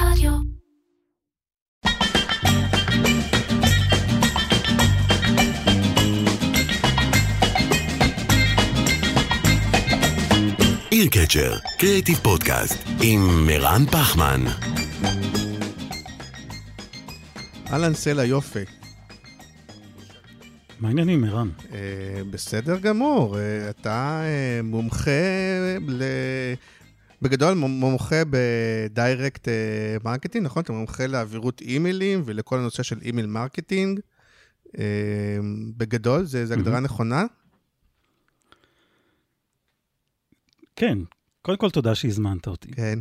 רדיו. 0.00 0.32
עיר 10.90 11.06
קצ'ר, 11.10 11.58
קריאיטיב 11.78 12.18
פודקאסט, 12.18 12.88
עם 13.02 13.46
מירן 13.46 13.86
פחמן. 13.86 14.40
אהלן 17.72 17.94
סלע 17.94 18.24
יופי. 18.24 18.64
מה 20.80 20.88
העניינים, 20.88 21.24
ערן? 21.24 21.48
אה, 21.72 21.78
בסדר 22.30 22.78
גמור, 22.78 23.38
אה, 23.38 23.70
אתה 23.70 24.22
אה, 24.24 24.60
מומחה 24.62 25.10
ל... 25.88 26.02
בגדול 27.22 27.54
מומחה 27.54 28.22
ב 28.30 28.47
direct 28.47 29.48
אה, 29.48 29.96
marketing, 30.04 30.46
נכון? 30.46 30.62
אתה 30.62 30.72
מומחה 30.72 31.06
לעבירות 31.06 31.60
אימיילים 31.60 32.22
ולכל 32.24 32.58
הנושא 32.58 32.82
של 32.82 32.98
email 33.02 33.26
marketing. 33.26 34.00
אה, 34.78 35.38
בגדול, 35.76 36.24
זו 36.24 36.38
הגדרה 36.38 36.80
נכונה? 36.80 37.24
כן, 40.76 40.98
קודם 41.42 41.58
כל 41.58 41.70
תודה 41.70 41.94
שהזמנת 41.94 42.46
אותי. 42.46 42.70
כן, 42.70 42.98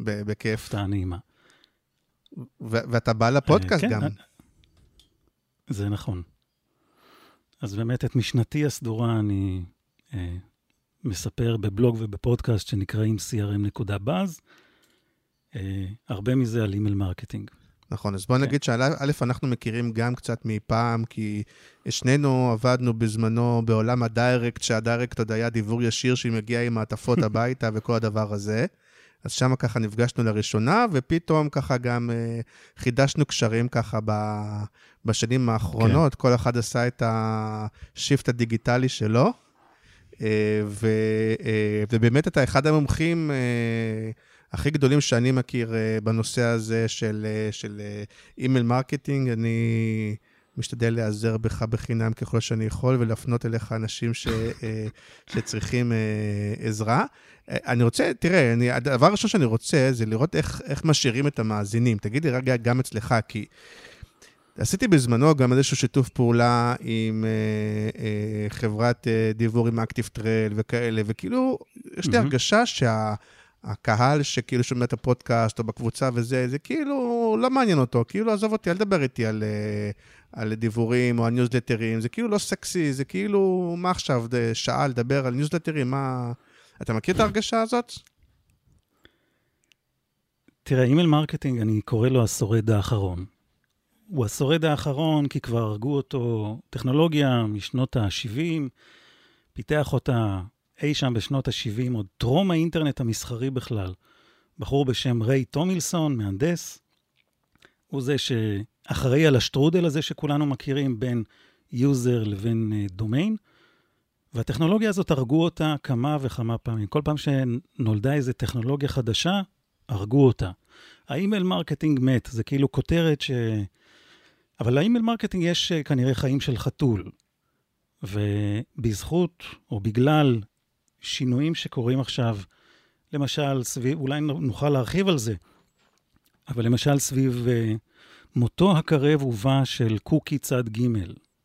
בכיף. 0.00 0.64
הפתעה 0.64 0.86
נעימה. 0.86 1.18
ואתה 2.60 3.12
בא 3.12 3.30
לפודקאסט 3.30 3.84
אה, 3.84 3.90
כן, 3.90 4.00
גם. 4.00 4.10
זה 5.68 5.88
נכון. 5.88 6.22
אז 7.62 7.74
באמת 7.74 8.04
את 8.04 8.16
משנתי 8.16 8.66
הסדורה 8.66 9.18
אני 9.18 9.62
מספר 11.04 11.56
בבלוג 11.56 11.96
ובפודקאסט 12.00 12.66
שנקראים 12.66 13.16
crm.buzz. 13.16 14.40
אה, 15.56 15.86
הרבה 16.08 16.34
מזה 16.34 16.64
על 16.64 16.72
email 16.72 16.94
marketing. 16.94 17.50
נכון, 17.90 18.14
אז 18.14 18.26
בוא 18.26 18.36
כן. 18.36 18.42
נגיד 18.42 18.62
שא', 18.62 18.88
אנחנו 19.22 19.48
מכירים 19.48 19.92
גם 19.92 20.14
קצת 20.14 20.40
מפעם, 20.44 21.04
כי 21.04 21.42
שנינו 21.88 22.50
עבדנו 22.52 22.94
בזמנו 22.94 23.62
בעולם 23.64 24.02
ה 24.02 24.09
direct, 24.09 24.62
שה 24.62 24.81
direct 24.81 25.18
עוד 25.18 25.32
היה 25.32 25.50
דיוור 25.50 25.82
ישיר 25.82 26.14
שמגיע 26.14 26.62
עם 26.62 26.74
מעטפות 26.74 27.18
הביתה 27.26 27.70
וכל 27.74 27.94
הדבר 27.94 28.32
הזה. 28.32 28.66
אז 29.24 29.32
שם 29.32 29.56
ככה 29.56 29.78
נפגשנו 29.78 30.24
לראשונה, 30.24 30.86
ופתאום 30.92 31.48
ככה 31.48 31.76
גם 31.76 32.10
אה, 32.10 32.40
חידשנו 32.76 33.26
קשרים 33.26 33.68
ככה 33.68 33.98
ב, 34.04 34.12
בשנים 35.04 35.48
האחרונות, 35.48 36.14
כל 36.14 36.34
אחד 36.34 36.56
עשה 36.56 36.86
את 36.86 37.02
ה 37.06 37.26
shift 37.26 38.28
הדיגיטלי 38.28 38.88
שלו. 38.88 39.32
אה, 40.22 40.28
אה, 41.44 41.84
ובאמת 41.92 42.28
אתה 42.28 42.44
אחד 42.44 42.66
המומחים 42.66 43.30
אה, 43.30 44.10
הכי 44.52 44.70
גדולים 44.70 45.00
שאני 45.00 45.32
מכיר 45.32 45.74
בנושא 46.02 46.42
הזה 46.42 46.88
של, 46.88 47.26
של 47.50 47.80
email 48.38 48.62
marketing. 48.62 49.28
אני 49.28 50.16
משתדל 50.56 50.94
להיעזר 50.94 51.36
בך 51.36 51.62
בחינם 51.62 52.12
ככל 52.12 52.40
שאני 52.40 52.64
יכול 52.64 52.96
ולהפנות 53.00 53.46
אליך 53.46 53.72
אנשים 53.72 54.14
ש, 54.14 54.28
שצריכים 55.26 55.92
עזרה. 56.58 57.04
אני 57.48 57.82
רוצה, 57.82 58.12
תראה, 58.18 58.52
אני, 58.52 58.70
הדבר 58.70 59.06
הראשון 59.06 59.30
שאני 59.30 59.44
רוצה 59.44 59.88
זה 59.92 60.06
לראות 60.06 60.36
איך, 60.36 60.62
איך 60.64 60.84
משאירים 60.84 61.26
את 61.26 61.38
המאזינים. 61.38 61.98
תגיד 61.98 62.24
לי 62.24 62.30
רגע 62.30 62.56
גם 62.56 62.80
אצלך, 62.80 63.14
כי 63.28 63.46
עשיתי 64.58 64.88
בזמנו 64.88 65.34
גם 65.34 65.52
איזשהו 65.52 65.76
שיתוף 65.76 66.08
פעולה 66.08 66.74
עם 66.80 67.24
אה, 67.24 68.02
אה, 68.02 68.46
חברת 68.48 69.08
אה, 69.08 69.32
דיוור 69.34 69.68
עם 69.68 69.80
ActiveTrail 69.80 70.52
וכאלה, 70.56 71.02
וכאילו, 71.04 71.58
יש 71.98 72.06
לי 72.06 72.12
מהמם. 72.12 72.26
הרגשה 72.26 72.62
שהקהל 72.66 74.22
שכאילו 74.22 74.64
שומע 74.64 74.84
את 74.84 74.92
הפודקאסט 74.92 75.58
או 75.58 75.64
בקבוצה 75.64 76.10
וזה, 76.14 76.48
זה 76.48 76.58
כאילו 76.58 77.36
לא 77.40 77.50
מעניין 77.50 77.78
אותו, 77.78 78.04
כאילו 78.08 78.32
עזוב 78.32 78.52
אותי, 78.52 78.70
אל 78.70 78.76
תדבר 78.76 79.02
איתי 79.02 79.26
על, 79.26 79.42
אה, 79.42 79.90
על 80.32 80.54
דיוורים 80.54 81.18
או 81.18 81.26
על 81.26 81.32
ניוזלטרים, 81.32 82.00
זה 82.00 82.08
כאילו 82.08 82.28
לא 82.28 82.38
סקסי, 82.38 82.92
זה 82.92 83.04
כאילו, 83.04 83.74
מה 83.78 83.90
עכשיו, 83.90 84.24
שעה 84.52 84.88
לדבר 84.88 85.26
על 85.26 85.34
ניוזלטרים, 85.34 85.90
מה... 85.90 86.32
אתה 86.82 86.92
מכיר 86.92 87.14
את 87.14 87.20
ההרגשה 87.20 87.62
הזאת? 87.62 87.92
תראה, 90.62 90.84
email 90.84 91.06
marketing, 91.06 91.60
אני 91.60 91.80
קורא 91.80 92.08
לו 92.08 92.24
השורד 92.24 92.70
האחרון. 92.70 93.31
הוא 94.14 94.24
השורד 94.24 94.64
האחרון 94.64 95.28
כי 95.28 95.40
כבר 95.40 95.58
הרגו 95.58 95.96
אותו 95.96 96.58
טכנולוגיה 96.70 97.46
משנות 97.46 97.96
ה-70, 97.96 98.68
פיתח 99.52 99.92
אותה 99.92 100.42
אי 100.82 100.94
שם 100.94 101.14
בשנות 101.14 101.48
ה-70, 101.48 101.94
עוד 101.94 102.06
טרום 102.18 102.50
האינטרנט 102.50 103.00
המסחרי 103.00 103.50
בכלל. 103.50 103.92
בחור 104.58 104.84
בשם 104.84 105.22
ריי 105.22 105.44
טומלינסון, 105.44 106.16
מהנדס, 106.16 106.78
הוא 107.86 108.00
זה 108.00 108.16
שאחראי 108.18 109.26
על 109.26 109.36
השטרודל 109.36 109.84
הזה 109.84 110.02
שכולנו 110.02 110.46
מכירים 110.46 111.00
בין 111.00 111.24
user 111.72 112.24
לבין 112.24 112.72
אה, 112.74 112.86
דומיין, 112.90 113.36
והטכנולוגיה 114.34 114.88
הזאת 114.88 115.10
הרגו 115.10 115.44
אותה 115.44 115.74
כמה 115.82 116.18
וכמה 116.20 116.58
פעמים. 116.58 116.86
כל 116.86 117.00
פעם 117.04 117.16
שנולדה 117.16 118.14
איזו 118.14 118.32
טכנולוגיה 118.32 118.88
חדשה, 118.88 119.40
הרגו 119.88 120.26
אותה. 120.26 120.50
ה 121.08 121.14
email 121.14 121.42
marketing 121.42 121.98
מת, 122.02 122.28
זה 122.32 122.44
כאילו 122.44 122.72
כותרת 122.72 123.20
ש... 123.20 123.30
אבל 124.62 124.74
ל 124.74 124.79
email 124.79 125.02
marketing 125.04 125.44
יש 125.44 125.72
אה, 125.72 125.82
כנראה 125.82 126.14
חיים 126.14 126.40
של 126.40 126.56
חתול. 126.56 127.10
ובזכות, 128.02 129.42
או 129.70 129.80
בגלל 129.80 130.40
שינויים 131.00 131.54
שקורים 131.54 132.00
עכשיו, 132.00 132.38
למשל 133.12 133.62
סביב, 133.64 134.00
אולי 134.00 134.20
נוכל 134.20 134.68
להרחיב 134.68 135.08
על 135.08 135.18
זה, 135.18 135.34
אבל 136.48 136.64
למשל 136.64 136.98
סביב 136.98 137.46
אה, 137.48 137.72
מותו 138.36 138.76
הקרב 138.78 139.22
ובא 139.22 139.64
של 139.64 139.98
קוקי 139.98 140.38
צד 140.38 140.68
ג', 140.68 140.80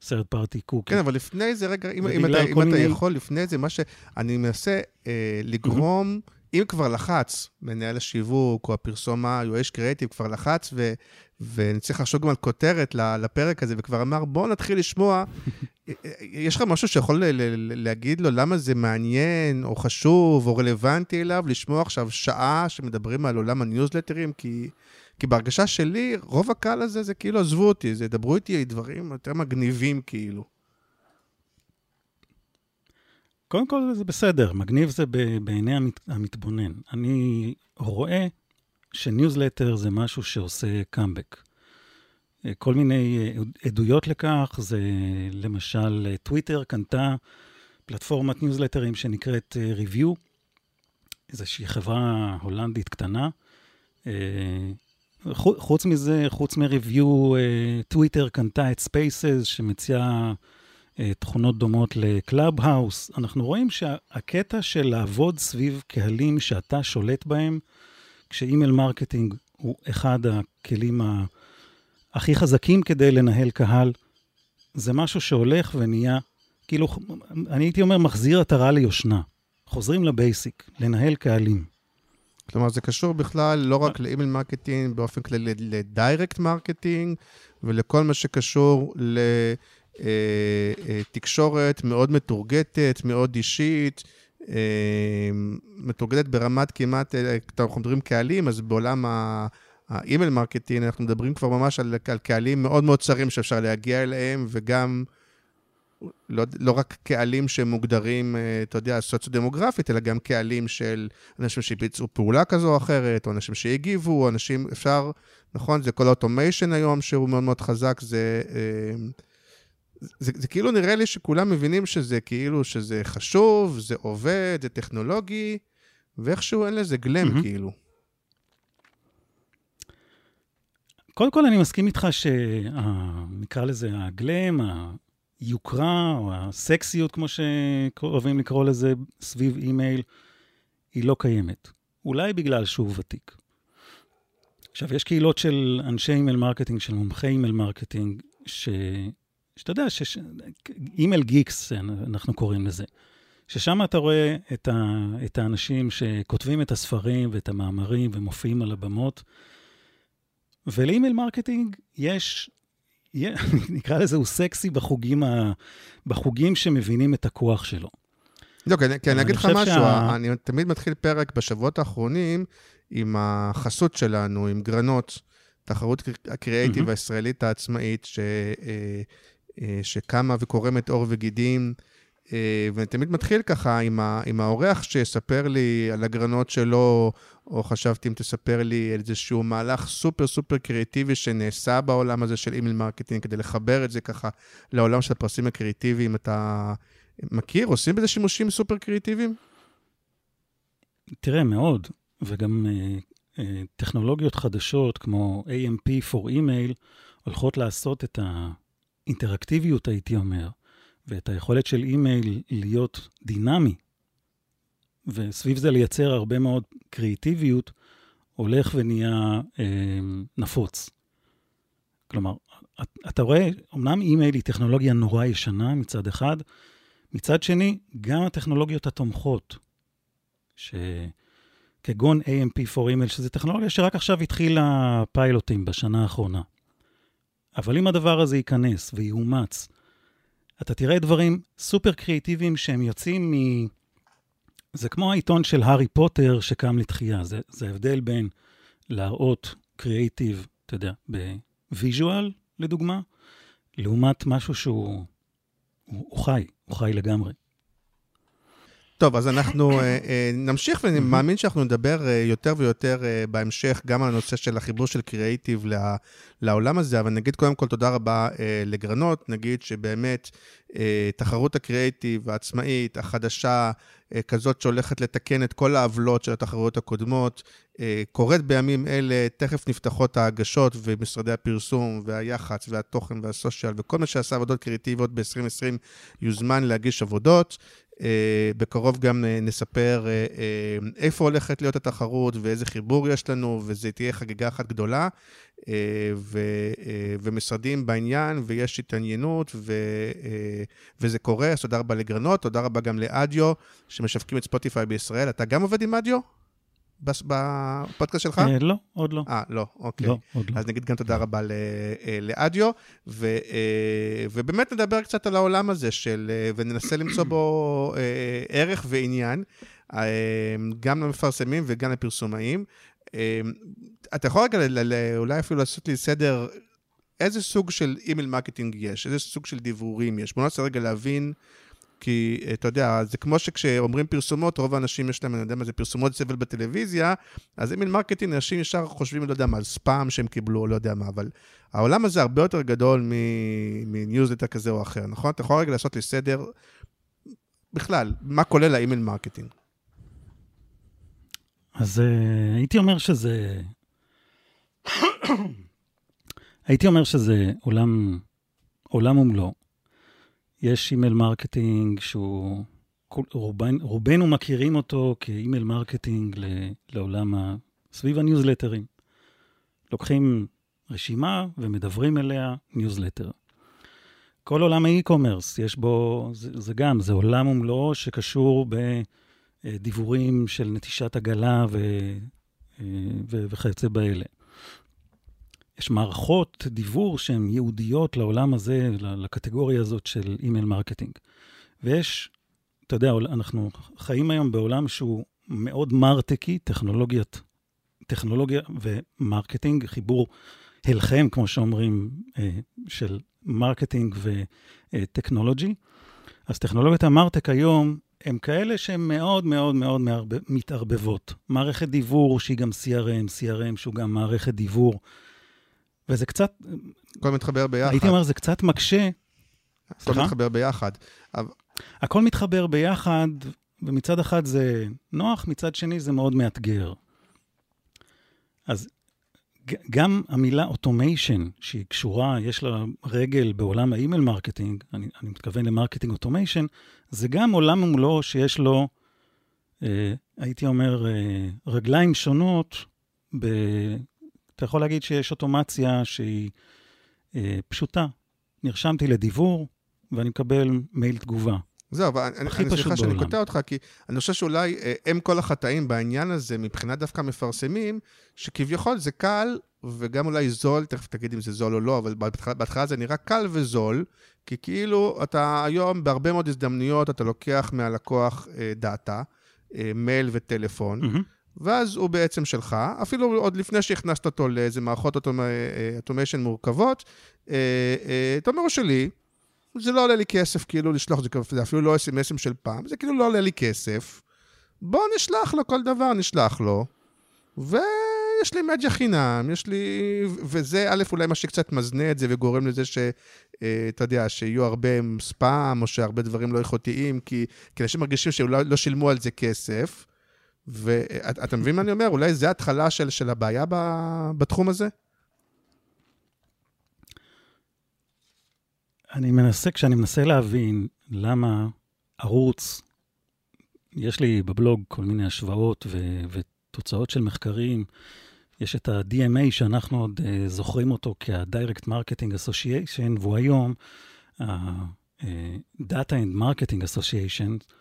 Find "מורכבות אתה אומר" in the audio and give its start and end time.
476.40-478.68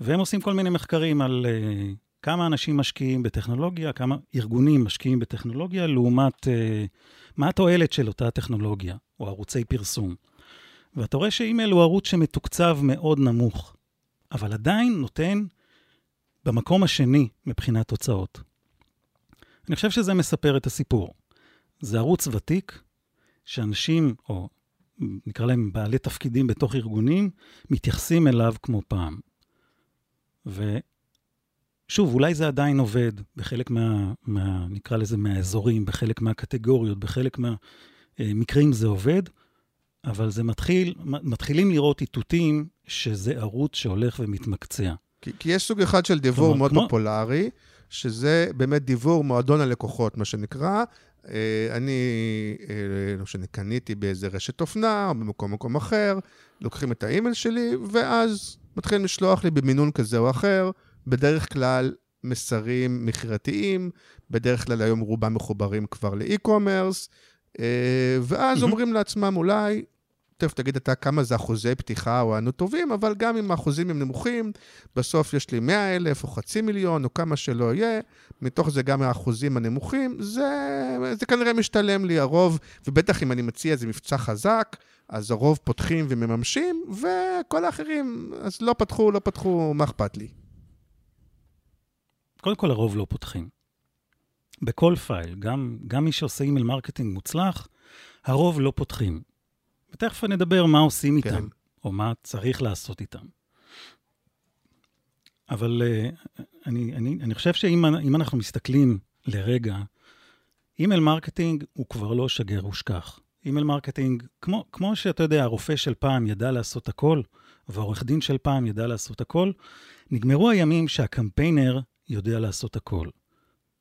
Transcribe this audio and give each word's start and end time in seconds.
והם 0.00 0.20
עושים 0.20 0.40
כל 0.40 0.54
מיני 0.54 0.70
מחקרים 0.70 1.22
על 1.22 1.46
uh, 1.46 1.96
כמה 2.22 2.46
אנשים 2.46 2.76
משקיעים 2.76 3.22
בטכנולוגיה, 3.22 3.92
כמה 3.92 4.16
ארגונים 4.34 4.84
משקיעים 4.84 5.18
בטכנולוגיה, 5.18 5.86
לעומת 5.86 6.46
uh, 6.46 6.50
מה 7.36 7.48
התועלת 7.48 7.92
של 7.92 8.08
אותה 8.08 8.30
טכנולוגיה, 8.30 8.96
או 9.20 9.26
ערוצי 9.26 9.64
פרסום. 9.64 10.14
ואתה 10.96 11.16
רואה 11.16 11.30
שאימייל 11.30 11.70
הוא 11.70 11.82
ערוץ 11.82 12.06
שמתוקצב 12.06 12.78
מאוד 12.82 13.18
נמוך, 13.18 13.76
אבל 14.32 14.52
עדיין 14.52 14.92
נותן 14.92 15.44
במקום 16.44 16.82
השני 16.82 17.28
מבחינת 17.46 17.88
תוצאות. 17.88 18.40
אני 19.68 19.76
חושב 19.76 19.90
שזה 19.90 20.14
מספר 20.14 20.56
את 20.56 20.66
הסיפור. 20.66 21.14
זה 21.80 21.98
ערוץ 21.98 22.26
ותיק, 22.26 22.82
שאנשים, 23.44 24.14
או 24.28 24.48
נקרא 24.98 25.46
להם 25.46 25.72
בעלי 25.72 25.98
תפקידים 25.98 26.46
בתוך 26.46 26.74
ארגונים, 26.74 27.30
מתייחסים 27.70 28.28
אליו 28.28 28.54
כמו 28.62 28.82
פעם. 28.88 29.20
ושוב, 31.90 32.14
אולי 32.14 32.34
זה 32.34 32.46
עדיין 32.46 32.78
עובד 32.78 33.12
בחלק 33.36 33.70
מה, 33.70 34.12
מה, 34.26 34.66
נקרא 34.70 34.96
לזה, 34.96 35.16
מהאזורים, 35.16 35.84
בחלק 35.84 36.20
מהקטגוריות, 36.20 37.00
בחלק 37.00 37.38
מהמקרים 38.18 38.72
זה 38.72 38.86
עובד, 38.86 39.22
אבל 40.04 40.30
זה 40.30 40.44
מתחיל, 40.44 40.94
מתחילים 41.04 41.70
לראות 41.70 42.00
איתותים 42.00 42.66
שזה 42.86 43.32
ערוץ 43.32 43.76
שהולך 43.76 44.20
ומתמקצע. 44.20 44.92
כי, 45.22 45.30
כי 45.38 45.52
יש 45.52 45.62
סוג 45.62 45.80
אחד 45.80 46.06
של 46.06 46.18
דיבור 46.18 46.46
כלומר, 46.46 46.58
מאוד 46.58 46.70
כמו... 46.70 46.82
פופולרי, 46.82 47.50
שזה 47.88 48.50
באמת 48.56 48.84
דיבור 48.84 49.24
מועדון 49.24 49.60
הלקוחות, 49.60 50.16
מה 50.16 50.24
שנקרא. 50.24 50.84
אה, 51.28 51.68
אני, 51.70 51.92
אה, 52.68 53.16
לא 53.16 53.22
משנה, 53.22 53.46
קניתי 53.46 53.94
באיזה 53.94 54.28
רשת 54.28 54.60
אופנה 54.60 55.08
או 55.08 55.14
במקום 55.14 55.52
מקום 55.52 55.76
אחר, 55.76 56.18
לוקחים 56.60 56.92
את 56.92 57.02
האימייל 57.02 57.34
שלי, 57.34 57.70
ואז 57.90 58.56
מתחילים 58.76 59.04
לשלוח 59.04 59.44
לי 59.44 59.50
במינון 59.50 59.90
כזה 59.90 60.18
או 60.18 60.30
אחר, 60.30 60.70
בדרך 61.10 61.52
כלל 61.52 61.92
מסרים 62.24 63.06
מכירתיים, 63.06 63.90
בדרך 64.30 64.66
כלל 64.66 64.82
היום 64.82 65.00
רובם 65.00 65.34
מחוברים 65.34 65.86
כבר 65.86 66.14
לאי-קומרס, 66.14 67.08
אה, 67.60 68.18
ואז 68.22 68.62
אומרים 68.62 68.92
לעצמם, 68.92 69.36
אולי, 69.36 69.84
תכף 70.36 70.54
תגיד 70.54 70.76
אתה 70.76 70.94
כמה 70.94 71.22
זה 71.22 71.34
אחוזי 71.34 71.74
פתיחה 71.74 72.20
או 72.20 72.36
ענו 72.36 72.50
טובים, 72.50 72.92
אבל 72.92 73.14
גם 73.14 73.36
אם 73.36 73.50
האחוזים 73.50 73.90
הם 73.90 73.98
נמוכים, 73.98 74.52
בסוף 74.96 75.34
יש 75.34 75.50
לי 75.50 75.60
100 75.60 75.96
אלף 75.96 76.22
או 76.22 76.28
חצי 76.28 76.60
מיליון 76.60 77.04
או 77.04 77.14
כמה 77.14 77.36
שלא 77.36 77.74
יהיה, 77.74 78.00
מתוך 78.42 78.70
זה 78.70 78.82
גם 78.82 79.02
האחוזים 79.02 79.56
הנמוכים, 79.56 80.16
זה, 80.20 80.48
זה 81.18 81.26
כנראה 81.26 81.52
משתלם 81.52 82.04
לי 82.04 82.18
הרוב, 82.18 82.58
ובטח 82.88 83.22
אם 83.22 83.32
אני 83.32 83.42
מציע 83.42 83.72
איזה 83.72 83.86
מבצע 83.86 84.18
חזק, 84.18 84.76
אז 85.08 85.30
הרוב 85.30 85.58
פותחים 85.64 86.06
ומממשים, 86.08 86.84
וכל 86.90 87.64
האחרים, 87.64 88.32
אז 88.42 88.62
לא 88.62 88.74
פתחו, 88.78 89.10
לא 89.10 89.18
פתחו, 89.18 89.74
מה 89.74 89.84
אכפת 89.84 90.16
לי? 90.16 90.28
קודם 92.40 92.56
כל, 92.56 92.70
הרוב 92.70 92.96
לא 92.96 93.06
פותחים. 93.08 93.48
בכל 94.62 94.96
מייל, 94.96 95.34
גם, 95.34 95.78
גם 95.86 96.04
מי 96.04 96.12
שעושה 96.12 96.44
email 96.44 96.66
marketing 96.66 97.14
מוצלח, 97.14 97.68
הרוב 98.24 98.60
לא 98.60 98.72
פותחים. 98.76 99.22
ותכף 99.92 100.24
נדבר 100.24 100.66
מה 100.66 100.78
עושים 100.78 101.20
כן. 101.20 101.34
איתם, 101.34 101.48
או 101.84 101.92
מה 101.92 102.12
צריך 102.22 102.62
לעשות 102.62 103.00
איתם. 103.00 103.26
אבל 105.50 105.82
uh, 105.82 106.42
אני, 106.66 106.96
אני, 106.96 107.18
אני 107.22 107.34
חושב 107.34 107.52
שאם 107.52 108.14
אנחנו 108.14 108.38
מסתכלים 108.38 108.98
לרגע, 109.26 109.76
email 110.78 111.00
marketing 111.00 111.64
הוא 111.72 111.86
כבר 111.86 112.12
לא 112.12 112.28
שגר 112.28 112.66
ושכח. 112.66 113.20
email 113.44 113.64
marketing, 113.64 114.22
כמו, 114.42 114.64
כמו 114.72 114.96
שאתה 114.96 115.22
יודע, 115.22 115.42
הרופא 115.42 115.76
של 115.76 115.94
פעם 115.94 116.26
ידע 116.26 116.50
לעשות 116.50 116.88
הכל, 116.88 117.22
והעורך 117.68 118.02
דין 118.02 118.20
של 118.20 118.38
פעם 118.38 118.66
ידע 118.66 118.86
לעשות 118.86 119.20
הכל, 119.20 119.52
נגמרו 120.10 120.50
הימים 120.50 120.88
שהקמפיינר 120.88 121.80
יודע 122.10 122.38
לעשות 122.38 122.76
הכל. 122.76 123.08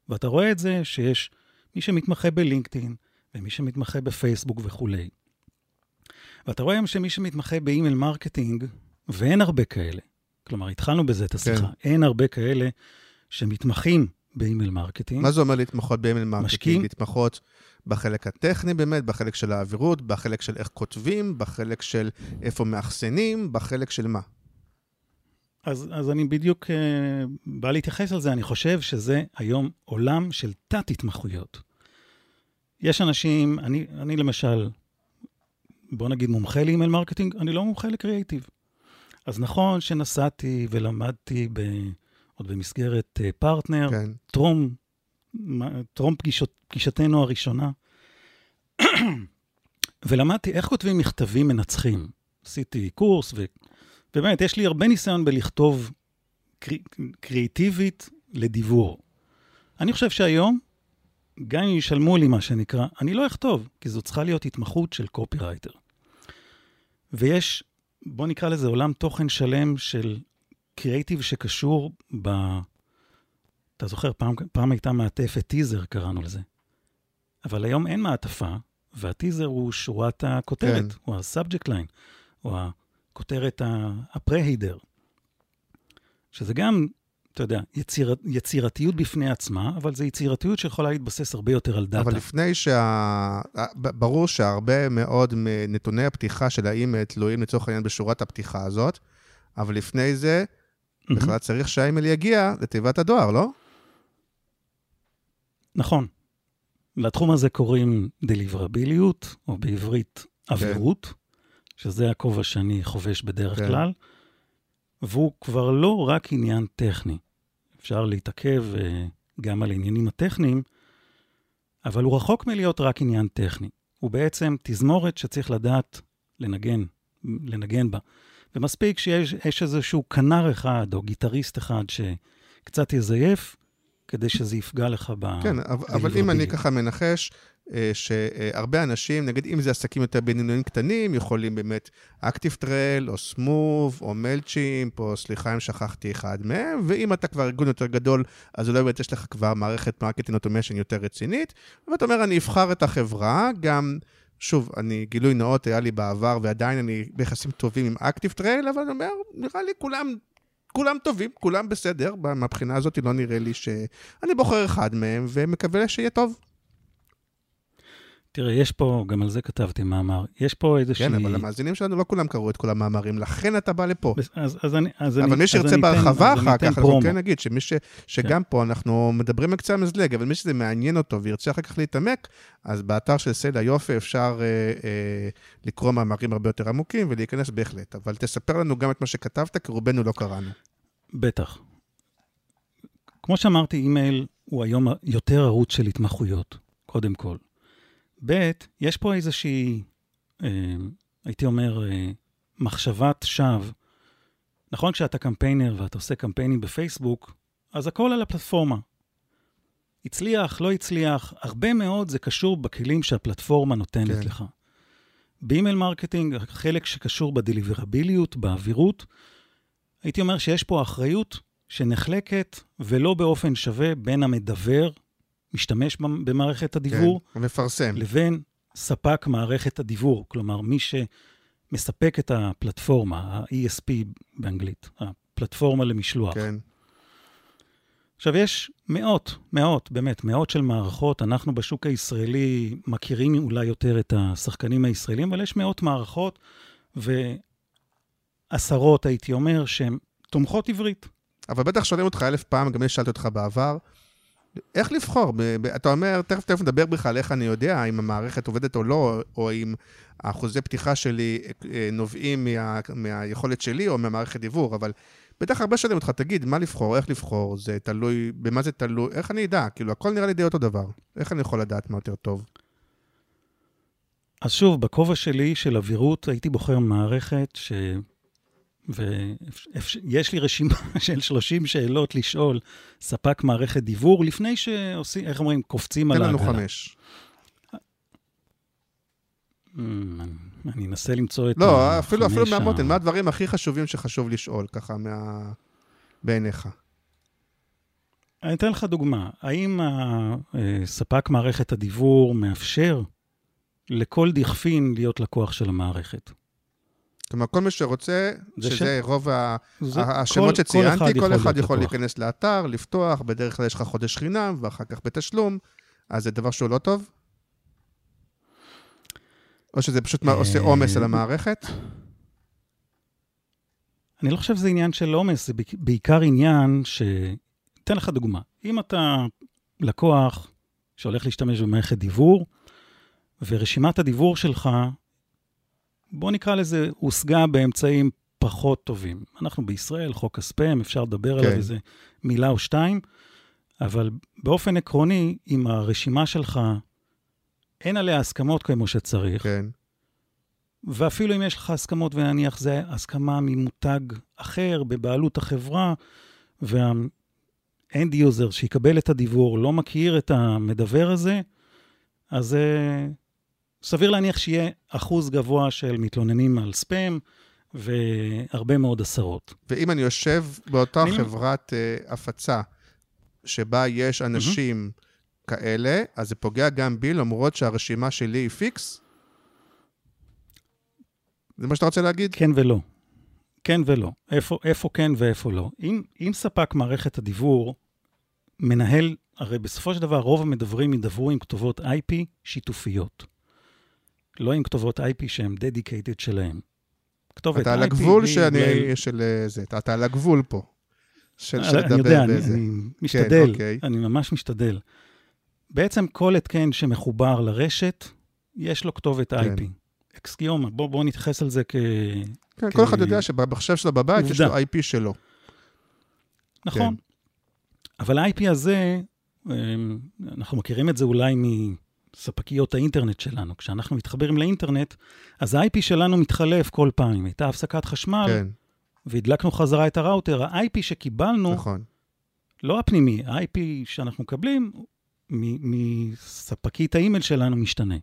ואתה 0.09 0.27
רואה 0.27 0.51
את 0.51 0.59
זה 0.59 0.85
שיש 0.85 1.31
מי 1.75 1.81
שמתמחה 1.81 2.31
בלינקדאין, 2.31 2.95
ומי 3.35 3.49
שמתמחה 3.49 4.01
בפייסבוק 4.01 4.61
וכולי. 4.63 5.09
ואתה 6.47 6.63
רואה 6.63 6.75
היום 6.75 6.87
שמי 6.87 7.09
שמתמחה 7.09 7.59
ב 7.59 7.65
email 7.65 7.93
marketing, 7.93 8.65
ואין 9.07 9.41
הרבה 9.41 9.65
כאלה, 9.65 10.01
כלומר, 10.47 10.67
התחלנו 10.67 11.05
בזה 11.05 11.25
את 11.25 11.35
השיחה, 11.35 11.67
כן. 11.67 11.89
אין 11.89 12.03
הרבה 12.03 12.27
כאלה 12.27 12.69
שמתמחים 13.29 14.07
ב 14.35 14.41
email 14.41 14.69
marketing. 14.69 15.21
מה 15.21 15.31
זה 15.31 15.41
אומר 15.41 15.55
להתמחות 15.55 16.01
ב 16.01 16.05
email 16.05 16.25
marketing? 16.25 16.45
משקיעים... 16.45 16.81
להתמחות 16.81 17.39
בחלק 17.87 18.27
הטכני 18.27 18.73
באמת, 18.73 19.05
בחלק 19.05 19.35
של 19.35 19.51
העבירות, 19.51 20.01
בחלק 20.01 20.41
של 20.41 20.57
איך 20.57 20.69
כותבים, 20.73 21.37
בחלק 21.37 21.81
של 21.81 22.09
איפה 22.41 22.65
מאחסנים, 22.65 23.53
בחלק 23.53 23.91
של 23.91 24.07
מה? 24.07 24.19
אז, 25.63 25.89
אז 25.91 26.09
אני 26.09 26.25
בדיוק 26.25 26.65
uh, 26.65 26.69
בא 27.45 27.71
להתייחס 27.71 28.11
על 28.11 28.21
זה. 28.21 28.33
אני 28.33 28.43
חושב 28.43 28.81
שזה 28.81 29.23
היום 29.37 29.69
עולם 29.85 30.31
של 30.31 30.53
תת-התמחויות. 30.67 31.61
יש 32.81 33.01
אנשים, 33.01 33.59
אני, 33.59 33.87
אני 33.97 34.15
למשל, 34.15 34.69
בוא 35.91 36.09
נגיד 36.09 36.29
מומחה 36.29 36.63
ל 36.63 36.68
email 36.68 36.89
marketing, 36.89 37.35
אני 37.35 37.51
לא 37.51 37.65
מומחה 37.65 37.87
לקריאייטיב. 37.87 38.47
אז 39.25 39.39
נכון 39.39 39.81
שנסעתי 39.81 40.67
ולמדתי 40.69 41.47
ב, 41.53 41.59
עוד 42.35 42.47
במסגרת 42.47 43.19
uh, 43.21 43.31
פרטנר, 43.39 43.89
כן. 43.89 44.11
טרום, 44.31 44.69
טרום 45.93 46.15
פגישות, 46.15 46.53
פגישתנו 46.67 47.21
הראשונה. 47.21 47.71
ולמדתי 50.05 50.51
איך 50.51 50.65
כותבים 50.65 50.97
מכתבים 50.97 51.47
מנצחים. 51.47 52.07
עשיתי 52.45 52.89
קורס, 52.89 53.33
ו... 54.15 54.19
ובאמת, 54.19 54.41
יש 54.41 54.55
לי 54.55 54.65
הרבה 54.65 54.87
ניסיון 54.87 55.25
בלכתוב 55.25 55.91
קר... 56.59 56.75
קריאייטיב 57.19 58.09
לדיוור. 58.33 58.97
אני 59.79 59.93
חושב 59.93 60.09
שהיום, 60.09 60.59
גם 61.47 61.63
אם 61.63 61.77
ישלמו 61.77 62.17
לי 62.17 62.27
מה 62.27 62.41
שנקרא, 62.41 62.87
אני 63.01 63.13
לא 63.13 63.27
אכתוב, 63.27 63.69
כי 63.81 63.89
זו 63.89 64.01
צריכה 64.01 64.23
להיות 64.23 64.45
התמחות 64.45 64.93
של 64.93 65.07
קופירייטר. 65.07 65.71
ויש, 67.13 67.63
בוא 68.05 68.27
נקרא 68.27 68.49
לזה 68.49 68.67
עולם 68.67 68.93
תוכן 68.93 69.29
שלם 69.29 69.77
של 69.77 70.19
קריאיטיב 70.75 71.21
שקשור 71.21 71.91
ב... 72.21 72.29
אתה 73.77 73.87
זוכר, 73.87 74.11
פעם, 74.13 74.35
פעם 74.51 74.71
הייתה 74.71 74.91
מעטפת 74.91 75.47
טיזר, 75.47 75.85
קראנו 75.85 76.21
לזה. 76.21 76.39
אבל 77.45 77.65
היום 77.65 77.87
אין 77.87 78.01
מעטפה, 78.01 78.55
והטיזר 78.93 79.45
הוא 79.45 79.71
שורת 79.71 80.23
הכותרת, 80.27 80.91
כן. 80.91 80.97
הוא 81.01 81.15
ה-subject 81.15 81.69
line, 81.69 81.87
הוא 82.41 82.57
הכותרת 83.11 83.61
ה 84.13 84.19
pre-header. 84.19 84.77
שזה 86.31 86.53
גם, 86.53 86.87
אתה 87.33 87.43
יודע, 87.43 87.61
יציר, 87.75 88.15
יצירתיות 88.25 88.95
בפני 88.95 89.29
עצמה, 89.29 89.77
אבל 89.77 89.95
זו 89.95 90.03
יצירתיות 90.03 90.59
שיכולה 90.59 90.91
להתבסס 90.91 91.35
הרבה 91.35 91.51
יותר 91.51 91.77
על 91.77 91.85
דאטה. 91.85 92.01
אבל 92.01 92.15
לפני 92.15 92.53
שה... 92.53 93.41
ברור 93.75 94.27
שהרבה 94.27 94.89
מאוד 94.89 95.33
מנתוני 95.35 96.05
הפתיחה 96.05 96.49
של 96.49 96.67
האימייל 96.67 97.03
תלויים 97.03 97.41
לצורך 97.41 97.67
העניין 97.67 97.83
בשורת 97.83 98.21
הפתיחה 98.21 98.63
הזאת, 98.65 98.99
אבל 99.57 99.75
לפני 99.75 100.15
זה. 100.15 100.45
בכלל 101.15 101.37
צריך 101.37 101.67
שהאימייל 101.67 102.05
יגיע 102.05 102.53
לתיבת 102.61 102.99
הדואר, 102.99 103.31
לא? 103.31 103.47
נכון. 105.75 106.07
לתחום 106.97 107.31
הזה 107.31 107.49
קוראים 107.49 108.09
דליברביליות, 108.23 109.35
או 109.47 109.57
בעברית 109.57 110.25
עבירות, 110.47 111.05
כן. 111.05 111.11
שזה 111.79 112.11
הכובע 112.11 112.43
שאני 112.43 112.83
חובש 112.83 113.21
בדרך 113.21 113.59
כן. 113.59 113.67
כלל, 113.67 113.91
והוא 115.01 115.31
כבר 115.41 115.71
לא 115.71 116.07
רק 116.09 116.33
עניין 116.33 116.65
טכני. 116.75 117.17
אפשר 117.79 118.05
להתעכב 118.05 118.65
uh, 118.75 118.79
גם 119.41 119.63
על 119.63 119.71
העניינים 119.71 120.07
הטכניים, 120.07 120.61
אבל 121.85 122.03
הוא 122.03 122.15
רחוק 122.15 122.47
מלהיות 122.47 122.81
רק 122.81 123.01
עניין 123.01 123.27
טכני. 123.33 123.69
הוא 123.99 124.11
בעצם 124.11 124.55
תזמורת 124.63 125.17
שצריך 125.17 125.51
לדעת 125.51 126.01
לנגן, 126.39 126.83
לנגן 127.23 127.91
בה. 127.91 127.99
ומספיק 128.55 128.99
שיש 128.99 129.61
איזשהו 129.63 130.09
כנר 130.09 130.51
אחד 130.51 130.93
או 130.93 131.01
גיטריסט 131.01 131.57
אחד 131.57 131.83
שקצת 131.89 132.93
יזייף, 132.93 133.55
כדי 134.07 134.29
שזה 134.29 134.57
יפגע 134.57 134.89
לך 134.89 135.13
ב... 135.19 135.41
כן, 135.43 135.59
אבל 135.93 136.17
אם 136.17 136.29
אני 136.29 136.47
ככה 136.47 136.69
מנחש, 136.69 137.31
שהרבה 137.93 138.83
אנשים, 138.83 139.25
נגיד 139.25 139.45
אם 139.45 139.61
זה 139.61 139.71
עסקים 139.71 140.01
יותר 140.01 140.21
בינוניים 140.21 140.63
קטנים, 140.63 141.13
יכולים 141.13 141.55
באמת 141.55 141.89
Active 142.21 142.57
Trail, 142.59 143.09
או 143.09 143.17
Smoove, 143.17 143.99
או 144.01 144.13
Mailchimp, 144.13 144.99
או 144.99 145.17
סליחה 145.17 145.53
אם 145.53 145.59
שכחתי 145.59 146.11
אחד 146.11 146.37
מהם, 146.43 146.79
ואם 146.87 147.13
אתה 147.13 147.27
כבר 147.27 147.43
ארגון 147.43 147.67
יותר 147.67 147.85
גדול, 147.85 148.23
אז 148.57 148.69
אולי 148.69 148.83
באמת 148.83 148.99
יש 148.99 149.13
לך 149.13 149.25
כבר 149.29 149.53
מערכת 149.53 150.03
marketing 150.03 150.35
automation 150.35 150.77
יותר 150.77 150.97
רצינית, 150.97 151.53
ואתה 151.91 152.05
אומר, 152.05 152.23
אני 152.23 152.37
אבחר 152.37 152.71
את 152.71 152.83
החברה, 152.83 153.49
גם... 153.59 153.97
שוב, 154.41 154.69
אני, 154.77 155.05
גילוי 155.09 155.33
נאות 155.33 155.67
היה 155.67 155.79
לי 155.79 155.91
בעבר, 155.91 156.37
ועדיין 156.41 156.79
אני 156.79 157.05
ביחסים 157.13 157.51
טובים 157.51 157.85
עם 157.85 157.95
Active 157.99 158.31
Trail, 158.31 158.67
אבל 158.67 158.81
אני 158.81 158.91
אומר, 158.91 159.09
נראה 159.33 159.63
לי 159.63 159.71
כולם 159.79 160.15
כולם 160.73 160.97
טובים, 161.03 161.29
כולם 161.33 161.69
בסדר, 161.69 162.15
מהבחינה 162.15 162.75
הזאת 162.75 162.97
לא 162.97 163.13
נראה 163.13 163.39
לי 163.39 163.53
ש... 163.53 163.69
אני 164.23 164.35
בוחר 164.35 164.65
אחד 164.65 164.95
מהם 164.95 165.25
ומקווה 165.29 165.87
שיהיה 165.87 166.09
טוב. 166.09 166.39
תראה, 168.31 168.53
יש 168.53 168.71
פה, 168.71 169.05
גם 169.07 169.21
על 169.21 169.29
זה 169.29 169.41
כתבתי 169.41 169.83
מאמר, 169.83 170.25
יש 170.39 170.53
פה 170.53 170.79
איזושהי... 170.79 171.07
כן, 171.07 171.15
אבל 171.15 171.35
המאזינים 171.35 171.75
שלנו 171.75 171.95
לא 171.95 172.05
כולם 172.07 172.27
קראו 172.27 172.49
את 172.49 172.57
כל 172.57 172.69
המאמרים, 172.69 173.19
לכן 173.19 173.57
אתה 173.57 173.73
בא 173.73 173.85
לפה. 173.85 174.15
אז, 174.35 174.57
אז 174.63 174.75
אני... 174.75 174.89
אז 174.99 175.19
אבל 175.19 175.27
אני, 175.27 175.35
מי 175.35 175.47
שירצה 175.47 175.77
בהרחבה 175.77 176.33
אחר 176.33 176.57
כך, 176.57 176.77
אנחנו 176.77 176.99
כן 177.03 177.15
נגיד 177.15 177.39
שמי 177.39 177.61
ש, 177.61 177.73
שגם 178.07 178.43
כן. 178.43 178.49
פה 178.49 178.63
אנחנו 178.63 179.11
מדברים 179.13 179.51
על 179.51 179.57
קצה 179.57 179.73
המזלג, 179.73 180.15
אבל 180.15 180.25
מי 180.25 180.35
שזה 180.35 180.53
מעניין 180.53 180.97
אותו 180.97 181.23
וירצה 181.23 181.51
אחר 181.51 181.61
כך 181.61 181.77
להתעמק, 181.77 182.27
אז 182.63 182.81
באתר 182.81 183.17
של 183.17 183.33
סלע 183.33 183.61
יופי 183.61 183.97
אפשר 183.97 184.37
אה, 184.41 184.45
אה, 184.83 185.29
לקרוא 185.65 185.91
מאמרים 185.91 186.33
הרבה 186.33 186.49
יותר 186.49 186.69
עמוקים 186.69 187.07
ולהיכנס 187.09 187.49
בהחלט. 187.49 187.95
אבל 187.95 188.15
תספר 188.15 188.57
לנו 188.57 188.77
גם 188.77 188.91
את 188.91 189.01
מה 189.01 189.07
שכתבת, 189.07 189.57
כי 189.57 189.71
רובנו 189.71 190.03
לא 190.03 190.11
קראנו. 190.11 190.49
בטח. 191.13 191.57
כמו 193.23 193.37
שאמרתי, 193.37 193.77
אימייל 193.77 194.25
הוא 194.45 194.63
היום 194.63 194.87
יותר 195.03 195.41
ערוץ 195.41 195.71
של 195.71 195.87
התמחויות, 195.87 196.57
קודם 196.85 197.13
כל. 197.13 197.37
ב', 198.25 198.51
יש 198.81 198.97
פה 198.97 199.13
איזושהי, 199.13 199.83
אה, 200.43 200.75
הייתי 201.25 201.45
אומר, 201.45 201.91
אה, 201.91 202.11
מחשבת 202.59 203.25
שווא. 203.27 203.71
נכון, 204.71 204.93
כשאתה 204.93 205.17
קמפיינר 205.17 205.75
ואתה 205.77 205.97
עושה 205.97 206.15
קמפיינים 206.15 206.61
בפייסבוק, 206.61 207.33
אז 207.73 207.87
הכל 207.87 208.11
על 208.13 208.21
הפלטפורמה. 208.21 208.77
הצליח, 210.05 210.61
לא 210.61 210.71
הצליח, 210.71 211.33
הרבה 211.41 211.73
מאוד 211.73 212.09
זה 212.09 212.19
קשור 212.19 212.57
בכלים 212.57 213.03
שהפלטפורמה 213.03 213.75
נותנת 213.75 214.21
כן. 214.21 214.27
לך. 214.27 214.43
ב 215.41 215.47
email 215.47 215.75
marketing, 215.75 216.35
החלק 216.35 216.85
שקשור 216.85 217.31
ב 217.31 217.38
deliverability, 217.38 218.37
בעבירות, 218.37 219.05
הייתי 220.03 220.21
אומר 220.21 220.37
שיש 220.37 220.63
פה 220.63 220.81
אחריות 220.81 221.39
שנחלקת 221.67 222.59
ולא 222.79 223.13
באופן 223.13 223.55
שווה 223.55 223.95
בין 223.95 224.23
המדבר, 224.23 224.89
משתמש 225.53 225.97
במערכת 225.99 226.75
הדיוור, 226.75 227.21
כן, 227.33 227.39
המפרסם, 227.39 227.95
לבין 227.97 228.41
ספק 228.75 229.27
מערכת 229.27 229.79
הדיוור, 229.79 230.25
כלומר, 230.27 230.61
מי 230.61 230.77
שמספק 230.79 232.19
את 232.19 232.31
הפלטפורמה, 232.31 233.17
ה-ESP 233.17 233.91
באנגלית, 234.37 234.89
הפלטפורמה 234.99 235.85
למשלוח. 235.85 236.33
כן. 236.33 236.55
עכשיו, 238.15 238.37
יש 238.37 238.71
מאות, 238.89 239.35
מאות, 239.53 239.91
באמת, 239.91 240.23
מאות 240.23 240.49
של 240.49 240.61
מערכות. 240.61 241.21
אנחנו 241.21 241.55
בשוק 241.55 241.85
הישראלי 241.85 242.75
מכירים 242.87 243.35
אולי 243.35 243.65
יותר 243.65 243.99
את 243.99 244.13
השחקנים 244.17 244.85
הישראלים, 244.85 245.29
אבל 245.29 245.41
יש 245.41 245.55
מאות 245.55 245.81
מערכות, 245.81 246.39
ועשרות, 248.51 249.05
הייתי 249.05 249.33
אומר, 249.33 249.65
שהן 249.65 249.97
תומכות 250.29 250.69
עברית. 250.69 251.07
אבל 251.49 251.63
בטח 251.63 251.83
שואלים 251.83 252.05
אותך 252.05 252.23
אלף 252.23 252.43
פעם, 252.43 252.71
גם 252.71 252.81
אני 252.81 252.89
שאלתי 252.89 253.09
אותך 253.09 253.27
בעבר, 253.33 253.77
איך 254.75 254.91
לבחור? 254.91 255.33
אתה 255.75 255.91
אומר, 255.91 256.21
תכף 256.21 256.45
תכף 256.45 256.61
נדבר 256.61 256.85
בכלל 256.85 257.17
איך 257.17 257.31
אני 257.31 257.45
יודע 257.45 257.83
אם 257.83 257.99
המערכת 257.99 258.47
עובדת 258.47 258.75
או 258.75 258.83
לא, 258.83 259.21
או 259.37 259.51
אם 259.51 259.73
האחוזי 260.23 260.61
פתיחה 260.61 260.95
שלי 260.95 261.41
אה, 261.73 261.89
נובעים 261.91 262.43
מה, 262.43 262.79
מהיכולת 262.95 263.61
שלי 263.61 263.87
או 263.87 263.97
מהמערכת 263.97 264.39
דיוור, 264.39 264.75
אבל 264.75 264.91
בטח 265.41 265.61
הרבה 265.61 265.77
שואלים 265.77 265.97
אותך, 265.97 266.09
תגיד, 266.09 266.45
מה 266.45 266.59
לבחור, 266.59 266.97
איך 266.97 267.09
לבחור, 267.09 267.57
זה 267.57 267.79
תלוי, 267.79 268.31
במה 268.35 268.61
זה 268.61 268.71
תלוי, 268.71 269.11
איך 269.11 269.31
אני 269.31 269.45
אדע? 269.45 269.69
כאילו, 269.69 269.91
הכל 269.91 270.11
נראה 270.13 270.27
לי 270.27 270.33
די 270.33 270.43
אותו 270.43 270.57
דבר. 270.57 270.85
איך 271.17 271.31
אני 271.31 271.41
יכול 271.41 271.61
לדעת 271.61 271.89
מה 271.89 271.97
יותר 271.97 272.15
טוב? 272.15 272.45
אז 274.41 274.51
שוב, 274.51 274.81
בכובע 274.81 275.15
שלי 275.15 275.55
של 275.55 275.77
אווירות, 275.77 276.27
הייתי 276.27 276.49
בוחר 276.49 276.79
מערכת 276.79 277.49
ש... 277.53 277.71
ויש 278.89 280.31
לי 280.31 280.39
רשימה 280.39 280.75
של 280.99 281.19
30 281.19 281.65
שאלות 281.65 282.15
לשאול 282.15 282.59
ספק 283.01 283.43
מערכת 283.43 283.83
דיוור, 283.83 284.25
לפני 284.25 284.57
שעושים, 284.57 285.25
איך 285.25 285.39
אומרים, 285.39 285.61
קופצים 285.61 286.11
על 286.11 286.21
העגלה. 286.21 286.37
תן 286.37 286.43
לנו 286.45 286.53
חמש. 286.53 286.97
Mm, 289.75 289.79
אני 290.75 290.85
אנסה 290.87 291.15
למצוא 291.15 291.51
את 291.51 291.57
החמש... 291.57 291.69
לא, 291.69 291.99
אפילו, 291.99 292.25
אפילו 292.25 292.45
מהמותן, 292.45 292.87
מה 292.87 292.95
הדברים 292.95 293.27
הכי 293.27 293.47
חשובים 293.47 293.87
שחשוב 293.87 294.29
לשאול, 294.29 294.67
ככה, 294.67 294.97
מה... 294.97 295.51
בעיניך? 296.23 296.67
אני 298.43 298.53
אתן 298.53 298.71
לך 298.71 298.83
דוגמה. 298.83 299.29
האם 299.41 299.79
ספק 300.85 301.29
מערכת 301.29 301.71
הדיוור 301.71 302.35
מאפשר 302.35 303.01
לכל 303.89 304.31
דכפין 304.31 304.93
להיות 304.95 305.19
לקוח 305.19 305.51
של 305.51 305.69
המערכת? 305.69 306.31
כלומר, 307.31 307.45
כל 307.47 307.61
מי 307.61 307.71
שרוצה, 307.71 308.31
שזה 308.61 308.75
ש... 308.75 308.81
רוב 309.01 309.29
ה... 309.29 309.55
זה... 309.81 310.01
השמות 310.01 310.55
כל, 310.55 310.63
שציינתי, 310.63 310.97
כל 310.99 311.03
אחד, 311.03 311.19
כל 311.19 311.33
אחד 311.33 311.57
יכול 311.57 311.77
להיכנס 311.77 312.17
לאתר, 312.17 312.65
לפתוח, 312.67 313.21
בדרך 313.21 313.57
כלל 313.57 313.65
יש 313.65 313.73
לך 313.73 313.81
חודש 313.81 314.17
חינם, 314.17 314.57
ואחר 314.61 314.83
כך 314.83 314.99
בתשלום, 315.05 315.57
אז 316.09 316.23
זה 316.23 316.31
דבר 316.31 316.51
שהוא 316.51 316.69
לא 316.69 316.77
טוב? 316.77 317.09
או 319.73 319.81
שזה 319.81 320.01
פשוט 320.01 320.23
עושה 320.27 320.59
עומס 320.59 320.97
על 320.97 321.03
המערכת? 321.03 321.65
אני 324.23 324.29
לא 324.29 324.37
חושב 324.37 324.55
שזה 324.55 324.67
עניין 324.67 324.93
של 324.93 325.13
עומס, 325.13 325.47
זה 325.47 325.53
בעיקר 325.73 326.21
עניין 326.21 326.81
ש... 326.85 327.01
אתן 327.83 327.95
לך 327.95 328.09
דוגמה. 328.09 328.39
אם 328.65 328.79
אתה 328.79 329.25
לקוח 329.79 330.51
שהולך 330.97 331.25
להשתמש 331.25 331.61
במערכת 331.61 331.97
דיוור, 331.97 332.45
ורשימת 333.41 333.99
הדיוור 333.99 334.35
שלך 334.35 334.69
בוא 336.11 336.31
נקרא 336.31 336.55
לזה, 336.55 336.89
הושגה 336.97 337.47
באמצעים 337.47 338.09
פחות 338.39 338.83
טובים. 338.83 339.23
אנחנו 339.41 339.65
בישראל, 339.65 340.13
חוק 340.13 340.37
הספאם, 340.37 340.81
אפשר 340.81 341.03
לדבר 341.03 341.33
כן. 341.33 341.39
עליו 341.39 341.51
איזה 341.51 341.77
מילה 342.23 342.49
או 342.49 342.59
שתיים, 342.59 343.01
אבל 343.81 344.09
באופן 344.43 344.77
עקרוני, 344.77 345.37
אם 345.47 345.67
הרשימה 345.67 346.25
שלך, 346.25 346.59
אין 347.81 347.97
עליה 347.97 348.19
הסכמות 348.19 348.63
כמו 348.63 348.87
שצריך, 348.87 349.43
כן. 349.43 349.65
ואפילו 350.83 351.35
אם 351.35 351.41
יש 351.41 351.55
לך 351.55 351.69
הסכמות, 351.69 352.15
ונניח 352.15 352.59
זה 352.59 352.81
הסכמה 352.87 353.41
ממותג 353.41 353.99
אחר 354.35 354.83
בבעלות 354.83 355.37
החברה, 355.37 355.93
וה-end 356.61 358.13
user 358.13 358.51
שיקבל 358.51 358.97
את 358.97 359.09
הדיוור 359.09 359.59
לא 359.59 359.73
מכיר 359.73 360.17
את 360.17 360.31
המדבר 360.31 361.11
הזה, 361.11 361.41
אז 362.31 362.53
uh, 362.53 363.13
סביר 363.83 364.09
להניח 364.09 364.37
שיהיה 364.37 364.69
אחוז 364.89 365.29
גבוה 365.29 365.71
של 365.71 365.97
מתלוננים 365.97 366.57
על 366.57 366.73
ספאם, 366.73 367.19
והרבה 367.73 368.77
מאוד 368.77 369.01
עשרות. 369.01 369.53
ואם 369.69 369.91
אני 369.91 370.01
יושב 370.01 370.45
באותה 370.71 371.03
אני... 371.03 371.11
חברת 371.11 371.73
uh, 371.73 372.13
הפצה, 372.13 372.61
שבה 373.45 373.87
יש 373.87 374.21
אנשים 374.21 374.91
mm-hmm. 374.91 375.55
כאלה, 375.55 376.03
אז 376.15 376.29
זה 376.29 376.35
פוגע 376.35 376.69
גם 376.69 376.99
בי, 376.99 377.13
למרות 377.13 377.55
שהרשימה 377.55 378.11
שלי 378.11 378.37
היא 378.37 378.49
פיקס? 378.49 379.01
זה 381.57 381.67
מה 381.67 381.75
שאתה 381.75 381.85
רוצה 381.85 382.01
להגיד? 382.01 382.35
כן 382.35 382.51
ולא. 382.55 382.79
כן 383.63 383.81
ולא. 383.85 384.11
איפה, 384.31 384.57
איפה 384.63 384.89
כן 384.93 385.11
ואיפה 385.17 385.51
לא. 385.51 385.69
אם, 385.83 386.01
אם 386.21 386.31
ספק 386.33 386.75
מערכת 386.75 387.17
הדיוור 387.17 387.75
מנהל, 388.59 389.15
הרי 389.37 389.59
בסופו 389.59 389.93
של 389.93 390.01
דבר 390.01 390.19
רוב 390.19 390.41
המדברים 390.41 390.93
ידברו 390.93 391.31
עם 391.31 391.39
כתובות 391.39 391.79
IP 391.79 392.15
שיתופיות. 392.43 393.25
לא 394.39 394.53
עם 394.53 394.63
כתובות 394.63 394.99
IP 394.99 395.27
שהן 395.27 395.55
dedicated 395.55 396.15
שלהם. 396.17 396.59
כתובת 397.35 397.61
אתה 397.61 397.69
IP... 397.69 397.73
אתה 397.73 397.73
על 397.73 397.83
הגבול 397.83 398.25
שאני. 398.25 398.95
של 398.95 399.21
אה, 399.21 399.47
זה, 399.47 399.63
אתה, 399.63 399.93
על 399.93 400.03
הגבול 400.03 400.43
פה. 400.47 400.61
של, 401.37 401.57
לדבר 401.57 401.97
יודע, 401.97 402.27
באיזה... 402.27 402.53
אני, 402.53 402.61
אני 402.61 402.79
משתדל, 403.01 403.45
כן, 403.45 403.51
אוקיי. 403.51 403.79
אני 403.83 403.97
ממש 403.97 404.31
משתדל. 404.31 404.79
בעצם 405.69 406.07
כל 406.07 406.35
התקן 406.35 406.71
שמחובר 406.71 407.39
לרשת, 407.39 408.05
יש 408.55 408.83
לו 408.83 408.93
כתובת 408.93 409.33
כן. 409.33 409.55
IP. 409.55 409.61
אקסקיומה, 410.17 410.69
בואו 410.69 410.89
בוא 410.89 411.03
נתייחס 411.03 411.41
על 411.41 411.49
זה 411.49 411.63
כ... 411.63 411.75
כן. 412.57 412.71
כל 412.71 412.83
אחד 412.83 412.99
יודע 412.99 413.21
שבמחשב 413.21 413.75
שלו 413.75 413.91
בבית. 413.91 414.25
יש 414.29 414.41
לו 414.41 414.57
IP 414.57 414.81
שלו. 414.81 415.13
נכון. 416.65 416.95
כן. 416.95 417.01
אבל 417.99 418.17
ה-IP 418.17 418.49
הזה, 418.49 419.01
אמ, 419.49 419.99
אנחנו 420.37 420.57
מכירים 420.57 420.89
את 420.89 420.97
זה 420.97 421.05
אולי 421.05 421.35
מספקיות 422.19 422.73
האינטרנט 422.73 423.19
שלנו. 423.19 423.57
כשאנחנו 423.57 423.95
מתחברים 423.95 424.37
לאינטרנט, 424.37 424.93
אז 425.39 425.53
ה-IP 425.53 425.81
שלנו 425.81 426.17
מתחלף 426.17 426.69
כל 426.69 426.89
פעם. 426.95 427.13
אם 427.13 427.25
הייתה 427.25 427.49
הפסקת 427.49 427.85
חשמל, 427.85 428.25
כן. 428.27 428.47
והדלקנו 429.05 429.51
חזרה 429.51 429.87
את 429.87 429.97
הראוטר, 429.97 430.43
ה-IP 430.43 430.81
שקיבלנו, 430.81 431.53
נכון. 431.53 431.83
לא 432.63 432.79
הפנימי, 432.79 433.23
ה-IP 433.25 433.59
שאנחנו 433.85 434.23
מקבלים, 434.23 434.71
מספקית 435.29 436.95
האימייל 436.95 437.23
שלנו 437.23 437.55
משתנה. 437.55 437.95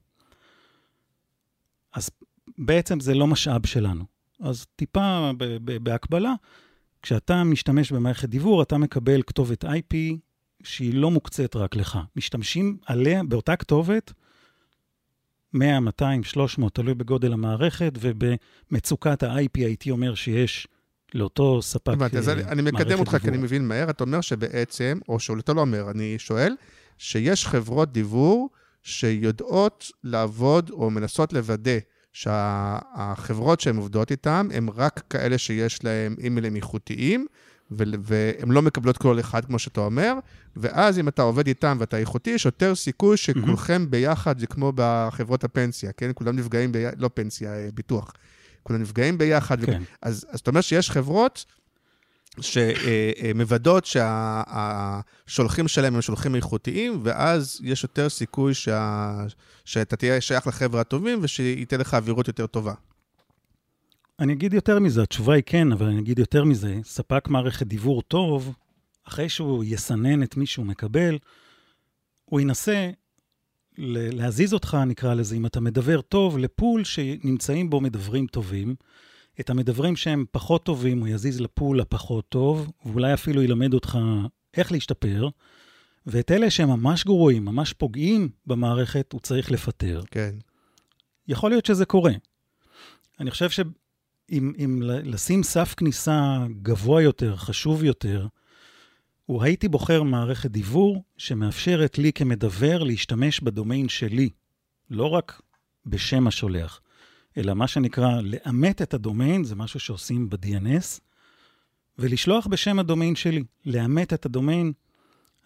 אז 1.93 2.11
בעצם 2.59 3.01
זה 3.01 3.15
לא 3.15 3.27
משאב 3.27 3.67
שלנו. 3.67 4.05
אז 4.41 4.67
טיפה 4.77 5.31
בהקבלה, 5.83 6.35
כשאתה 7.03 7.45
משתמש 7.45 7.93
במערכת 7.93 8.29
דיוור, 8.29 8.63
אתה 8.63 8.79
מקבל 8.79 9.23
כתובת 9.23 9.65
IP 9.65 9.95
שהיא 10.63 10.95
לא 10.95 11.11
מוקצית 11.11 11.57
רק 11.57 11.77
לך. 11.77 11.99
משתמשים 12.17 12.77
עליה, 12.87 13.23
באותה 13.23 13.57
כתובת, 13.57 14.13
100, 15.53 15.81
200, 15.81 16.25
300, 16.25 16.75
תלוי 16.75 16.95
בגודל 16.95 17.33
המערכת, 17.33 17.93
ובמצוקת 18.01 19.23
ה-IP 19.23 19.51
הייתי 19.55 19.91
אומר 19.91 20.15
שיש 20.15 20.69
לאותו 21.15 21.63
ספק 21.63 21.95
מערכת 21.99 22.15
דיוור. 22.15 22.33
אז 22.33 22.47
אני 22.49 22.63
מקדם 22.63 22.99
אותך, 22.99 23.17
כי 23.23 23.29
אני 23.29 23.37
מבין 23.37 23.69
מהר. 23.69 23.91
אתה 23.91 24.05
אומר 24.05 24.21
שבעצם, 24.21 24.99
או 25.09 25.21
שאתה 25.21 25.53
לא 25.53 25.61
אומר, 25.61 25.91
אני 25.91 26.15
שואל, 26.19 26.55
שיש 26.99 27.47
חברות 27.47 27.93
דיוור 27.93 28.49
שיודעות 28.83 29.91
לעבוד 30.05 30.71
או 30.71 30.91
מנסות 30.91 31.33
לוודא 31.33 31.79
שהחברות 32.13 33.61
שהן 33.61 33.77
עובדות 33.77 34.11
איתן 34.11 34.49
הן 34.55 34.69
רק 34.75 35.03
כאלה 35.11 35.39
שיש 35.39 35.85
להן 35.85 36.15
אימיילים 36.19 36.57
איכותיים, 36.57 37.27
והן 37.71 38.51
לא 38.51 38.63
מקבלות 38.63 38.97
כל 38.97 39.21
אחד, 39.21 39.45
כמו 39.45 39.59
שאתה 39.59 39.81
אומר, 39.81 40.15
ואז 40.57 40.99
אם 40.99 41.09
אתה 41.09 41.23
עובד 41.23 41.47
איתם 41.47 41.77
ואתה 41.81 41.99
איכותי, 41.99 42.31
יש 42.31 42.45
יותר 42.45 42.75
סיכוי 42.75 43.17
שכולכם 43.17 43.91
ביחד, 43.91 44.39
זה 44.39 44.47
כמו 44.47 44.73
בחברות 44.75 45.45
הפנסיה, 45.45 45.93
כן? 45.93 46.11
כולם 46.15 46.37
נפגעים, 46.37 46.73
ב... 46.73 46.77
לא 46.97 47.11
פנסיה, 47.15 47.55
אה, 47.55 47.69
ביטוח. 47.75 48.13
כולם 48.63 48.83
נפגעים 48.83 49.19
ביחד. 49.19 49.65
כן. 49.65 49.81
ו... 49.83 49.85
אז, 50.03 50.27
אז 50.31 50.41
אתה 50.41 50.51
אומר 50.51 50.61
שיש 50.61 50.91
חברות 50.91 51.45
שמוודאות 52.41 53.87
שהשולחים 53.87 55.69
שלהם 55.69 55.95
הם 55.95 56.03
שולחים 56.03 56.35
איכותיים, 56.35 57.01
ואז 57.03 57.61
יש 57.63 57.83
יותר 57.83 58.09
סיכוי 58.09 58.55
שה... 58.55 59.25
שאתה 59.65 59.97
תהיה 59.97 60.21
שייך 60.21 60.47
לחבר'ה 60.47 60.81
הטובים 60.81 61.19
ושייתן 61.23 61.81
לך 61.81 61.95
אווירות 61.95 62.29
יותר 62.29 62.47
טובה. 62.47 62.75
אני 64.21 64.33
אגיד 64.33 64.55
יותר 64.55 64.79
מזה, 64.79 65.03
התשובה 65.03 65.35
היא 65.35 65.43
כן, 65.47 65.73
אבל 65.73 65.87
אני 65.87 66.01
אגיד 66.01 66.19
יותר 66.19 66.45
מזה, 66.45 66.79
ספק 66.83 67.29
מערכת 67.29 67.67
דיוור 67.67 68.03
טוב, 68.03 68.55
אחרי 69.05 69.29
שהוא 69.29 69.65
יסנן 69.65 70.23
את 70.23 70.37
מי 70.37 70.47
שהוא 70.47 70.67
מקבל, 70.67 71.19
הוא 72.25 72.41
ינסה 72.41 72.91
להזיז 73.79 74.55
אותך, 74.55 74.77
נקרא 74.87 75.15
לזה, 75.15 75.37
אם 75.37 75.47
אתה 75.47 75.61
מדבר 75.61 76.01
טוב, 76.01 76.39
לפול 76.39 76.85
שנמצאים 76.85 77.71
בו 77.71 77.81
מדברים 77.81 78.27
טובים. 78.27 78.75
את 79.41 79.51
המדברים 79.51 79.97
שהם 79.97 80.25
פחות 80.31 80.65
טובים, 80.65 81.01
הוא 81.01 81.09
יזיז 81.09 81.41
לפול 81.41 81.81
הפחות 81.81 82.29
טוב, 82.29 82.73
ואולי 82.87 83.15
אפילו 83.15 83.43
ילמד 83.43 83.75
אותך 83.75 83.99
איך 84.57 84.73
להשתפר, 84.73 85.29
ואת 86.07 86.31
אלה 86.31 86.51
שהם 86.51 86.69
ממש 86.69 87.05
גרועים, 87.05 87.45
ממש 87.45 87.73
פוגעים 87.73 88.29
במערכת, 88.47 89.13
הוא 89.13 89.21
צריך 89.21 89.51
לפטר. 89.51 90.03
כן. 90.11 90.35
יכול 91.29 91.51
להיות 91.51 91.67
שזה 91.67 91.85
קורה. 91.85 92.13
אני 93.21 93.31
חושב 93.31 93.49
שאם 94.31 94.53
אם 94.65 94.83
לשים 94.83 95.43
סף 95.43 95.75
כניסה 95.77 96.39
גבוה 96.63 97.03
יותר, 97.03 97.37
חשוב 97.37 97.85
יותר, 97.85 98.27
הוא 99.27 99.43
הייתי 99.43 99.69
בוחר 99.69 100.03
מערכת 100.03 100.51
דיוור 100.51 101.03
שמאפשרת 101.17 101.99
לי 101.99 102.13
כמדבר 102.13 102.83
להשתמש 102.83 103.41
בדומיין 103.41 103.89
שלי, 103.89 104.29
לא 104.91 105.05
רק 105.05 105.41
בשם 105.87 106.27
השולח. 106.27 106.81
אלא 107.39 107.55
מה 107.55 107.67
שנקרא 107.67 108.21
לאמת 108.21 108.83
את 108.83 108.95
הדומיין, 108.95 109.45
זה 109.45 109.55
משהו 109.55 109.81
שעושים 109.81 110.31
ב-DNS, 110.31 111.01
ולשלוח 111.99 112.47
בשם 112.47 112.79
הדומיין 112.79 113.17
שלי. 113.17 113.45
לאמת 113.67 114.13
את 114.13 114.27
הדומיין, 114.27 114.73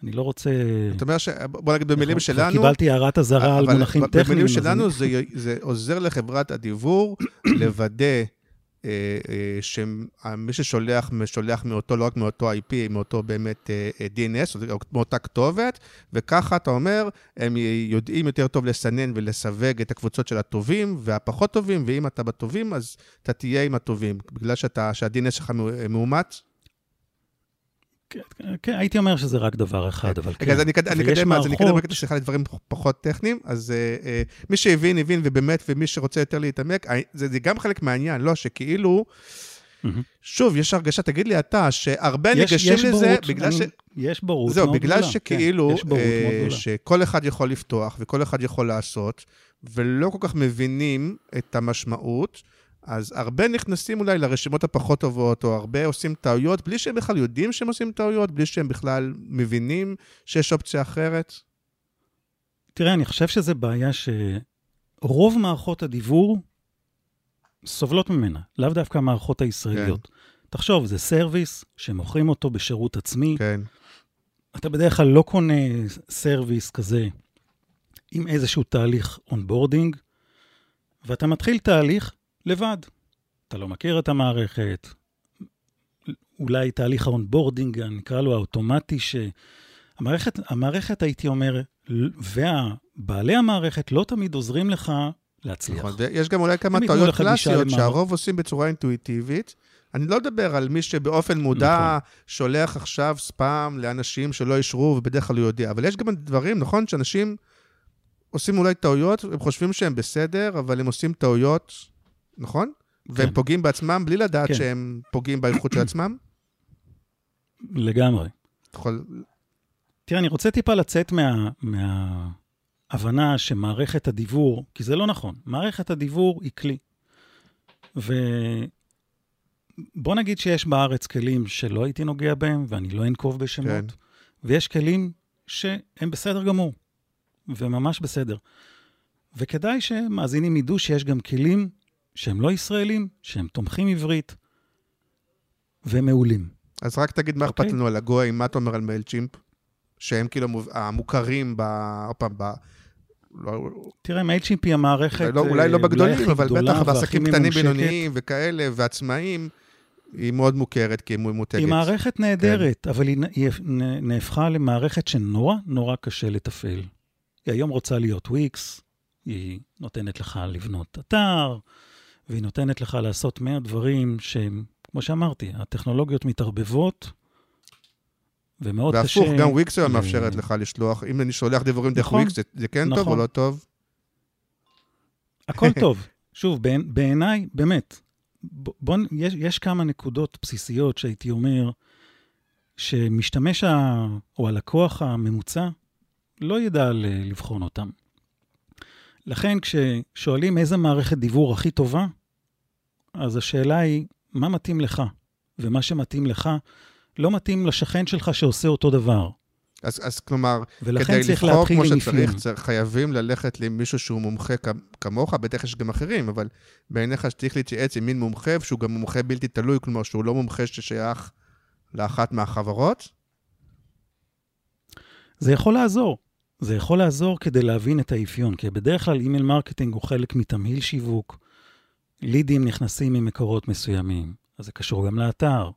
אני 0.03 0.11
לא 0.11 0.21
רוצה... 0.21 0.49
זאת 0.91 1.01
אומרת, 1.01 1.19
ש... 1.19 1.29
בוא 1.49 1.73
נגיד 1.73 1.87
במילים 1.87 2.17
נכון, 2.17 2.19
שלנו... 2.19 2.51
קיבלתי 2.51 2.89
הערת 2.89 3.17
אזהרה 3.17 3.57
על 3.57 3.65
מונחים 3.65 4.07
טכניים. 4.07 4.25
במילים 4.27 4.47
שלנו 4.47 4.83
אני... 4.83 4.91
זה, 4.91 5.21
זה 5.33 5.57
עוזר 5.61 5.99
לחברת 5.99 6.51
הדיוור 6.51 7.17
לוודא 7.45 8.23
שמי 9.61 10.53
ששולח, 10.53 11.11
שולח 11.25 11.65
מאותו, 11.65 11.97
לא 11.97 12.05
רק 12.05 12.17
מאותו 12.17 12.51
IP, 12.53 12.73
מאותו 12.89 13.23
באמת 13.23 13.69
אה, 13.69 14.07
DNS, 14.15 14.71
או 14.71 14.77
מאותה 14.91 15.19
כתובת, 15.19 15.79
וככה 16.13 16.55
אתה 16.55 16.71
אומר, 16.71 17.09
הם 17.37 17.57
יודעים 17.89 18.25
יותר 18.25 18.47
טוב 18.47 18.65
לסנן 18.65 19.11
ולסווג 19.15 19.81
את 19.81 19.91
הקבוצות 19.91 20.27
של 20.27 20.37
הטובים 20.37 20.95
והפחות 20.99 21.53
טובים, 21.53 21.83
ואם 21.87 22.07
אתה 22.07 22.23
בטובים, 22.23 22.73
אז 22.73 22.97
אתה 23.23 23.33
תהיה 23.33 23.63
עם 23.63 23.75
הטובים, 23.75 24.17
בגלל 24.31 24.55
שה-DNS 24.55 25.31
שלך 25.31 25.51
מאומת. 25.89 26.50
כן, 28.11 28.19
כן, 28.63 28.73
הייתי 28.73 28.97
אומר 28.97 29.15
שזה 29.15 29.37
רק 29.37 29.55
דבר 29.55 29.89
אחד, 29.89 30.17
אבל 30.17 30.33
כן. 30.39 30.51
אז 30.51 30.59
אני 30.59 30.71
אקדם, 30.71 31.31
אז 31.33 31.45
אני 31.45 31.55
אקדם 31.55 31.75
רק 31.75 31.85
את 31.85 31.91
השיחה 31.91 32.15
לדברים 32.15 32.43
פחות 32.67 33.01
טכניים. 33.01 33.39
אז 33.43 33.71
אה, 33.71 34.21
מי 34.49 34.57
שהבין, 34.57 34.97
הבין, 34.97 35.21
ובאמת, 35.23 35.63
ומי 35.69 35.87
שרוצה 35.87 36.19
יותר 36.19 36.39
להתעמק, 36.39 36.85
זה 37.13 37.39
גם 37.39 37.59
חלק 37.59 37.81
מהעניין, 37.81 38.21
לא, 38.21 38.35
שכאילו... 38.35 39.05
שוב, 40.21 40.57
יש 40.57 40.73
הרגשה, 40.73 41.01
תגיד 41.01 41.27
לי 41.27 41.39
אתה, 41.39 41.71
שהרבה 41.71 42.33
ניגשים 42.35 42.73
לזה, 42.73 43.15
בגלל 43.27 43.51
ש... 43.51 43.61
יש 43.97 44.23
בורות 44.23 44.55
מאוד 44.55 44.67
גדולה. 44.67 44.71
זהו, 44.71 44.73
בגלל 44.73 45.11
שכאילו, 45.11 45.75
אה, 45.91 46.45
שכל 46.49 47.03
אחד 47.03 47.25
יכול 47.25 47.51
לפתוח 47.51 47.97
וכל 47.99 48.23
אחד 48.23 48.43
יכול 48.43 48.67
לעשות, 48.67 49.25
ולא 49.63 50.09
כל 50.09 50.17
כך 50.21 50.35
מבינים 50.35 51.15
את 51.37 51.55
המשמעות. 51.55 52.41
אז 52.83 53.13
הרבה 53.15 53.47
נכנסים 53.47 53.99
אולי 53.99 54.17
לרשימות 54.17 54.63
הפחות 54.63 54.99
טובות, 54.99 55.43
או 55.43 55.55
הרבה 55.55 55.85
עושים 55.85 56.15
טעויות, 56.15 56.67
בלי 56.67 56.79
שהם 56.79 56.95
בכלל 56.95 57.17
יודעים 57.17 57.51
שהם 57.51 57.67
עושים 57.67 57.91
טעויות, 57.91 58.31
בלי 58.31 58.45
שהם 58.45 58.67
בכלל 58.67 59.13
מבינים 59.17 59.95
שיש 60.25 60.53
אופציה 60.53 60.81
אחרת? 60.81 61.33
תראה, 62.73 62.93
אני 62.93 63.05
חושב 63.05 63.27
שזו 63.27 63.55
בעיה 63.55 63.89
שרוב 63.93 65.37
מערכות 65.37 65.83
הדיוור 65.83 66.37
סובלות 67.65 68.09
ממנה, 68.09 68.39
לאו 68.57 68.69
דווקא 68.69 68.97
המערכות 68.97 69.41
הישראליות. 69.41 70.07
כן. 70.07 70.13
תחשוב, 70.49 70.85
זה 70.85 70.97
service 70.97 71.65
שמוכרים 71.77 72.29
אותו 72.29 72.49
בשירות 72.49 72.97
עצמי. 72.97 73.35
כן. 73.39 73.61
אתה 74.55 74.69
בדרך 74.69 74.97
כלל 74.97 75.07
לא 75.07 75.21
קונה 75.21 75.53
service 76.09 76.69
כזה 76.69 77.07
עם 78.11 78.27
איזשהו 78.27 78.63
תהליך 78.63 79.19
onboarding, 79.31 79.95
ואתה 81.05 81.27
מתחיל 81.27 81.59
תהליך 81.59 82.13
לבד. 82.45 82.77
אתה 83.47 83.57
לא 83.57 83.67
מכיר 83.67 83.99
את 83.99 84.09
המערכת, 84.09 84.87
אולי 86.39 86.71
תהליך 86.71 87.07
ה 87.07 87.13
onboarding, 87.13 87.79
נקרא 87.79 88.21
לו 88.21 88.33
האוטומטי, 88.33 88.97
שהמערכת, 88.99 90.39
המערכת, 90.47 91.03
הייתי 91.03 91.27
אומר, 91.27 91.61
ובעלי 91.89 93.35
המערכת 93.35 93.91
לא 93.91 94.05
תמיד 94.07 94.35
עוזרים 94.35 94.69
לך 94.69 94.91
להצליח. 95.45 95.79
נכון, 95.79 95.93
ויש 95.97 96.29
גם 96.29 96.41
אולי 96.41 96.57
כמה 96.57 96.79
טעויות 96.87 97.15
קלאסיות. 97.15 97.69
שהרוב 97.69 98.11
עושים 98.11 98.35
בצורה 98.35 98.67
אינטואיטיבית. 98.67 99.55
אני 99.93 100.07
לא 100.07 100.17
מדבר 100.17 100.55
על 100.55 100.69
מי 100.69 100.81
שבאופן 100.81 101.39
מודע 101.39 101.97
נכון. 101.97 102.09
שולח 102.27 102.77
עכשיו 102.77 103.15
ספאם 103.19 103.79
לאנשים 103.79 104.33
שלא 104.33 104.57
אישרו, 104.57 104.95
ובדרך 104.97 105.23
כלל 105.23 105.37
הוא 105.37 105.45
יודע. 105.45 105.71
אבל 105.71 105.85
יש 105.85 105.97
גם 105.97 106.15
דברים, 106.15 106.59
נכון, 106.59 106.87
שאנשים 106.87 107.35
עושים 108.29 108.57
אולי 108.57 108.75
טעויות, 108.75 109.23
הם 109.23 109.39
חושבים 109.39 109.73
שהם 109.73 109.95
בסדר, 109.95 110.59
אבל 110.59 110.79
הם 110.79 110.85
עושים 110.85 111.13
טעויות, 111.13 111.73
נכון? 112.41 112.71
והם 113.09 113.27
כן. 113.27 113.33
פוגעים 113.33 113.61
בעצמם 113.61 114.03
בלי 114.05 114.17
לדעת 114.17 114.47
כן. 114.47 114.53
שהם 114.53 115.01
פוגעים 115.11 115.41
באיכות 115.41 115.73
של 115.73 115.79
עצמם? 115.79 116.17
לגמרי. 117.69 118.29
יכול... 118.75 119.05
תראה, 120.05 120.19
אני 120.19 120.27
רוצה 120.27 120.51
טיפה 120.51 120.73
לצאת 120.73 121.11
מה, 121.11 121.49
מההבנה 121.61 123.37
שמערכת 123.37 124.07
הדיבור, 124.07 124.65
כי 124.73 124.83
זה 124.83 124.95
לא 124.95 125.07
נכון, 125.07 125.35
מערכת 125.45 125.89
הדיבור 125.89 126.39
היא 126.43 126.51
כלי. 126.57 126.77
ובוא 127.95 128.25
נגיד 130.15 130.37
שיש 130.37 130.65
בארץ 130.65 131.07
כלים 131.07 131.47
שלא 131.47 131.83
הייתי 131.83 132.03
נוגע 132.03 132.35
בהם, 132.35 132.65
ואני 132.67 132.89
לא 132.89 133.07
אנקוב 133.07 133.39
בשמות. 133.39 133.69
כן. 133.69 133.85
ויש 134.43 134.67
כלים 134.67 135.11
שהם 135.47 136.11
בסדר 136.11 136.43
גמור, 136.43 136.73
וממש 137.47 137.99
בסדר. 137.99 138.37
וכדאי 139.37 139.81
שמאזינים 139.81 140.57
ידעו 140.57 140.79
שיש 140.79 141.03
גם 141.03 141.19
כלים 141.19 141.69
שהם 142.15 142.41
לא 142.41 142.51
ישראלים, 142.51 143.07
שהם 143.21 143.47
תומכים 143.47 143.87
עברית, 143.87 144.35
והם 145.85 146.05
מעולים. 146.05 146.49
אז 146.81 146.97
רק 146.97 147.11
תגיד 147.11 147.37
מה 147.37 147.45
אכפת 147.45 147.59
אוקיי. 147.59 147.73
לנו 147.73 147.87
על 147.87 147.95
הגויים, 147.95 148.37
מה 148.37 148.45
אתה 148.45 148.57
אומר 148.57 148.75
על 148.75 148.81
Mailchimp? 148.81 149.29
שהם 150.01 150.27
כאילו 150.27 150.47
המוכרים 150.71 151.57
ב... 151.57 151.61
עוד 152.07 152.15
פעם, 152.15 152.31
ב... 152.37 152.43
לא, 153.35 153.69
תראה, 154.01 154.23
Mailchimp 154.23 154.65
היא 154.65 154.73
המערכת... 154.73 155.33
לא, 155.33 155.41
אולי 155.41 155.69
לא 155.69 155.77
אה, 155.77 155.83
בגדולים, 155.83 156.29
אבל 156.29 156.47
בטח 156.47 156.81
בעסקים 156.81 157.23
קטנים. 157.25 157.51
בינוניים 157.51 158.11
וכאלה, 158.15 158.69
ועצמאים, 158.73 159.49
היא 160.17 160.31
מאוד 160.31 160.55
מוכרת 160.55 161.01
כי 161.01 161.13
היא 161.13 161.19
מותגת. 161.19 161.59
היא 161.59 161.67
מערכת 161.67 162.19
נהדרת, 162.19 162.79
כן. 162.83 162.89
אבל 162.89 163.07
היא, 163.07 163.17
נהפכה 164.01 164.49
למערכת 164.49 165.07
שנורא 165.07 165.55
נורא 165.65 165.95
קשה 166.01 166.29
לתפעל. 166.29 166.81
היא 167.45 167.53
היום 167.53 167.69
רוצה 167.69 167.99
להיות 167.99 168.27
וויקס, 168.27 168.81
היא 169.25 169.59
נותנת 169.79 170.19
לך 170.19 170.39
לבנות 170.47 170.97
אתר, 170.99 171.57
והיא 172.31 172.43
נותנת 172.43 172.81
לך 172.81 172.97
לעשות 173.03 173.41
100 173.41 173.59
דברים 173.59 174.19
שהם, 174.19 174.63
כמו 174.91 175.01
שאמרתי, 175.01 175.51
הטכנולוגיות 175.55 176.25
מתערבבות, 176.25 177.11
ומאוד 178.61 178.95
קשה... 179.03 179.19
והפוך, 179.19 179.39
גם 179.39 179.49
וויקס 179.49 179.79
היום 179.79 179.91
מאפשרת 179.91 180.35
לך 180.35 180.53
לשלוח, 180.59 181.03
אם 181.03 181.21
אני 181.21 181.31
שולח 181.31 181.61
דיבורים 181.61 181.93
דרך 181.93 182.05
נכון, 182.05 182.19
וויקס, 182.21 182.35
זה- 182.35 182.41
זה 182.53 182.67
כן 182.67 182.89
טוב 182.89 182.97
או 182.97 183.01
נכון. 183.03 183.19
לא 183.19 183.27
טוב? 183.27 183.65
הכל 185.47 185.67
טוב. 185.81 186.07
שוב, 186.33 186.61
בעיני- 186.63 186.83
בעיניי, 186.83 187.47
באמת, 187.53 187.99
בוא, 188.43 188.97
יש, 189.11 189.33
יש 189.37 189.59
כמה 189.59 189.83
נקודות 189.83 190.37
בסיסיות 190.41 190.97
שהייתי 190.97 191.29
אומר, 191.31 191.71
שמשתמש 192.77 193.63
ה, 193.63 194.05
או 194.39 194.47
הלקוח 194.47 195.01
הממוצע 195.01 195.69
לא 196.41 196.61
ידע 196.61 196.91
לבחון 196.93 197.61
אותם. 197.61 197.89
לכן, 199.25 199.57
כששואלים 199.59 200.57
איזה 200.57 200.77
מערכת 200.77 201.17
דיוור 201.17 201.53
הכי 201.53 201.71
טובה, 201.71 202.05
אז 203.13 203.35
השאלה 203.35 203.79
היא, 203.79 204.05
מה 204.33 204.49
מתאים 204.49 204.81
לך? 204.81 205.01
ומה 205.59 205.81
שמתאים 205.81 206.25
לך 206.25 206.49
לא 207.19 207.31
מתאים 207.31 207.67
לשכן 207.67 208.07
שלך 208.07 208.33
שעושה 208.33 208.67
אותו 208.67 208.89
דבר. 208.89 209.29
אז, 209.83 209.99
אז 210.03 210.19
כלומר, 210.19 210.63
כדי 210.79 211.23
לבחור 211.29 211.65
כמו 211.67 211.85
שצריך. 211.85 212.35
צריך, 212.35 212.59
חייבים 212.59 213.13
ללכת 213.13 213.59
למישהו 213.59 213.99
שהוא 213.99 214.21
מומחה 214.21 214.53
כמוך, 215.01 215.33
בטח 215.33 215.63
יש 215.63 215.75
גם 215.75 215.89
אחרים, 215.89 216.29
אבל 216.29 216.47
בעיניך 216.89 217.31
שצריך 217.31 217.55
להתייעץ 217.55 217.97
עם 217.97 218.05
מין 218.05 218.19
מומחה, 218.19 218.59
שהוא 218.59 218.79
גם 218.79 218.91
מומחה 218.91 219.23
בלתי 219.23 219.47
תלוי, 219.47 219.77
כלומר 219.81 220.03
שהוא 220.03 220.25
לא 220.25 220.33
מומחה 220.33 220.67
ששייך 220.67 221.31
לאחת 221.93 222.31
מהחברות? 222.31 223.09
זה 225.39 225.51
יכול 225.51 225.73
לעזור. 225.73 226.17
זה 226.59 226.75
יכול 226.75 226.97
לעזור 226.97 227.39
כדי 227.39 227.61
להבין 227.61 227.99
את 227.99 228.11
האפיון, 228.11 228.55
כי 228.55 228.69
בדרך 228.69 229.05
כלל 229.05 229.19
email 229.19 229.43
marketing 229.43 229.93
הוא 229.93 230.01
חלק 230.01 230.35
מתמהיל 230.35 230.81
שיווק. 230.81 231.40
לידים 232.21 232.65
נכנסים 232.65 233.13
ממקורות 233.13 233.67
מסוימים, 233.67 234.33
אז 234.57 234.65
זה 234.65 234.71
קשור 234.71 235.07
גם 235.07 235.19
לאתר, 235.19 235.69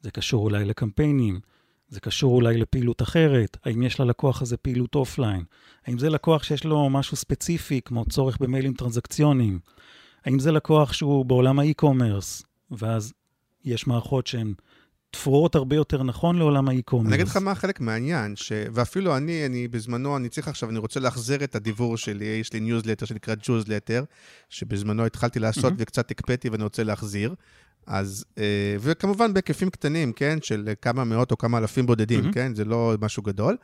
זה 0.00 0.10
קשור 0.10 0.44
אולי 0.44 0.64
לקמפיינים, 0.64 1.40
זה 1.88 2.00
קשור 2.00 2.34
אולי 2.34 2.56
לפעילות 2.56 3.02
אחרת, 3.02 3.56
האם 3.64 3.82
יש 3.82 4.00
ללקוח 4.00 4.42
הזה 4.42 4.56
פעילות 4.56 4.94
offline, 4.94 5.44
האם 5.86 5.98
זה 5.98 6.10
לקוח 6.10 6.42
שיש 6.42 6.64
לו 6.64 6.90
משהו 6.90 7.16
ספציפי, 7.16 7.80
כמו 7.84 8.04
צורך 8.04 8.38
במיילים 8.38 8.74
טרנזקציוניים, 8.74 9.58
האם 10.24 10.38
זה 10.38 10.52
לקוח 10.52 10.92
שהוא 10.92 11.24
בעולם 11.26 11.58
ה 11.58 11.65
e-commerce, 11.65 12.42
ואז 12.70 13.12
יש 13.64 13.86
מערכות 13.86 14.26
שהן 14.26 14.54
תפורות 15.16 15.54
הרבה 15.54 15.76
יותר 15.76 16.02
נכון 16.02 16.38
לעולם 16.38 16.68
ה 16.68 16.71
e-commerce. 16.71 17.06
אני 17.06 17.14
אגיד 17.14 17.26
לך 17.26 17.36
מה 17.36 17.54
חלק 17.54 17.80
מהעניין, 17.80 18.36
ש... 18.36 18.52
ואפילו 18.72 19.16
אני, 19.16 19.46
אני 19.46 19.68
בזמנו, 19.68 20.16
אני 20.16 20.28
צריך 20.28 20.48
עכשיו, 20.48 20.70
אני 20.70 20.78
רוצה 20.78 21.00
להחזיר 21.00 21.44
את 21.44 21.54
הדיוור 21.54 21.96
שלי, 21.96 22.24
יש 22.24 22.52
לי 22.52 22.60
ניוזלטר 22.60 23.06
שנקרא 23.06 23.34
ג'וזלטר, 23.42 24.04
שבזמנו 24.50 25.06
התחלתי 25.06 25.38
לעשות 25.38 25.64
מהמם. 25.64 25.76
וקצת 25.78 26.10
הקפאתי 26.10 26.48
ואני 26.48 26.62
רוצה 26.62 26.84
להחזיר. 26.84 27.34
אז, 27.86 28.24
אה, 28.38 28.76
וכמובן 28.80 29.34
בהיקפים 29.34 29.70
קטנים, 29.70 30.12
כן, 30.12 30.38
של 30.42 30.68
כמה 30.82 31.04
מאות 31.04 31.30
או 31.30 31.38
כמה 31.38 31.58
אלפים 31.58 31.86
בודדים, 31.86 32.20
מהמם. 32.20 32.32
כן, 32.32 32.54
זה 32.54 32.64
לא 32.64 32.94
משהו 33.00 33.22
גדול. 33.22 33.56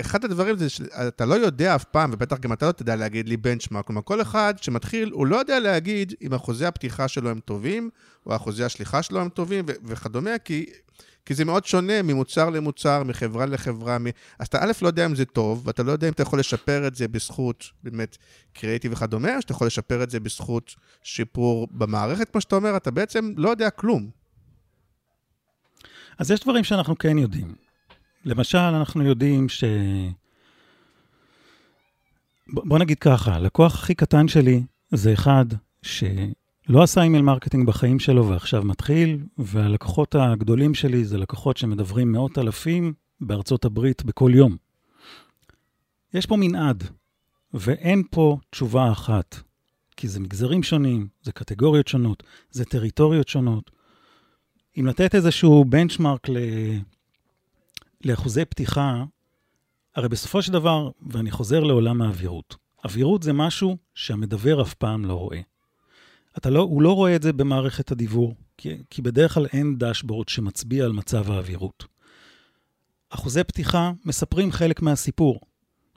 אחד 0.00 0.24
הדברים 0.24 0.56
זה 0.56 0.68
שאתה 0.68 1.24
לא 1.26 1.34
יודע 1.34 1.74
אף 1.74 1.84
פעם, 1.84 2.10
ובטח 2.12 2.38
גם 2.38 2.52
אתה 2.52 2.66
לא 2.66 2.72
תדע 2.72 2.96
להגיד 2.96 3.28
לי 3.28 3.36
benchmark, 3.36 3.86
כלומר 3.86 4.02
כל 4.02 4.22
אחד 4.22 4.54
שמתחיל, 4.60 5.10
הוא 5.12 5.26
לא 5.26 5.36
יודע 5.36 5.60
להגיד 5.60 6.14
אם 6.22 6.34
אחוזי 6.34 6.66
הפתיחה 6.66 7.08
שלו 7.08 7.30
הם 7.30 7.40
טובים, 7.40 7.90
או 8.26 8.36
אחוזי 8.36 8.64
השליחה 8.64 9.02
שלו 9.02 9.20
הם 9.20 9.28
טובים, 9.28 9.64
ו- 9.68 9.72
וכדומה, 9.84 10.38
כי, 10.38 10.66
כי 11.26 11.34
זה 11.34 11.44
מאוד 11.44 11.64
שונה 11.64 12.02
ממוצר 12.02 12.50
למוצר, 12.50 13.02
מחברה 13.02 13.46
לחברה, 13.46 13.98
מ... 13.98 14.06
אז 14.38 14.46
אתה 14.46 14.58
א', 14.64 14.72
לא 14.82 14.86
יודע 14.86 15.06
אם 15.06 15.14
זה 15.14 15.24
טוב, 15.24 15.62
ואתה 15.66 15.82
לא 15.82 15.92
יודע 15.92 16.08
אם 16.08 16.12
אתה 16.12 16.22
יכול 16.22 16.38
לשפר 16.38 16.86
את 16.86 16.94
זה 16.94 17.08
בזכות 17.08 17.64
באמת 17.82 18.16
קריאיטיב 18.52 18.92
וכדומה, 18.92 19.36
או 19.36 19.42
שאתה 19.42 19.52
יכול 19.52 19.66
לשפר 19.66 20.02
את 20.02 20.10
זה 20.10 20.20
בזכות 20.20 20.74
שיפור 21.02 21.68
במערכת, 21.70 22.30
כמו 22.30 22.40
שאתה 22.40 22.56
אומר, 22.56 22.76
אתה 22.76 22.90
בעצם 22.90 23.32
לא 23.36 23.50
יודע 23.50 23.70
כלום. 23.70 24.10
אז 26.18 26.30
יש 26.30 26.40
דברים 26.40 26.64
שאנחנו 26.64 26.98
כן 26.98 27.18
יודעים. 27.18 27.67
למשל, 28.24 28.58
אנחנו 28.58 29.04
יודעים 29.04 29.48
ש... 29.48 29.64
בוא 32.46 32.78
נגיד 32.78 32.98
ככה, 32.98 33.34
הלקוח 33.34 33.74
הכי 33.74 33.94
קטן 33.94 34.28
שלי 34.28 34.62
זה 34.90 35.12
אחד 35.12 35.44
שלא 35.82 36.82
עשה 36.82 37.02
email 37.02 37.22
marketing 37.22 37.66
בחיים 37.66 37.98
שלו 37.98 38.28
ועכשיו 38.28 38.62
מתחיל, 38.64 39.18
והלקוחות 39.38 40.14
הגדולים 40.14 40.74
שלי 40.74 41.04
זה 41.04 41.18
לקוחות 41.18 41.56
שמדוורים 41.56 42.12
מאות 42.12 42.38
אלפים 42.38 42.92
בארצות 43.20 43.64
הברית 43.64 44.04
בכל 44.04 44.30
יום. 44.34 44.56
יש 46.14 46.26
פה 46.26 46.36
מנעד, 46.36 46.84
ואין 47.54 48.02
פה 48.10 48.38
תשובה 48.50 48.92
אחת, 48.92 49.36
כי 49.96 50.08
זה 50.08 50.20
מגזרים 50.20 50.62
שונים, 50.62 51.08
זה 51.22 51.32
קטגוריות 51.32 51.88
שונות, 51.88 52.22
זה 52.50 52.64
טריטוריות 52.64 53.28
שונות. 53.28 53.70
אם 54.80 54.86
לתת 54.86 55.14
איזשהו 55.14 55.64
benchmark. 55.64 56.26
לאחוזי 58.04 58.44
פתיחה, 58.44 59.04
הרי 59.96 60.08
בסופו 60.08 60.42
של 60.42 60.52
דבר, 60.52 60.90
ואני 61.10 61.30
חוזר 61.30 61.60
לעולם 61.60 62.02
האווירות, 62.02 62.56
אווירות 62.84 63.22
זה 63.22 63.32
משהו 63.32 63.76
שהמדבר 63.94 64.62
אף 64.62 64.74
פעם 64.74 65.04
לא 65.04 65.14
רואה. 65.14 65.40
אתה 66.38 66.50
לא, 66.50 66.60
הוא 66.60 66.82
לא 66.82 66.92
רואה 66.92 67.16
את 67.16 67.22
זה 67.22 67.32
במערכת 67.32 67.92
הדיבור, 67.92 68.34
כי, 68.56 68.82
כי 68.90 69.02
בדרך 69.02 69.34
כלל 69.34 69.46
אין 69.52 69.78
דשבורד 69.78 70.28
שמצביע 70.28 70.84
על 70.84 70.92
מצב 70.92 71.30
האווירות. 71.30 71.84
אחוזי 73.10 73.44
פתיחה 73.44 73.92
מספרים 74.04 74.52
חלק 74.52 74.82
מהסיפור, 74.82 75.40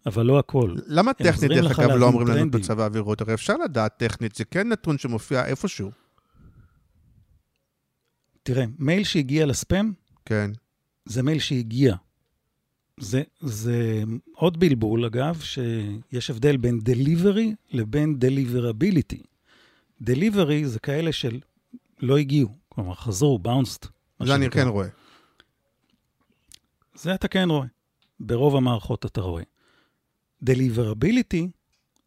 אבל 0.06 0.26
לא 0.26 0.40
הכל. 0.40 0.76
למה 0.88 1.14
טכנית, 1.14 1.52
דרך 1.52 1.80
אגב, 1.80 1.90
לא 1.90 2.06
אומרים 2.06 2.28
לנו 2.28 2.50
את. 2.50 2.56
מצב 2.56 2.80
האווירות? 2.80 3.22
הרי 3.22 3.34
אפשר 3.34 3.58
לדעת 3.58 3.98
טכנית, 3.98 4.36
זה 4.36 4.46
כן 4.46 4.70
נתון 4.70 4.98
שמופיע 4.98 5.46
איפשהו. 5.46 5.92
תראה, 8.44 8.66
מייל 8.80 9.04
שהגיע 9.04 9.46
לספאם, 9.46 9.92
כן. 10.26 10.52
זה 11.06 11.24
מייל 11.24 11.40
שהגיע. 11.40 11.96
זה, 13.00 13.24
זה 13.40 14.04
עוד 14.34 14.60
בלבול, 14.60 15.06
אגב, 15.06 15.42
שיש 15.42 16.30
הבדל 16.30 16.58
בין 16.58 16.80
delivery 16.86 17.56
לבין 17.72 18.20
deliverability. 18.22 19.24
delivery 20.04 20.66
זה 20.66 20.80
כאלה 20.80 21.12
של 21.12 21.40
לא 22.00 22.18
הגיעו, 22.18 22.50
כלומר 22.70 22.96
חזרו, 22.96 23.40
bounced. 23.44 23.88
מה 24.20 24.26
זה 24.26 24.36
אני. 24.36 24.50
כן 24.50 24.68
רואה. 24.68 24.88
זה 26.96 27.16
אתה 27.16 27.28
כן 27.28 27.50
רואה. 27.50 27.68
ברוב 28.20 28.56
המערכות 28.56 29.06
אתה 29.06 29.22
רואה. 29.22 29.44
deliverability, 30.46 31.48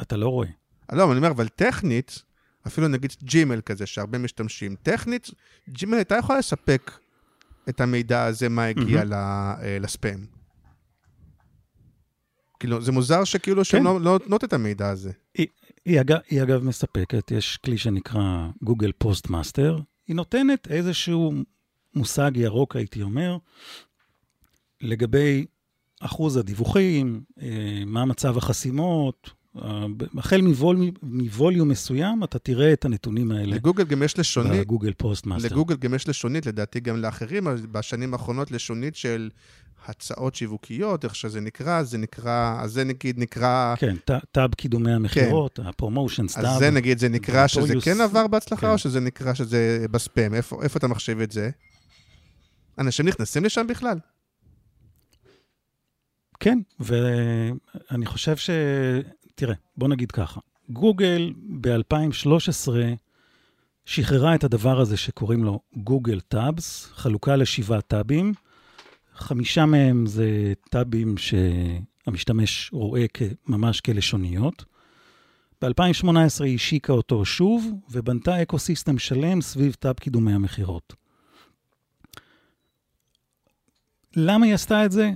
אתה 0.03 0.17
לא 0.17 0.29
רואה. 0.29 0.49
לא, 0.93 1.11
אני 1.11 1.17
אומר, 1.17 1.31
אבל 1.31 1.49
טכנית, 1.49 2.23
אפילו 2.67 2.89
נגיד 2.89 3.13
ג'ימל 3.23 3.61
כזה, 3.61 3.87
שהרבה 3.87 4.19
משתמשים, 4.19 4.77
טכנית, 4.83 5.31
ג'ימל 5.69 5.95
הייתה 5.95 6.17
יכולה 6.17 6.39
לספק 6.39 6.91
את 7.69 7.81
המידע 7.81 8.25
הזה, 8.25 8.49
מה 8.49 8.65
הגיע 8.65 9.03
אה, 9.13 9.79
לספאם. 9.81 10.27
כאילו, 12.61 12.81
זה 12.81 12.93
מוזר 12.93 13.25
שכאילו 13.25 13.65
שהן 13.65 13.81
כן. 13.81 13.85
לא 13.85 14.01
לא 14.01 14.13
נותנות 14.13 14.45
את 14.45 14.53
המידע 14.53 14.89
הזה. 14.89 15.13
היא, 15.85 16.01
אגב, 16.01 16.19
היא 16.31 16.43
אגב 16.43 16.65
מספקת, 16.65 17.31
יש 17.31 17.57
כלי 17.57 17.79
שנקרא 17.79 18.49
Google 18.63 18.93
Postmaster, 18.99 19.79
היא 20.07 20.17
נותנת 20.17 20.69
איזשהו 20.71 21.33
מושג 21.95 22.31
ירוק, 22.35 22.77
הייתי 22.77 23.03
אומר, 23.03 23.37
לגבי 24.81 25.47
אחוז 26.01 26.37
הדיווחים, 26.37 27.25
אה, 27.43 27.83
מה 27.87 28.05
מצב 28.05 28.39
החסימות, 28.39 29.31
החל 30.19 30.41
מ 30.41 30.48
vol, 30.48 30.77
מ 31.03 31.12
volume 31.12 31.69
מסוים, 31.69 32.25
אתה 32.25 32.39
תראה 32.39 32.73
את 32.73 32.85
הנתונים 32.85 33.31
האלה. 33.31 33.57
לגוגל 33.57 33.85
גם 33.85 34.03
יש 34.03 34.19
לשונית, 34.19 34.61
בגוגל 34.61 34.93
פוסט 34.93 35.27
מאסטר. 35.27 35.49
לגוגל 35.49 35.77
גם 35.77 35.95
יש 35.95 36.09
לשונית, 36.09 36.47
לדעתי 36.47 36.81
גם 36.81 36.97
לאחרים, 36.97 37.47
בשנים 37.73 38.13
האחרונות 38.15 38.51
לשונית 38.51 38.97
של 38.97 39.31
הצעות 39.87 40.35
שיווקיות, 40.35 41.05
איך 41.05 41.15
שזה 41.15 41.41
נקרא, 41.41 41.83
זה 41.83 41.99
נקרא, 41.99 42.59
אז 42.63 42.73
זה 42.73 42.85
נגיד 42.85 43.19
נקרא... 43.19 43.75
כן, 43.79 43.97
tab 44.33 44.55
קידומי 44.55 44.93
המכירות, 44.93 45.59
ה 45.65 45.71
promotions 45.71 46.35
tab. 46.35 46.45
אז 46.45 46.59
זה 46.59 46.71
נגיד, 46.71 46.99
זה 46.99 47.09
נקרא 47.09 47.47
שזה 47.47 47.75
Notorious- 47.75 47.85
כן 47.85 48.01
עבר 48.01 48.27
בהצלחה, 48.27 48.67
כן. 48.67 48.73
או 48.73 48.79
שזה 48.79 49.01
נקרא 49.01 49.35
שזה 49.35 49.87
בספאם? 49.91 50.35
איפה, 50.35 50.63
איפה 50.63 50.79
אתה 50.79 50.89
מחשיב 50.89 51.21
את 51.21 51.33
זה? 51.33 51.51
אנשים 52.79 53.09
נכנסים 53.09 53.45
לשם 53.45 53.67
בכלל? 53.67 53.99
כן, 56.41 56.59
ואני 56.81 58.07
חושב 58.07 58.37
ש... 58.37 58.51
תראה, 59.35 59.55
בוא 59.77 59.89
נגיד 59.89 60.13
ככה, 60.13 60.41
גוגל 60.71 61.33
ב-2013 61.61 62.69
שחררה 63.85 64.35
את 64.35 64.45
הדבר 64.45 64.81
הזה 64.81 64.97
שקוראים 64.97 65.45
לו 65.45 65.61
Google 65.77 66.21
Tabs, 66.21 66.87
חלוקה 66.93 67.37
לשבעה 67.37 67.81
טאבים. 67.81 68.33
חמישה 69.15 69.67
מהם 69.67 70.07
זה 70.07 70.53
טאבים 70.71 71.15
שהמשתמש 71.17 72.71
רואה 72.73 73.05
ממש 73.47 73.81
כלשוניות. 73.81 74.65
ב-2018 75.63 76.45
היא 76.45 76.55
השיקה 76.55 76.93
אותו 76.93 77.25
שוב, 77.25 77.73
ובנתה 77.91 78.43
ecosystem 78.43 78.99
שלם 78.99 79.41
סביב 79.41 79.75
tab 79.75 79.95
קידומי 79.95 80.33
המכירות. 80.33 80.95
למה 84.17 84.47
היא 84.47 84.55
עשתה 84.55 84.85
את 84.85 84.93
זה? 84.93 85.11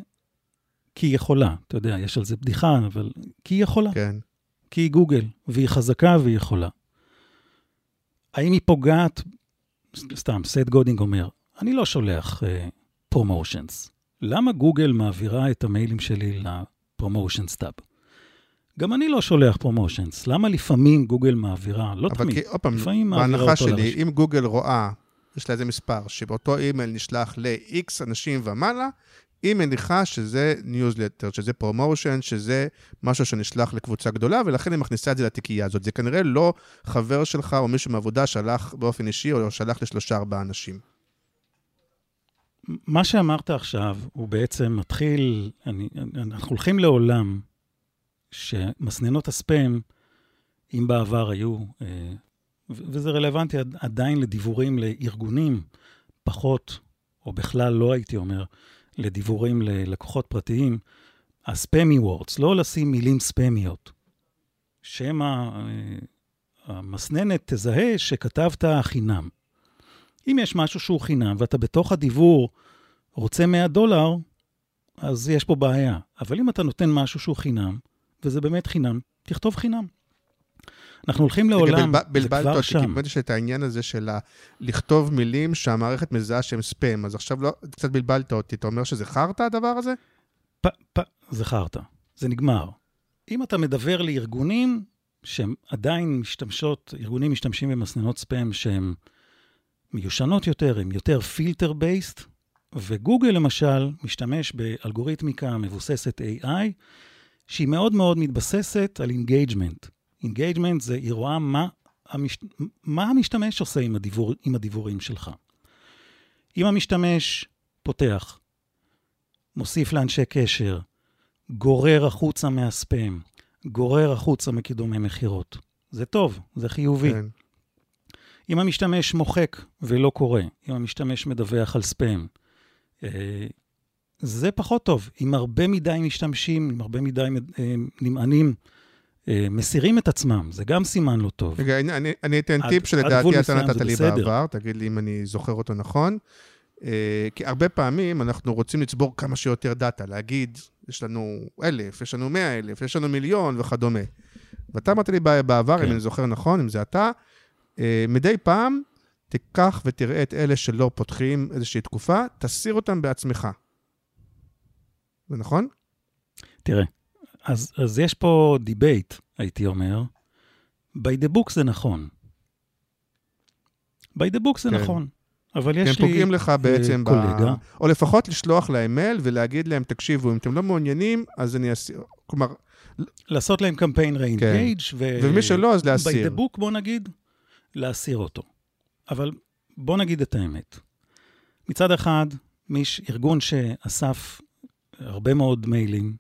כי 0.98 1.06
היא 1.06 1.14
יכולה. 1.14 1.54
אתה 1.68 1.76
יודע, 1.76 1.98
יש 1.98 2.18
על 2.18 2.24
זה 2.24 2.36
בדיחה, 2.36 2.78
אבל 2.86 3.10
כי 3.44 3.54
היא 3.54 3.62
יכולה. 3.62 3.92
כן. 3.94 4.16
כי 4.70 4.80
היא 4.80 4.90
גוגל, 4.90 5.24
והיא 5.46 5.68
חזקה 5.68 6.16
והיא 6.22 6.36
יכולה. 6.36 6.68
האם 8.34 8.52
היא 8.52 8.60
פוגעת? 8.64 9.22
סתם, 10.14 10.40
סת' 10.44 10.68
גודין 10.68 11.00
אומר, 11.00 11.28
אני 11.62 11.72
לא 11.72 11.86
שולח 11.86 12.42
promotions. 13.08 13.90
למה 14.22 14.52
גוגל 14.52 14.92
מעבירה 14.92 15.50
את 15.50 15.64
המיילים 15.64 15.98
שלי 15.98 16.42
ל 16.44 16.55
promotions 16.55 17.56
tab? 17.56 17.72
גם 18.78 18.94
אני 18.94 19.08
לא 19.08 19.20
שולח 19.20 19.56
promotions. 19.56 20.26
למה 20.26 20.48
לפעמים 20.48 21.06
גוגל 21.06 21.34
מעבירה? 21.34 21.94
לא 21.94 22.08
אבל 22.08 22.16
תמיד. 22.16 22.34
כי, 22.34 22.48
עוד 22.48 22.60
פעם, 22.60 22.76
לפעמים 22.76 23.10
מעבירה 23.10 23.28
בהנחה 23.38 23.52
אותו 23.52 23.64
שלי, 23.64 23.82
לרשת. 23.82 23.98
אם 24.02 24.10
גוגל 24.10 24.44
רואה, 24.44 24.90
יש 25.36 25.48
לה 25.48 25.52
איזה 25.52 25.64
מספר, 25.64 26.08
שבאותו 26.08 26.56
אימייל 26.56 26.90
נשלח 26.90 27.34
ל-X 27.36 28.04
אנשים 28.06 28.40
ומעלה, 28.44 28.88
היא 29.42 29.54
מניחה 29.54 30.04
שזה 30.04 30.54
ניוזלטר, 30.64 31.30
שזה 31.32 31.52
promotion, 31.52 32.22
שזה 32.22 32.68
משהו 33.02 33.24
שנשלח 33.24 33.74
לקבוצה 33.74 34.10
גדולה, 34.10 34.42
ולכן 34.46 34.72
היא 34.72 34.78
מכניסה 34.78 35.12
את 35.12 35.16
זה 35.16 35.26
לתיקייה 35.26 35.66
הזאת. 35.66 35.84
זה 35.84 35.92
כנראה 35.92 36.22
לא 36.22 36.54
חבר 36.84 37.24
שלך 37.24 37.56
או 37.58 37.68
מישהו 37.68 37.90
מעבודה 37.90 38.26
שלח 38.26 38.74
באופן 38.78 39.06
אישי, 39.06 39.32
או 39.32 39.50
שלח 39.50 39.82
לשלושה 39.82 40.16
ארבעה 40.16 40.40
אנשים. 40.40 40.80
מה 42.86 43.04
שאמרת 43.04 43.50
עכשיו, 43.50 43.98
הוא 44.12 44.28
בעצם 44.28 44.76
מתחיל, 44.76 45.50
אני, 45.66 45.88
אנחנו 46.16 46.48
הולכים 46.48 46.78
לעולם 46.78 47.40
שמסננות 48.30 49.28
הספאם, 49.28 49.80
אם 50.74 50.86
בעבר 50.86 51.30
היו, 51.30 51.58
אה, 51.82 52.12
וזה 52.70 53.10
רלוונטי 53.10 53.58
עד- 53.58 53.76
עדיין 53.80 54.20
לדיבורים 54.20 54.78
לארגונים, 54.78 55.60
פחות, 56.24 56.78
או 57.26 57.32
בכלל 57.32 57.72
לא 57.72 57.92
הייתי 57.92 58.16
אומר, 58.16 58.44
לדיבורים 58.98 59.62
ללקוחות 59.62 60.26
פרטיים, 60.26 60.78
הספאמי 61.46 61.98
וורדס, 61.98 62.38
לא 62.38 62.56
לשים 62.56 62.90
מילים 62.90 63.20
ספאמיות. 63.20 63.92
שמא 64.82 65.24
אה, 65.24 65.98
המסננת 66.66 67.42
תזהה 67.52 67.98
שכתבת 67.98 68.64
חינם. 68.82 69.28
אם 70.26 70.36
יש 70.42 70.56
משהו 70.56 70.80
שהוא 70.80 71.00
חינם 71.00 71.36
ואתה 71.38 71.58
בתוך 71.58 71.92
הדיבור 71.92 72.48
רוצה 73.12 73.46
100 73.46 73.68
דולר, 73.68 74.16
אז 74.96 75.28
יש 75.28 75.44
פה 75.44 75.54
בעיה. 75.54 75.98
אבל 76.20 76.38
אם 76.38 76.48
אתה 76.48 76.62
נותן 76.62 76.90
משהו 76.90 77.20
שהוא 77.20 77.36
חינם, 77.36 77.78
וזה 78.24 78.40
באמת 78.40 78.66
חינם, 78.66 79.00
תכתוב 79.22 79.56
חינם. 79.56 79.86
אנחנו 81.08 81.24
הולכים 81.24 81.50
לעולם, 81.50 81.92
זה 81.92 81.98
בלבלת 82.08 82.42
כבר 82.42 82.56
אותי, 82.56 82.62
כי 82.62 82.72
שם. 82.72 82.94
באמת 82.94 83.06
יש 83.06 83.18
את 83.18 83.30
העניין 83.30 83.62
הזה 83.62 83.82
של 83.82 84.08
לכתוב 84.60 85.14
מילים 85.14 85.54
שהמערכת 85.54 86.12
מזהה 86.12 86.42
שהם 86.42 86.62
ספאם, 86.62 87.04
אז 87.04 87.14
עכשיו 87.14 87.42
לא, 87.42 87.52
קצת 87.70 87.90
בלבלת 87.90 88.32
אותי. 88.32 88.56
אתה 88.56 88.66
אומר 88.66 88.84
שזה 88.84 89.04
חרטא 89.04 89.42
הדבר 89.42 89.68
הזה? 89.68 89.94
פ, 90.60 90.66
פ, 90.92 91.00
זכרת, 91.30 91.76
זה 92.16 92.28
נגמר. 92.28 92.68
אם 93.30 93.42
אתה 93.42 93.58
מדבר 93.58 94.02
לארגונים 94.02 94.84
שהם 95.22 95.54
עדיין 95.68 96.20
משתמשות, 96.20 96.94
ארגונים 97.00 97.32
משתמשים 97.32 97.68
במסננות 97.68 98.18
ספאם 98.18 98.52
שהן 98.52 98.94
מיושנות 99.92 100.46
יותר, 100.46 100.78
הן 100.78 100.92
יותר 100.92 101.20
פילטר 101.20 101.72
בייסט, 101.72 102.22
וגוגל 102.74 103.28
למשל 103.28 103.90
משתמש 104.04 104.52
באלגוריתמיקה 104.52 105.58
מבוססת 105.58 106.20
AI, 106.20 106.72
שהיא 107.46 107.68
מאוד 107.68 107.94
מאוד 107.94 108.18
מתבססת 108.18 109.00
על 109.02 109.10
engagement. 109.10 109.86
engagement 110.22 110.80
זה, 110.80 110.94
היא 110.94 111.12
רואה 111.12 111.38
מה, 111.38 111.68
המש... 112.08 112.38
מה 112.84 113.04
המשתמש 113.04 113.60
עושה 113.60 113.80
עם, 113.80 113.96
הדיוור... 113.96 114.34
עם 114.44 114.54
הדיוורים 114.54 115.00
שלך. 115.00 115.30
אם 116.56 116.66
המשתמש 116.66 117.44
פותח, 117.82 118.38
מוסיף 119.56 119.92
לאנשי 119.92 120.24
קשר, 120.24 120.78
גורר 121.50 122.06
החוצה 122.06 122.50
מהספאם, 122.50 123.20
גורר 123.64 124.12
החוצה 124.12 124.52
מקידומי 124.52 124.98
מכירות. 124.98 125.56
זה 125.90 126.06
טוב, 126.06 126.40
זה 126.56 126.68
חיובי. 126.68 127.12
כן. 127.12 127.26
אם 128.50 128.58
המשתמש 128.58 129.14
מוחק 129.14 129.56
ולא 129.82 130.10
קורא, 130.10 130.40
אם 130.68 130.74
המשתמש 130.74 131.26
מדווח 131.26 131.76
על 131.76 131.82
ספאם, 131.82 132.26
אה, 133.02 133.46
זה 134.18 134.52
פחות 134.52 134.84
טוב. 134.84 135.10
אם 135.20 135.34
הרבה 135.34 135.66
מדי 135.68 135.98
משתמשים, 136.00 136.70
אם 136.70 136.80
הרבה 136.80 137.00
מדי 137.00 137.28
אה, 137.58 137.74
נמענים, 138.00 138.54
מסירים 139.50 139.98
את 139.98 140.08
עצמם, 140.08 140.48
זה 140.52 140.64
גם 140.64 140.84
סימן 140.84 141.20
לא 141.20 141.30
טוב. 141.30 141.60
רגע, 141.60 141.80
אני, 141.80 142.12
אני, 142.24 142.38
אתן 142.38 142.62
עד- 142.62 142.68
טיפ 142.68 142.86
שלדעתי 142.86 143.40
אתה 143.40 143.54
נתת 143.54 143.80
לי 143.80 143.92
בסדר. 143.92 144.14
בעבר, 144.14 144.46
תגיד 144.46 144.76
לי 144.76 144.86
אם 144.86 144.98
אני 144.98 145.26
זוכר 145.26 145.52
אותו 145.52 145.74
נכון. 145.74 146.18
אה, 146.84 147.28
כי 147.34 147.46
הרבה 147.46 147.68
פעמים 147.68 148.22
אנחנו 148.22 148.54
רוצים 148.54 148.82
לצבור 148.82 149.14
כמה 149.16 149.36
שיותר 149.36 149.74
דאטה, 149.74 150.06
להגיד, 150.06 150.58
יש 150.88 151.02
לנו 151.02 151.38
אלף, 151.62 152.00
יש 152.00 152.14
לנו 152.14 152.30
מאה 152.30 152.58
אלף, 152.58 152.82
יש 152.82 152.96
לנו 152.96 153.08
מיליון 153.08 153.60
וכדומה. 153.60 154.00
ואתה 154.74 154.92
אמרת 154.92 155.08
לי 155.08 155.20
בעבר, 155.20 155.78
כן. 155.78 155.84
אם 155.84 155.90
אני 155.92 156.00
זוכר 156.00 156.26
נכון, 156.26 156.60
אם 156.60 156.68
זה 156.68 156.82
אתה, 156.82 157.10
אה, 157.78 158.04
מדי 158.08 158.36
פעם 158.42 158.80
תיקח 159.28 159.82
ותראה 159.84 160.22
את 160.22 160.34
אלה 160.34 160.56
שלא 160.56 160.90
פותחים 160.94 161.48
איזושהי 161.52 161.80
תקופה, 161.80 162.24
תסיר 162.38 162.74
אותם 162.74 163.02
בעצמך. 163.02 163.48
זה 165.28 165.36
נכון? 165.36 165.68
תראה, 166.62 166.84
אז, 167.48 167.72
אז 167.76 167.98
יש 167.98 168.14
פה 168.14 168.58
debate, 168.60 169.14
הייתי 169.38 169.66
אומר. 169.66 170.02
by 170.98 171.24
the 171.24 171.28
book 171.28 171.52
זה 171.52 171.64
נכון. 171.64 172.08
by 174.18 174.22
the 174.22 174.40
book 174.40 174.60
זה 174.60 174.70
כן. 174.70 174.80
נכון. 174.80 175.08
אבל 175.54 175.78
הם 175.78 175.86
יש 175.86 176.00
לי 176.00 176.06
פוגעים 176.06 176.32
לך 176.32 176.52
בעצם, 176.62 177.04
ב... 177.04 177.08
קולגה. 177.08 177.54
או 177.80 177.88
לפחות 177.88 178.28
לשלוח 178.28 178.70
להם 178.70 178.94
מייל 178.94 179.18
ולהגיד 179.22 179.68
להם, 179.68 179.84
תקשיבו, 179.84 180.32
אם 180.32 180.36
אתם 180.36 180.54
לא 180.54 180.62
מעוניינים, 180.62 181.24
אז 181.38 181.56
אני 181.56 181.72
אסיר. 181.72 182.02
כלומר, 182.26 182.46
לעשות 183.28 183.60
להם 183.60 183.74
קמפיין 183.74 184.16
re-engage 184.16 184.80
ו... 184.94 185.18
ומי 185.22 185.42
שלא, 185.42 185.74
אז 185.74 185.82
by 185.82 185.86
להסיר. 185.86 186.26
the 186.26 186.38
book, 186.38 186.58
בוא 186.58 186.70
נגיד, 186.70 187.08
להסיר 187.74 188.18
אותו. 188.18 188.42
אבל 189.10 189.30
בוא 189.76 189.96
נגיד 189.96 190.20
את 190.20 190.34
האמת. 190.34 190.78
מצד 191.68 191.90
אחד, 191.90 192.26
מיש, 192.68 193.00
ארגון 193.10 193.40
שאסף 193.40 194.40
הרבה 194.98 195.34
מאוד 195.34 195.66
מיילים, 195.66 196.16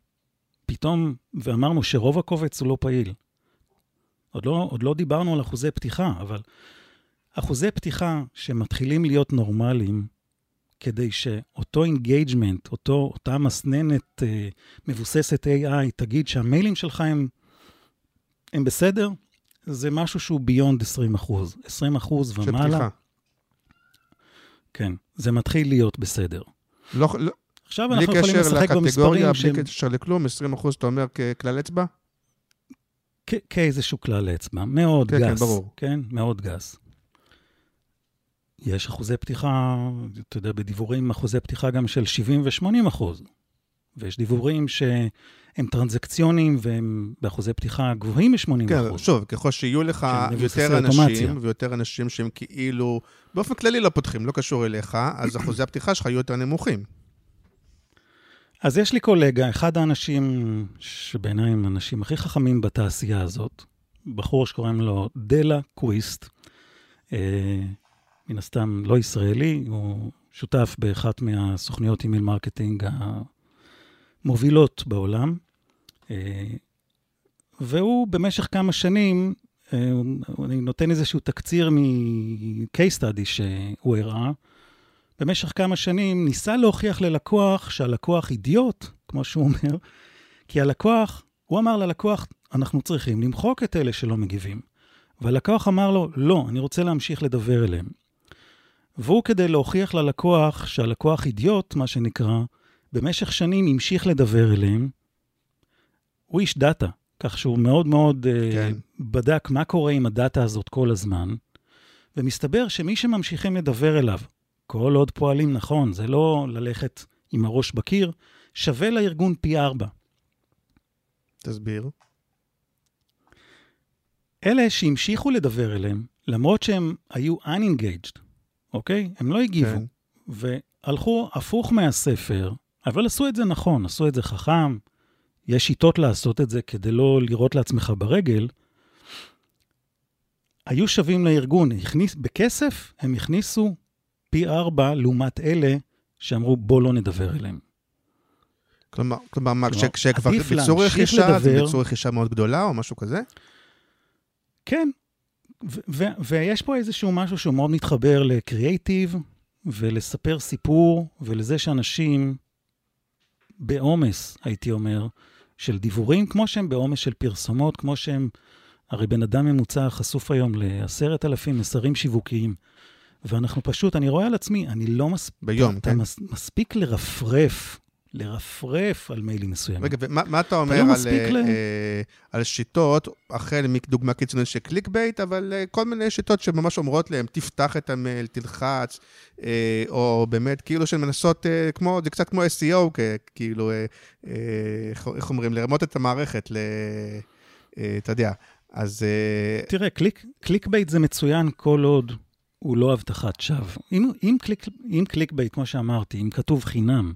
פתאום, 0.68 1.14
ואמרנו 1.34 1.82
שרוב 1.82 2.18
הקובץ 2.18 2.60
הוא 2.60 2.68
לא 2.68 2.76
פעיל. 2.80 3.14
עוד 4.30 4.46
לא, 4.46 4.68
עוד 4.70 4.82
לא 4.82 4.94
דיברנו 4.94 5.34
על 5.34 5.40
אחוזי 5.40 5.70
פתיחה, 5.70 6.12
אבל 6.20 6.40
אחוזי 7.34 7.70
פתיחה 7.70 8.22
שמתחילים 8.34 9.04
להיות 9.04 9.32
נורמליים, 9.32 10.06
כדי 10.80 11.10
שאותו 11.12 11.84
engagement, 11.84 12.68
אותה 12.88 13.38
מסננת 13.38 14.22
אה, 14.22 14.48
מבוססת 14.88 15.46
AI, 15.46 15.90
תגיד 15.96 16.28
שהמיילים 16.28 16.76
שלך 16.76 17.00
הם, 17.00 17.28
הם 18.52 18.64
בסדר, 18.64 19.08
זה 19.66 19.90
משהו 19.90 20.20
שהוא 20.20 20.40
ביונד 20.40 20.82
20 20.82 21.14
אחוז. 21.14 21.56
20 21.64 21.96
אחוז 21.96 22.32
של 22.32 22.40
ומעלה, 22.40 22.68
פתיחה. 22.68 22.88
כן, 24.74 24.92
זה 25.14 25.32
מתחיל 25.32 25.68
להיות 25.68 25.98
בסדר. 25.98 26.42
לא, 26.94 27.08
לא, 27.18 27.32
עכשיו 27.68 27.88
בלי 27.88 27.98
אנחנו 27.98 28.14
יכולים 28.14 28.36
לשחק 28.36 28.70
במספרים 28.70 29.22
בלי 29.22 29.34
שהם... 29.34 29.62
קשר 29.62 29.88
לכלום, 29.88 30.26
20 30.26 30.52
אחוז, 30.52 30.74
אתה 30.74 30.86
אומר 30.86 31.06
ככלל 31.08 31.58
אצבע? 31.60 31.84
כאיזשהו 33.50 34.00
כלל 34.00 34.28
אצבע, 34.28 34.64
מאוד 34.64 35.10
כן, 35.10 35.18
כן, 35.18 35.32
גס. 35.32 35.40
ברור. 35.40 35.72
כן, 35.76 36.00
מאוד 36.10 36.42
גס. 36.42 36.76
יש 38.58 38.86
אחוזי 38.86 39.16
פתיחה, 39.16 39.76
אתה 40.28 40.38
יודע, 40.38 40.52
בדיבורים 40.52 41.10
אחוזי 41.10 41.40
פתיחה 41.40 41.70
גם 41.70 41.88
של 41.88 42.06
70 42.06 42.42
ו-80 42.44 42.88
אחוז. 42.88 43.22
ויש 43.96 44.16
דיוורים 44.16 44.68
שהם 44.68 45.66
טרנזקציוניים 45.70 46.56
והם 46.60 47.14
באחוזי 47.20 47.52
פתיחה 47.52 47.94
גבוהים 47.98 48.32
מ-80 48.32 48.68
כן, 48.68 48.86
אחוז. 48.86 49.00
שוב, 49.00 49.24
ככל 49.24 49.50
שיהיו 49.50 49.82
לך 49.82 50.06
יותר 50.40 50.76
אוטומציה. 50.76 51.04
אנשים, 51.04 51.38
ויותר 51.40 51.74
אנשים 51.74 52.08
שהם 52.08 52.28
כאילו, 52.34 53.00
באופן 53.34 53.54
כללי 53.54 53.80
לא 53.80 53.88
פותחים, 53.88 54.26
לא 54.26 54.32
קשור 54.32 54.66
אליך, 54.66 54.98
אז 55.16 55.36
אחוזי 55.36 55.62
הפתיחה 55.62 55.94
שלך 55.94 56.06
יהיו 56.06 56.16
יותר 56.16 56.36
נמוכים. 56.36 56.97
אז 58.62 58.78
יש 58.78 58.92
לי 58.92 59.00
קולגה, 59.00 59.50
אחד 59.50 59.76
האנשים 59.76 60.66
שבעיניי 60.78 61.50
הם 61.52 61.64
האנשים 61.64 62.02
הכי 62.02 62.16
חכמים 62.16 62.60
בתעשייה 62.60 63.20
הזאת, 63.20 63.64
בחור 64.14 64.46
שקוראים 64.46 64.80
לו 64.80 65.08
דלה 65.16 65.60
קוויסט, 65.74 66.28
אה, 67.12 67.60
מן 68.28 68.38
הסתם 68.38 68.82
לא 68.86 68.98
ישראלי, 68.98 69.64
הוא 69.68 70.12
שותף 70.32 70.76
באחת 70.78 71.22
מהסוכניות 71.22 72.02
email 72.02 72.22
marketing 72.22 72.86
המובילות 74.24 74.84
בעולם, 74.86 75.36
אה, 76.10 76.46
והוא 77.60 78.08
במשך 78.08 78.48
כמה 78.52 78.72
שנים, 78.72 79.34
אה, 79.72 79.90
אני 80.44 80.60
נותן 80.60 80.90
איזשהו 80.90 81.20
תקציר 81.20 81.70
מ-case 81.70 82.98
study 83.00 83.24
שהוא 83.24 83.96
הראה, 83.96 84.32
במשך 85.18 85.52
כמה 85.56 85.76
שנים 85.76 86.24
ניסה 86.24 86.56
להוכיח 86.56 87.00
ללקוח 87.00 87.70
שהלקוח 87.70 88.30
אידיוט, 88.30 88.86
כמו 89.08 89.24
שהוא 89.24 89.44
אומר, 89.44 89.76
כי 90.48 90.60
הלקוח, 90.60 91.22
הוא 91.46 91.58
אמר 91.58 91.76
ללקוח, 91.76 92.26
אנחנו 92.54 92.82
צריכים 92.82 93.22
למחוק 93.22 93.62
את 93.62 93.76
אלה 93.76 93.92
שלא 93.92 94.16
מגיבים. 94.16 94.60
והלקוח 95.20 95.68
אמר 95.68 95.90
לו, 95.90 96.08
לא, 96.16 96.46
אני 96.48 96.58
רוצה 96.58 96.82
להמשיך 96.82 97.22
לדבר 97.22 97.64
אליהם. 97.64 97.86
והוא, 98.98 99.22
כדי 99.24 99.48
להוכיח 99.48 99.94
ללקוח 99.94 100.66
שהלקוח 100.66 101.26
אידיוט, 101.26 101.74
מה 101.74 101.86
שנקרא, 101.86 102.40
במשך 102.92 103.32
שנים 103.32 103.66
המשיך 103.66 104.06
לדבר 104.06 104.54
אליהם. 104.54 104.88
הוא 106.26 106.40
איש 106.40 106.58
דאטה, 106.58 106.86
כך 107.20 107.38
שהוא 107.38 107.58
מאוד 107.58 107.86
מאוד 107.86 108.26
כן. 108.52 108.72
uh, 108.72 108.80
בדק 109.00 109.50
מה 109.50 109.64
קורה 109.64 109.92
עם 109.92 110.06
הדאטה 110.06 110.42
הזאת 110.42 110.68
כל 110.68 110.90
הזמן, 110.90 111.34
ומסתבר 112.16 112.68
שמי 112.68 112.96
שממשיכים 112.96 113.56
לדבר 113.56 113.98
אליו, 113.98 114.18
כל 114.70 114.94
עוד 114.94 115.10
פועלים 115.10 115.52
נכון, 115.52 115.92
זה 115.92 116.06
לא 116.06 116.46
ללכת 116.50 117.04
עם 117.32 117.44
הראש 117.44 117.72
בקיר, 117.72 118.12
שווה 118.54 118.90
לארגון 118.90 119.34
פי 119.40 119.58
ארבע. 119.58 119.86
תסביר. 121.38 121.90
אלה 124.46 124.70
שהמשיכו 124.70 125.30
לדבר 125.30 125.76
אליהם, 125.76 126.06
למרות 126.28 126.62
שהם 126.62 126.94
היו 127.10 127.36
unengaged, 127.44 128.18
אוקיי? 128.74 129.10
הם 129.16 129.32
לא 129.32 129.40
הגיבו, 129.40 129.70
כן. 129.70 129.84
והלכו 130.86 131.30
הפוך 131.32 131.72
מהספר, 131.72 132.52
אבל 132.86 133.06
עשו 133.06 133.28
את 133.28 133.36
זה 133.36 133.44
נכון, 133.44 133.84
עשו 133.84 134.08
את 134.08 134.14
זה 134.14 134.22
חכם, 134.22 134.78
יש 135.46 135.66
שיטות 135.66 135.98
לעשות 135.98 136.40
את 136.40 136.50
זה 136.50 136.62
כדי 136.62 136.92
לא 136.92 137.20
לירות 137.22 137.54
לעצמך 137.54 137.92
ברגל, 137.98 138.48
היו 140.66 140.88
שווים 140.88 141.24
לארגון, 141.24 141.72
הכניס, 141.72 142.14
בכסף 142.14 142.92
הם 142.98 143.14
הכניסו 143.14 143.74
פי 144.30 144.46
ארבע 144.46 144.94
לעומת 144.94 145.40
אלה 145.40 145.76
שאמרו 146.18 146.56
בוא 146.56 146.82
לא 146.82 146.92
נדבר 146.92 147.36
אליהם. 147.36 147.58
כלומר, 148.90 149.16
כלומר 149.30 149.52
מה, 149.52 149.70
כלומר, 149.70 149.88
כש- 149.88 149.90
כשכבר 149.92 150.30
ביצעו 150.30 150.78
רכישה, 150.78 151.38
זה. 151.38 151.60
ביצעו 151.62 151.80
רכישה 151.80 152.10
מאוד 152.10 152.28
גדולה 152.30 152.62
או 152.62 152.74
משהו 152.74 152.96
כזה? 152.96 153.20
כן, 154.66 154.90
ו- 155.70 155.80
ו- 155.88 156.04
ויש 156.18 156.62
פה 156.62 156.76
איזשהו 156.76 157.12
משהו 157.12 157.38
שהוא 157.38 157.54
מאוד 157.54 157.70
מתחבר 157.70 158.22
לקריאייטיב 158.22 159.14
ולספר 159.66 160.38
סיפור 160.38 161.08
ולזה 161.20 161.58
שאנשים 161.58 162.36
בעומס, 163.58 164.38
הייתי 164.44 164.70
אומר, 164.70 165.06
של 165.56 165.78
דיבורים, 165.78 166.26
כמו 166.26 166.46
שהם 166.46 166.68
בעומס 166.68 166.98
של 166.98 167.14
פרסומות, 167.14 167.76
כמו 167.76 167.96
שהם, 167.96 168.28
הרי 168.90 169.06
בן 169.06 169.22
אדם 169.22 169.44
ממוצע 169.46 169.90
חשוף 169.90 170.30
היום 170.30 170.54
לעשרת 170.54 171.24
אלפים 171.24 171.58
מסרים 171.58 171.94
שיווקיים, 171.94 172.54
ואנחנו 173.24 173.62
פשוט, 173.62 173.96
אני 173.96 174.08
רואה 174.08 174.26
על 174.26 174.34
עצמי, 174.34 174.68
אני 174.68 174.86
לא 174.86 175.10
מס... 175.10 175.30
ביום, 175.42 175.76
אתה 175.76 175.90
כן? 175.90 175.96
מס... 175.96 176.16
מספיק 176.32 176.76
לרפרף, 176.76 177.80
לרפרף 178.14 179.10
על 179.10 179.20
מיילים 179.22 179.50
מסוימים. 179.50 179.84
רגע, 179.84 179.96
ומה 180.00 180.22
מה 180.26 180.40
אתה 180.40 180.56
אומר 180.56 180.76
לא 180.76 180.80
על, 180.80 180.86
מספיק 180.92 181.12
אה, 181.22 181.30
ל- 181.30 181.36
אה, 181.36 182.02
על 182.32 182.42
שיטות, 182.44 183.08
החל 183.30 183.64
מדוגמה 183.68 184.14
קיצונית 184.14 184.46
של 184.46 184.58
clickbait, 184.58 185.20
אבל 185.20 185.52
אה, 185.56 185.64
כל 185.70 185.84
מיני 185.84 186.10
שיטות 186.10 186.40
שממש 186.40 186.78
אומרות 186.78 187.10
להם, 187.10 187.26
תפתח 187.32 187.76
את 187.76 187.90
המייל, 187.90 188.26
תלחץ, 188.26 189.00
אה, 189.42 189.84
או 189.88 190.26
באמת, 190.30 190.60
כאילו 190.60 190.86
שהן 190.86 191.00
מנסות, 191.00 191.46
אה, 191.46 191.72
כמו, 191.72 192.00
זה 192.04 192.10
קצת 192.10 192.28
כמו 192.28 192.42
SEO, 192.44 192.90
כ- 192.94 193.00
כאילו, 193.34 193.70
אה, 193.70 193.86
אה, 194.26 194.32
איך- 194.90 195.08
איך 195.16 195.30
אומרים, 195.30 195.52
לרמות 195.52 195.82
את 195.82 195.96
המערכת, 195.96 196.50
ל... 196.50 196.56
אה, 197.78 197.94
אתה 197.98 198.12
יודע, 198.12 198.32
אז... 198.72 199.02
אה, 199.02 199.66
תראה, 199.68 199.90
click, 199.90 200.24
clickbait 200.40 200.88
זה 200.88 200.98
מצוין 200.98 201.48
כל 201.56 201.82
עוד 201.84 202.12
הוא 202.58 202.76
לא 202.76 202.92
הבטחת 202.92 203.40
שווא. 203.40 203.82
אם, 203.92 204.10
אם, 204.22 204.36
קליק, 204.40 204.66
אם 204.90 205.04
clickbait, 205.08 205.54
כמו 205.54 205.66
שאמרתי, 205.66 206.20
אם 206.20 206.30
כתוב 206.30 206.64
חינם, 206.64 207.12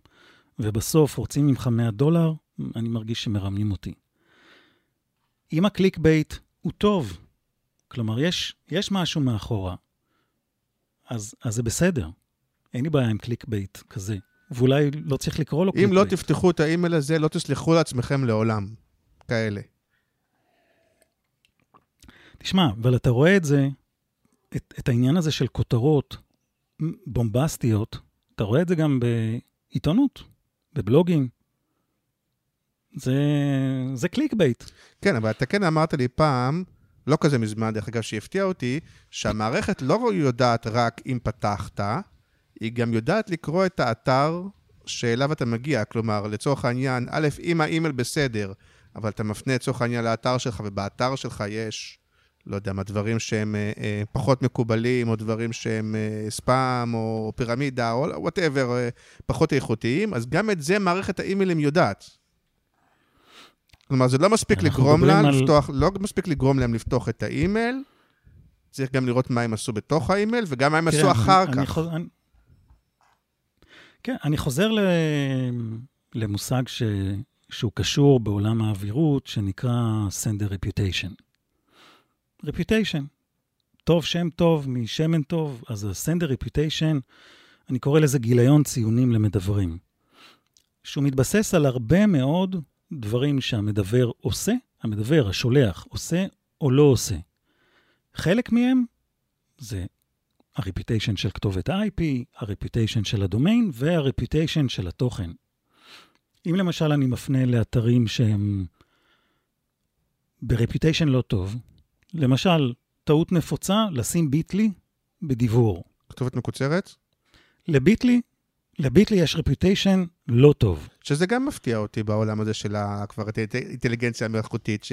ובסוף 0.59 1.17
רוצים 1.17 1.47
ממך 1.47 1.67
100 1.67 1.91
דולר, 1.91 2.33
אני 2.77 2.89
מרגיש 2.89 3.25
שמרמים 3.25 3.73
אותי. 3.73 3.95
אם 5.53 5.65
ה 5.65 5.99
clickbait 5.99 6.35
הוא 6.61 6.73
טוב, 6.79 7.19
כלומר, 7.89 8.21
יש, 8.21 8.57
יש 8.71 8.93
משהו 8.93 9.21
מאחורה, 9.21 9.77
אז, 11.09 11.35
אז 11.45 11.55
זה 11.55 11.63
בסדר. 11.63 12.11
אין 12.75 12.85
לי 12.85 12.91
בעיה 12.91 13.09
עם 13.09 13.19
clickbait 13.19 13.79
כזה. 13.79 14.17
ואולי 14.51 14.91
לא 14.91 15.17
צריך 15.17 15.41
לקרוא 15.41 15.67
לו 15.67 15.73
קליק 15.73 15.85
אם 15.85 15.93
לא 15.93 16.03
bait. 16.03 16.15
תפתחו 16.15 16.51
את 16.51 16.61
האימייל 16.61 16.95
הזה, 16.95 17.19
לא 17.19 17.29
תסלחו 17.29 17.75
לעצמכם 17.75 18.25
לעולם. 18.25 18.67
כאלה. 19.29 19.61
תשמע, 22.39 22.71
אבל 22.71 22.97
אתה 22.97 23.11
רואה 23.11 23.37
את 23.37 23.45
זה, 23.45 23.69
את, 24.57 24.75
את 24.79 24.89
העניין 24.89 25.17
הזה 25.17 25.31
של 25.33 25.47
כותרות 25.47 26.17
בומבסטיות, 27.07 27.99
אתה 28.35 28.45
רואה 28.45 28.63
את 28.63 28.69
זה 28.69 28.75
גם 28.75 29.01
בעיתונות, 29.01 30.23
בבלוגים. 30.73 31.29
זה, 32.97 33.15
זה 33.95 34.09
clickbait. 34.09 34.65
כן, 35.01 35.17
אבל 35.17 35.31
אתה 35.31 35.47
כן 35.47 35.63
אמרת 35.63 35.95
לי 35.95 36.09
פעם, 36.09 36.65
לא 37.07 37.19
כזה 37.21 37.39
מזמן, 37.39 37.75
דרך 37.75 37.89
אגב, 37.89 38.03
שהפתיע 38.03 38.45
אותי, 38.45 38.81
שהמערכת 39.11 39.83
לא 39.83 40.11
יודעת 40.15 40.67
רק 40.67 41.01
אם 41.07 41.19
פתחת, 41.23 41.81
היא 42.61 42.73
גם 42.73 42.95
יודעת 42.95 43.31
לקרוא 43.31 43.67
את 43.67 43.81
האתר 43.81 44.43
שאליו 44.87 45.33
אתה 45.33 45.45
מגיע. 45.45 45.85
כלומר, 45.85 46.27
לצורך 46.27 46.65
העניין, 46.65 47.07
א', 47.11 47.29
אם 47.43 47.61
האימייל 47.61 47.93
בסדר, 47.93 48.53
אבל 48.97 49.11
אתה 49.11 49.23
מפנה 49.23 49.55
לצורך 49.55 49.83
העניין 49.83 50.05
לאתר 50.05 50.39
שלך, 50.39 50.63
ובאתר 50.65 51.17
שלך 51.17 51.45
יש, 51.49 51.99
לא 52.47 52.57
יודע 52.57 52.73
מה, 52.73 52.83
דברים 52.83 53.19
שהם 53.19 53.55
אה, 53.55 53.73
אה, 53.79 54.03
פחות 54.13 54.43
מקובלים, 54.43 55.09
או 55.09 55.17
דברים 55.17 55.53
שהם 55.53 55.95
אה, 55.95 56.31
ספאם, 56.31 56.95
או 56.95 57.33
פירמידה, 57.37 57.93
או 57.93 58.07
whatever, 58.17 58.77
אה, 58.77 58.89
פחות 59.27 59.53
איכותיים, 59.53 60.15
אז 60.15 60.27
גם 60.27 60.51
את 60.51 60.63
זה 60.63 60.79
מערכת 60.79 61.21
האימיילים 61.21 61.61
יודעת. 61.61 62.11
כלומר, 63.89 64.09
זה 64.09 64.19
לא 64.19 64.31
מספיק 64.31 64.63
לגרום 64.63 65.05
להם 65.05 65.25
על- 65.27 65.35
לפתוח, 65.35 65.71
לא 65.73 65.91
מספיק 66.01 66.29
לגרום 66.29 66.59
להם 66.59 66.75
לפתוח 66.75 67.09
את 67.09 67.23
האימייל, 67.23 67.83
צריך 68.71 68.93
גם 68.93 69.07
לראות 69.07 69.31
מה 69.31 69.41
הם 69.41 69.53
עשו 69.53 69.73
בתוך 69.73 70.11
האימייל, 70.11 70.45
וגם 70.49 70.73
מה 70.73 70.79
הם 70.79 70.89
עשו 70.89 70.99
תראה, 70.99 71.13
אחר 71.13 71.43
אני, 71.43 71.53
אני 71.53 71.67
כך. 71.67 71.73
חוז... 71.73 71.87
אני... 71.89 72.05
כן, 74.03 74.17
אני 74.25 74.37
חוזר 74.37 74.69
ל... 74.71 74.81
למושג 76.15 76.63
ש... 76.69 76.83
שהוא 77.51 77.73
קשור 77.75 78.21
בעולם 78.21 78.63
האווירות, 78.63 79.27
שנקרא 79.27 79.73
sender 80.23 80.49
reputation. 80.53 81.13
Reputation. 82.47 83.03
טוב, 83.85 84.05
שם 84.05 84.31
טוב, 84.31 84.69
משמן 84.69 85.23
טוב, 85.23 85.63
אז 85.69 85.85
ה-sender 85.85 86.25
reputation, 86.25 87.01
אני 87.71 87.79
קורא 87.79 88.01
לזה 88.01 88.19
גיליון 88.19 88.63
ציונים 88.63 89.13
למדברים. 89.13 89.79
שהוא 90.85 91.05
מתבסס 91.05 91.55
על 91.55 91.67
הרבה 91.67 92.07
מאוד 92.07 92.57
דברים 92.93 93.41
שהמדבר 93.41 94.11
עושה, 94.21 94.53
המדבר, 94.83 95.29
השולח, 95.29 95.87
עושה 95.89 96.27
או 96.61 96.71
לא 96.71 96.83
עושה. 96.83 97.17
חלק 98.15 98.53
מהם 98.53 98.85
זה 99.59 99.87
ה-reputation 100.57 101.17
של 101.17 101.31
כתובת 101.31 101.69
ה-IP, 101.69 102.03
ה-reputation 102.37 103.05
של 103.05 103.23
הדומיין 103.23 103.71
וה-reputation 103.75 104.69
של 104.69 104.89
התוכן. 104.89 105.31
אם 106.47 106.55
למשל 106.55 106.93
אני 106.93 107.07
מפנה 107.07 107.47
לאתרים 107.47 108.07
שהם 108.07 108.67
ב-reputation 110.43 111.07
לא 111.07 111.23
טוב, 111.23 111.57
למשל, 112.15 112.73
טעות 113.05 113.33
נפוצה 113.33 113.85
לשים 113.93 114.31
ביטלי 114.31 114.71
בדיבור. 115.23 115.85
כתובת 116.09 116.37
מקוצרת, 116.37 116.95
לביטלי, 117.69 118.21
לביטלי 118.79 119.17
יש 119.17 119.37
reputation 119.37 119.99
לא 120.29 120.55
טוב. 120.59 120.89
שזה 121.05 121.27
גם 121.27 121.47
מפתיע 121.47 121.77
אותי 121.77 122.03
בעולם 122.03 122.41
הזה 122.41 122.55
של 122.55 122.77
כבר 123.09 123.25
האינטליגנציה 123.55 124.25
המלאכותית, 124.25 124.87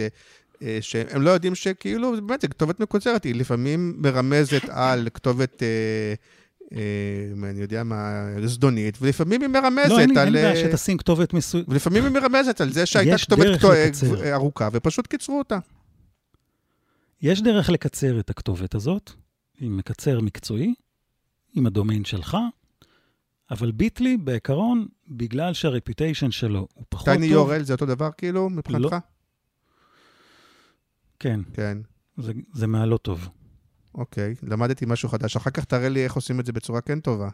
אה, 0.61 0.77
שהם 0.81 1.21
לא 1.21 1.29
יודעים 1.29 1.55
שכאילו, 1.55 2.11
באמת, 2.27 2.41
זו 2.41 2.47
כתובת 2.49 2.79
מקוצרת, 2.79 3.23
היא 3.23 3.35
לפעמים 3.35 3.93
מרמזת 3.97 4.69
על 4.83 5.07
כתובת... 5.13 5.63
אה, 5.63 6.13
אה, 6.75 7.49
אני 7.49 7.61
יודע 7.61 7.83
מה, 7.83 8.25
זדונית, 8.45 8.97
ולפעמים 9.01 9.41
היא 9.41 9.49
מרמזת 9.49 9.89
לא, 9.89 9.99
אין 9.99 10.09
לי- 10.09 10.19
על... 10.19 10.25
אין 10.25 10.33
בעיה 10.33 10.65
אה, 10.65 10.69
שתשים 10.71 10.97
כתובת 10.97 11.33
מסוימת. 11.33 11.69
ולפעמים 11.69 12.03
היא 12.03 12.11
מרמזת 12.11 12.61
על 12.61 12.71
זה 12.71 12.85
שהייתה 12.85 13.17
כתובת. 13.17 13.59
ארוכה, 14.33 14.69
ופשוט 14.73 15.07
קיצרו 15.07 15.37
אותה. 15.37 15.59
יש 17.21 17.41
דרך 17.41 17.69
לקצר 17.69 18.19
את 18.19 18.29
הכתובת 18.29 18.75
הזאת, 18.75 19.11
עם 19.59 19.77
מקצר 19.77 20.19
מקצועי, 20.19 20.73
עם 21.53 21.65
הדומיין 21.65 22.05
שלך, 22.05 22.37
אבל 23.51 23.71
ביטלי, 23.71 24.17
בעיקרון, 24.17 24.87
בגלל 25.07 25.53
שהרפיוטיישן 25.53 26.31
שלו 26.31 26.67
הוא 26.73 26.85
פחות 26.89 27.05
טוב... 27.05 27.15
טייני 27.15 27.25
יורל 27.25 27.63
זה 27.63 27.73
אותו 27.73 27.85
דבר 27.85 28.09
כאילו, 28.17 28.49
מבחינתך? 28.49 28.91
לא. 28.91 28.97
כן, 31.19 31.39
כן. 31.53 31.77
זה, 32.17 32.33
זה 32.53 32.67
מהלא 32.67 32.97
טוב. 32.97 33.29
אוקיי, 33.95 34.35
למדתי 34.43 34.85
משהו 34.87 35.09
חדש. 35.09 35.35
אחר 35.35 35.49
כך 35.49 35.65
תראה 35.65 35.89
לי 35.89 36.03
איך 36.03 36.13
עושים 36.13 36.39
את 36.39 36.45
זה 36.45 36.53
בצורה 36.53 36.81
כן 36.81 36.99
טובה. 36.99 37.29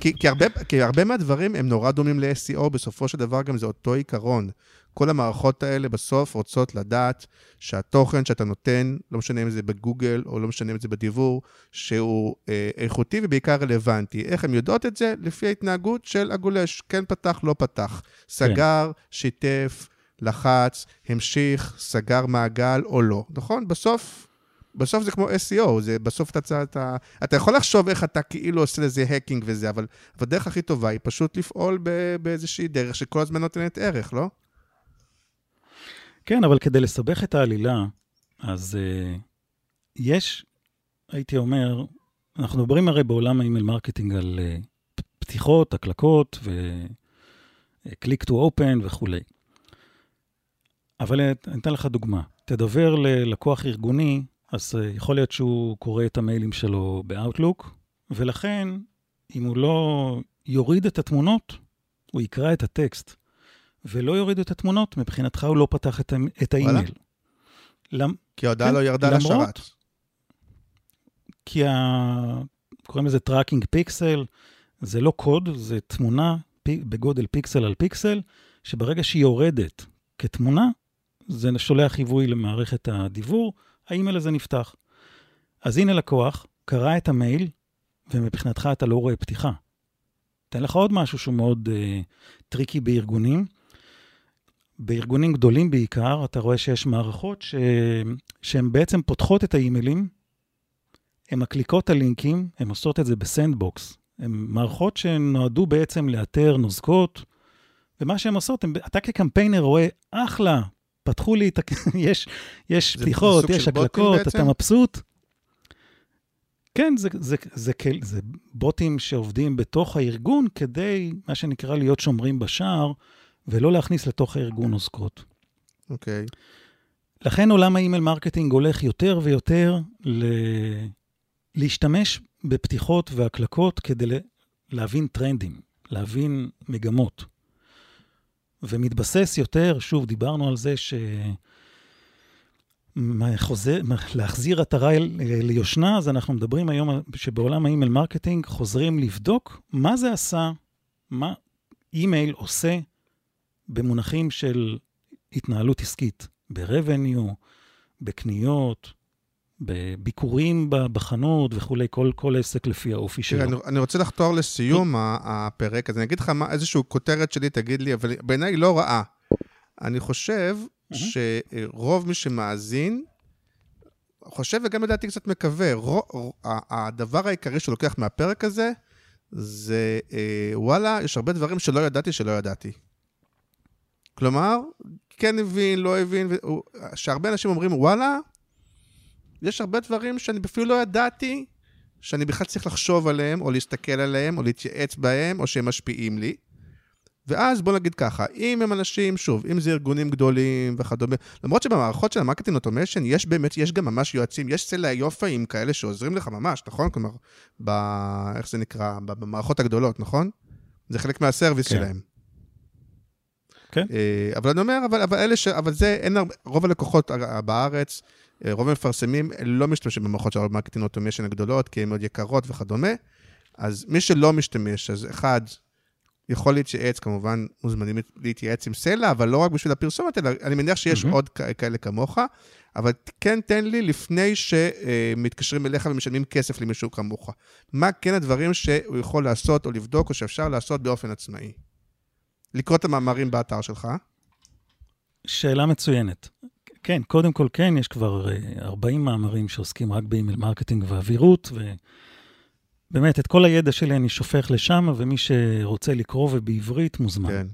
כי, 0.00 0.12
כי, 0.16 0.28
הרבה, 0.28 0.48
כי 0.48 0.82
הרבה 0.82 1.04
מהדברים 1.04 1.54
הם 1.54 1.68
נורא 1.68 1.90
דומים 1.90 2.20
ל-SEO, 2.20 2.68
בסופו 2.68 3.08
של 3.08 3.18
דבר 3.18 3.42
גם 3.42 3.58
זה 3.58 3.66
אותו 3.66 3.94
עיקרון. 3.94 4.50
כל 4.98 5.10
המערכות 5.10 5.62
האלה 5.62 5.88
בסוף 5.88 6.34
רוצות 6.34 6.74
לדעת 6.74 7.26
שהתוכן 7.58 8.24
שאתה 8.24 8.44
נותן, 8.44 8.96
לא 9.12 9.18
משנה 9.18 9.42
אם 9.42 9.50
זה 9.50 9.62
בגוגל 9.62 10.22
או 10.26 10.40
לא 10.40 10.48
משנה 10.48 10.72
אם 10.72 10.80
זה 10.80 10.88
בדיבור, 10.88 11.42
שהוא 11.72 12.36
אה, 12.48 12.70
איכותי 12.76 13.20
ובעיקר 13.22 13.56
רלוונטי. 13.60 14.24
איך 14.24 14.44
הן 14.44 14.54
יודעות 14.54 14.86
את 14.86 14.96
זה? 14.96 15.14
לפי 15.22 15.46
ההתנהגות 15.46 16.04
של 16.04 16.32
הגולש. 16.32 16.82
כן 16.88 17.04
פתח, 17.08 17.40
לא 17.42 17.54
פתח. 17.58 18.02
סגר, 18.28 18.90
שיתף, 19.10 19.88
לחץ, 20.20 20.86
המשיך, 21.08 21.74
סגר 21.78 22.26
מעגל 22.26 22.82
או 22.86 23.02
לא. 23.02 23.24
נכון? 23.30 23.68
בסוף 23.68 24.26
בסוף 24.74 25.04
זה 25.04 25.10
כמו 25.10 25.28
SEO, 25.28 25.80
זה 25.80 25.98
בסוף 25.98 26.30
אתה, 26.30 26.62
אתה, 26.62 26.96
אתה 27.24 27.36
יכול 27.36 27.56
לחשוב 27.56 27.88
איך 27.88 28.04
אתה 28.04 28.22
כאילו 28.22 28.60
עושה 28.60 28.82
לזה 28.82 29.04
hacking 29.08 29.44
וזה, 29.46 29.70
אבל 29.70 29.86
הדרך 30.20 30.46
הכי 30.46 30.62
טובה 30.62 30.88
היא 30.88 31.00
פשוט 31.02 31.36
לפעול 31.36 31.78
ב- 31.82 32.16
באיזושהי 32.22 32.68
דרך 32.68 32.94
שכל 32.94 33.20
הזמן 33.20 33.40
נותנת 33.40 33.78
ערך, 33.78 34.14
לא? 34.14 34.30
כן, 36.26 36.44
אבל 36.44 36.58
כדי 36.58 36.80
לסבך 36.80 37.24
את 37.24 37.34
העלילה, 37.34 37.86
אז 38.38 38.78
אה, 38.78 39.18
יש, 39.96 40.46
הייתי 41.12 41.36
אומר, 41.36 41.84
אנחנו 42.38 42.62
מדברים 42.62 42.88
הרי 42.88 43.04
בעולם 43.04 43.40
ה 43.40 43.44
email 43.44 43.64
marketing 43.64 44.14
על 44.14 44.38
אה, 44.38 45.02
פתיחות, 45.18 45.74
הקלקות 45.74 46.38
ו-click 46.42 48.24
to 48.30 48.32
open 48.32 48.78
וכולי. 48.82 49.20
אבל 51.00 51.20
אה, 51.20 51.32
אני 51.46 51.60
אתן 51.60 51.72
לך 51.72 51.86
דוגמה. 51.86 52.22
תדבר 52.44 52.94
ללקוח 52.94 53.66
ארגוני, 53.66 54.22
אז 54.52 54.74
אה, 54.74 54.96
יכול 54.96 55.14
להיות 55.14 55.32
שהוא 55.32 55.76
קורא 55.76 56.04
את 56.06 56.18
המיילים 56.18 56.52
שלו 56.52 57.02
ב-Outlook, 57.06 57.66
ולכן, 58.10 58.68
אם 59.34 59.44
הוא 59.44 59.56
לא 59.56 60.20
יוריד 60.46 60.86
את 60.86 60.98
התמונות, 60.98 61.58
הוא 62.12 62.22
יקרא 62.22 62.52
את 62.52 62.62
הטקסט. 62.62 63.25
ולא 63.88 64.12
יוריד 64.12 64.38
את 64.38 64.50
התמונות, 64.50 64.96
מבחינתך 64.96 65.44
הוא 65.44 65.56
לא 65.56 65.68
פתח 65.70 66.00
את, 66.00 66.12
את 66.42 66.54
האימייל. 66.54 66.90
למ, 67.92 68.12
כי 68.36 68.46
ההודעה 68.46 68.68
כן, 68.68 68.74
לא 68.74 68.82
ירדה 68.82 69.10
למרות- 69.10 69.24
לשרת. 69.24 69.60
כי 71.46 71.66
ה... 71.66 72.42
קוראים 72.86 73.06
לזה 73.06 73.20
tracking 73.20 73.64
pixel, 73.70 74.24
זה 74.80 75.00
לא 75.00 75.12
קוד, 75.16 75.48
זה 75.56 75.78
תמונה 75.80 76.36
פי, 76.62 76.76
בגודל 76.76 77.26
פיקסל 77.30 77.64
על 77.64 77.74
פיקסל, 77.74 78.20
שברגע 78.64 79.04
שהיא 79.04 79.22
יורדת 79.22 79.86
כתמונה, 80.18 80.68
זה 81.28 81.50
שולח 81.56 81.92
חיווי 81.92 82.26
למערכת 82.26 82.88
הדיוור, 82.92 83.52
האימייל 83.88 84.16
הזה 84.16 84.30
נפתח. 84.30 84.74
אז 85.62 85.76
הנה 85.78 85.92
לקוח, 85.92 86.46
קרא 86.64 86.96
את 86.96 87.08
המייל, 87.08 87.48
ומבחינתך 88.14 88.68
אתה 88.72 88.86
לא 88.86 88.96
רואה 88.96 89.16
פתיחה. 89.16 89.52
אתן 90.48 90.62
לך 90.62 90.74
עוד 90.74 90.92
משהו 90.92 91.18
שהוא 91.18 91.34
מאוד 91.34 91.68
אה, 91.68 92.04
tricky 92.48 92.80
בארגונים. 92.80 93.46
בארגונים 94.78 95.32
גדולים 95.32 95.70
בעיקר, 95.70 96.24
אתה 96.24 96.40
רואה 96.40 96.58
שיש 96.58 96.86
מערכות 96.86 97.42
ש... 97.42 97.54
שהן 98.42 98.72
בעצם 98.72 99.02
פותחות 99.02 99.44
את 99.44 99.54
האימיילים, 99.54 100.08
הן 101.30 101.38
מקליקות 101.38 101.84
את 101.84 101.90
הלינקים, 101.90 102.48
הן 102.58 102.68
עושות 102.68 103.00
את 103.00 103.06
זה 103.06 103.16
ב 103.16 103.25
sandbox. 103.25 103.96
הן 104.18 104.30
מערכות 104.30 104.96
שנועדו 104.96 105.66
בעצם 105.66 106.08
לאתר 106.08 106.56
נוזקות, 106.56 107.24
ומה 108.00 108.18
שהן 108.18 108.34
עושות, 108.34 108.64
הם, 108.64 108.72
אתה 108.86 109.00
כקמפיינר 109.00 109.60
רואה, 109.60 109.86
אחלה, 110.10 110.62
פתחו 111.04 111.34
לי 111.34 111.48
את 111.48 111.58
ה... 111.58 111.62
יש, 111.98 112.28
יש 112.70 112.96
פתיחות, 112.96 113.50
יש 113.50 113.68
הקלקות? 113.68 114.28
אתה 114.28 114.44
מבסוט. 114.44 114.98
כן, 116.74 116.94
זה, 116.96 117.08
זה, 117.12 117.36
זה, 117.54 117.72
זה, 117.82 117.90
זה 118.02 118.20
בוטים 118.54 118.98
שעובדים 118.98 119.56
בתוך 119.56 119.96
הארגון 119.96 120.46
כדי, 120.54 121.12
מה 121.28 121.34
שנקרא, 121.34 121.76
להיות 121.76 122.00
שומרים 122.00 122.38
בשער, 122.38 122.92
ולא 123.48 123.72
להכניס 123.72 124.06
לתוך 124.06 124.36
הארגון 124.36 124.70
נוזקות. 124.70 125.24
אוקיי. 125.90 126.26
לכן 127.24 127.50
עולם 127.50 127.76
ה 127.76 127.80
email 127.80 128.02
marketing 128.02 128.52
הולך 128.52 128.82
יותר 128.82 129.20
ויותר 129.22 129.78
ל... 130.04 130.24
להשתמש 131.54 132.20
בפתיחות 132.44 133.10
והקלקות 133.14 133.80
כדי. 133.80 134.06
להבין 134.72 135.06
טרנדים, 135.06 135.60
להבין 135.90 136.48
מגמות. 136.68 137.24
ומתבסס 138.62 139.34
יותר, 139.38 139.78
שוב, 139.78 140.06
דיברנו 140.06 140.48
על 140.48 140.56
זה 140.56 140.76
ש... 140.76 140.94
מה, 142.94 143.36
חוזר, 143.36 143.80
מה, 143.84 143.96
להחזיר 144.14 144.60
עטרה 144.60 144.90
ליושנה, 145.18 145.98
אז 145.98 146.08
אנחנו 146.08 146.34
מדברים 146.34 146.68
היום 146.68 147.00
שבעולם 147.14 147.66
ה 147.66 147.70
email 147.70 147.90
marketing 147.90 148.46
חוזרים 148.46 148.98
לבדוק 148.98 149.62
מה 149.72 149.96
זה 149.96 150.12
עשה, 150.12 150.52
מה 151.10 151.34
אימייל 151.94 152.32
עושה 152.32 152.78
במונחים 153.68 154.30
של 154.30 154.78
התנהלות 155.32 155.80
עסקית, 155.80 156.28
ב-revenue, 156.50 157.32
בקניות, 158.00 158.92
בביקורים 159.60 160.70
בחנות 160.70 161.54
וכולי, 161.54 161.86
כל, 161.90 162.10
כל 162.16 162.36
עסק 162.38 162.66
לפי 162.66 162.92
האופי 162.92 163.22
שלו. 163.22 163.38
תראה, 163.38 163.48
אני, 163.48 163.56
אני 163.66 163.78
רוצה 163.78 163.98
לחתור 163.98 164.34
לסיום 164.34 164.94
הפרק, 164.98 165.90
אז 165.90 165.96
אני 165.96 166.04
אגיד 166.04 166.20
לך 166.20 166.28
מה, 166.28 166.52
איזושהי 166.52 166.80
כותרת 166.88 167.32
שלי, 167.32 167.50
תגיד 167.50 167.82
לי, 167.82 167.94
אבל 167.94 168.16
בעיניי 168.22 168.52
היא 168.52 168.58
לא 168.58 168.78
רעה. 168.78 169.02
אני 169.82 170.00
חושב 170.00 170.56
שרוב 170.92 172.08
מי 172.08 172.14
שמאזין, 172.14 173.04
חושב 174.24 174.60
וגם 174.64 174.82
לדעתי 174.82 175.08
קצת 175.08 175.26
מקווה, 175.26 175.74
רו, 175.74 176.02
ה- 176.44 176.86
הדבר 176.86 177.28
העיקרי 177.28 177.60
שלוקח 177.60 177.94
מהפרק 177.98 178.44
הזה, 178.44 178.72
זה 179.32 179.98
אה, 180.12 180.50
וואלה, 180.54 180.98
יש 181.04 181.16
הרבה 181.16 181.32
דברים 181.32 181.58
שלא 181.58 181.80
ידעתי 181.80 182.12
שלא 182.12 182.30
ידעתי. 182.30 182.72
כלומר, 184.18 184.58
כן 185.10 185.38
הבין, 185.38 185.78
לא 185.78 185.98
הבין, 185.98 186.28
שהרבה 186.94 187.28
אנשים 187.28 187.50
אומרים, 187.50 187.72
וואלה, 187.72 188.18
יש 189.42 189.60
הרבה 189.60 189.80
דברים 189.80 190.18
שאני 190.18 190.40
אפילו 190.46 190.66
לא 190.66 190.82
ידעתי, 190.82 191.44
שאני 192.00 192.24
בכלל 192.24 192.46
צריך 192.46 192.66
לחשוב 192.66 193.08
עליהם, 193.08 193.40
או 193.40 193.50
להסתכל 193.50 193.92
עליהם, 193.92 194.38
או 194.38 194.42
להתייעץ 194.42 194.96
בהם, 194.96 195.40
או 195.40 195.46
שהם 195.46 195.64
משפיעים 195.64 196.18
לי. 196.18 196.36
ואז 197.26 197.62
בוא 197.62 197.72
נגיד 197.72 197.94
ככה, 197.94 198.26
אם 198.34 198.62
הם 198.62 198.72
אנשים, 198.72 199.16
שוב, 199.16 199.46
אם 199.46 199.60
זה 199.60 199.70
ארגונים 199.70 200.10
גדולים 200.10 200.76
וכדומה, 200.78 201.16
למרות 201.44 201.62
שבמערכות 201.62 202.12
של 202.12 202.20
ה 202.20 202.23
marketing 202.23 202.54
automation 202.54 203.02
יש 203.04 203.26
באמת, 203.26 203.56
יש 203.56 203.72
גם 203.72 203.84
ממש 203.84 204.14
יועצים, 204.14 204.48
יש 204.48 204.66
סלע 204.66 204.92
יופאים 204.92 205.46
כאלה 205.46 205.72
שעוזרים 205.72 206.16
לך 206.16 206.28
ממש, 206.28 206.62
נכון? 206.68 206.90
כלומר, 206.90 207.10
ב... 207.64 207.70
איך 208.36 208.48
זה 208.48 208.58
נקרא? 208.58 208.98
במערכות 209.04 209.60
הגדולות, 209.60 210.00
נכון? 210.00 210.30
זה 210.88 210.98
חלק 210.98 211.20
מה 211.20 211.31
service 211.31 211.68
כן. 211.68 211.76
שלהם. 211.76 212.15
כן. 213.72 213.86
אה, 213.90 214.32
אבל 214.36 214.50
אני 214.50 214.60
אומר, 214.60 214.78
אבל, 214.90 215.02
אבל 215.02 215.18
אלה 215.18 215.36
ש... 215.36 215.48
אבל 215.48 215.72
זה, 215.72 215.98
אין 216.00 216.16
הרבה, 216.16 216.34
רוב 216.44 216.64
הלקוחות 216.64 217.10
בארץ, 217.44 218.02
אה, 218.44 218.52
רוב 218.52 218.68
המפרסמים 218.68 219.30
לא 219.44 219.68
משתמשים 219.68 220.04
במערכות 220.04 220.32
של 220.32 220.38
ה 220.38 220.42
marketing 220.42 220.82
automation 220.82 221.24
הגדולות, 221.24 221.68
כי 221.68 221.82
הן 221.82 221.88
מאוד 221.88 222.02
יקרות 222.02 222.44
וכדומה. 222.50 222.92
אז 223.58 223.84
מי 223.88 224.00
שלא 224.00 224.32
משתמש, 224.32 224.90
אז 224.90 225.06
אחד, 225.10 225.40
יכול 226.28 226.54
להתייעץ, 226.54 226.98
כמובן, 226.98 227.46
מוזמנים 227.64 227.98
להתייעץ 228.16 228.66
עם 228.66 228.74
סלע, 228.74 229.10
אבל 229.10 229.28
לא 229.28 229.38
רק 229.38 229.50
בשביל 229.50 229.72
הפרסומת, 229.72 230.18
אלא 230.18 230.30
אני 230.42 230.54
מניח 230.54 230.76
שיש 230.76 231.04
מהמם. 231.04 231.14
עוד 231.14 231.28
כאלה 231.28 231.78
כמוך, 231.78 232.18
אבל 232.76 232.92
כן 233.20 233.40
תן 233.40 233.64
לי 233.64 233.82
לפני 233.82 234.32
שמתקשרים 234.36 235.66
אליך 235.66 235.88
ומשלמים 235.90 236.24
כסף 236.24 236.60
למישהו 236.60 236.90
כמוך. 236.90 237.30
מה 237.72 237.92
כן 237.92 238.14
הדברים 238.14 238.54
שהוא 238.54 238.98
יכול 238.98 239.24
לעשות 239.24 239.66
או 239.66 239.70
לבדוק, 239.70 240.08
או 240.08 240.14
שאפשר 240.14 240.48
לעשות 240.48 240.82
באופן 240.82 241.10
עצמאי? 241.10 241.52
לקרוא 242.54 242.76
את 242.76 242.84
המאמרים 242.84 243.30
באתר 243.30 243.60
שלך. 243.60 243.88
שאלה 245.26 245.66
מצוינת. 245.66 246.28
כן, 246.82 247.02
קודם 247.02 247.32
כל 247.32 247.48
כן, 247.52 247.74
יש 247.78 247.88
כבר 247.88 248.32
אה, 248.32 248.36
40 248.58 249.04
מאמרים 249.04 249.48
שעוסקים 249.48 249.92
רק 249.92 250.04
ב 250.04 250.09
email 250.09 250.36
marketing 250.36 250.84
ועבירות, 250.88 251.52
ובאמת, 252.90 253.18
את 253.18 253.26
כל 253.26 253.44
הידע 253.44 253.72
שלי 253.72 253.96
אני 253.96 254.08
שופך 254.08 254.50
לשם, 254.50 254.92
ומי 254.96 255.16
שרוצה 255.18 255.94
לקרוא 255.94 256.30
ובעברית 256.32 257.00
מוזמן. 257.00 257.28
כן. 257.28 257.46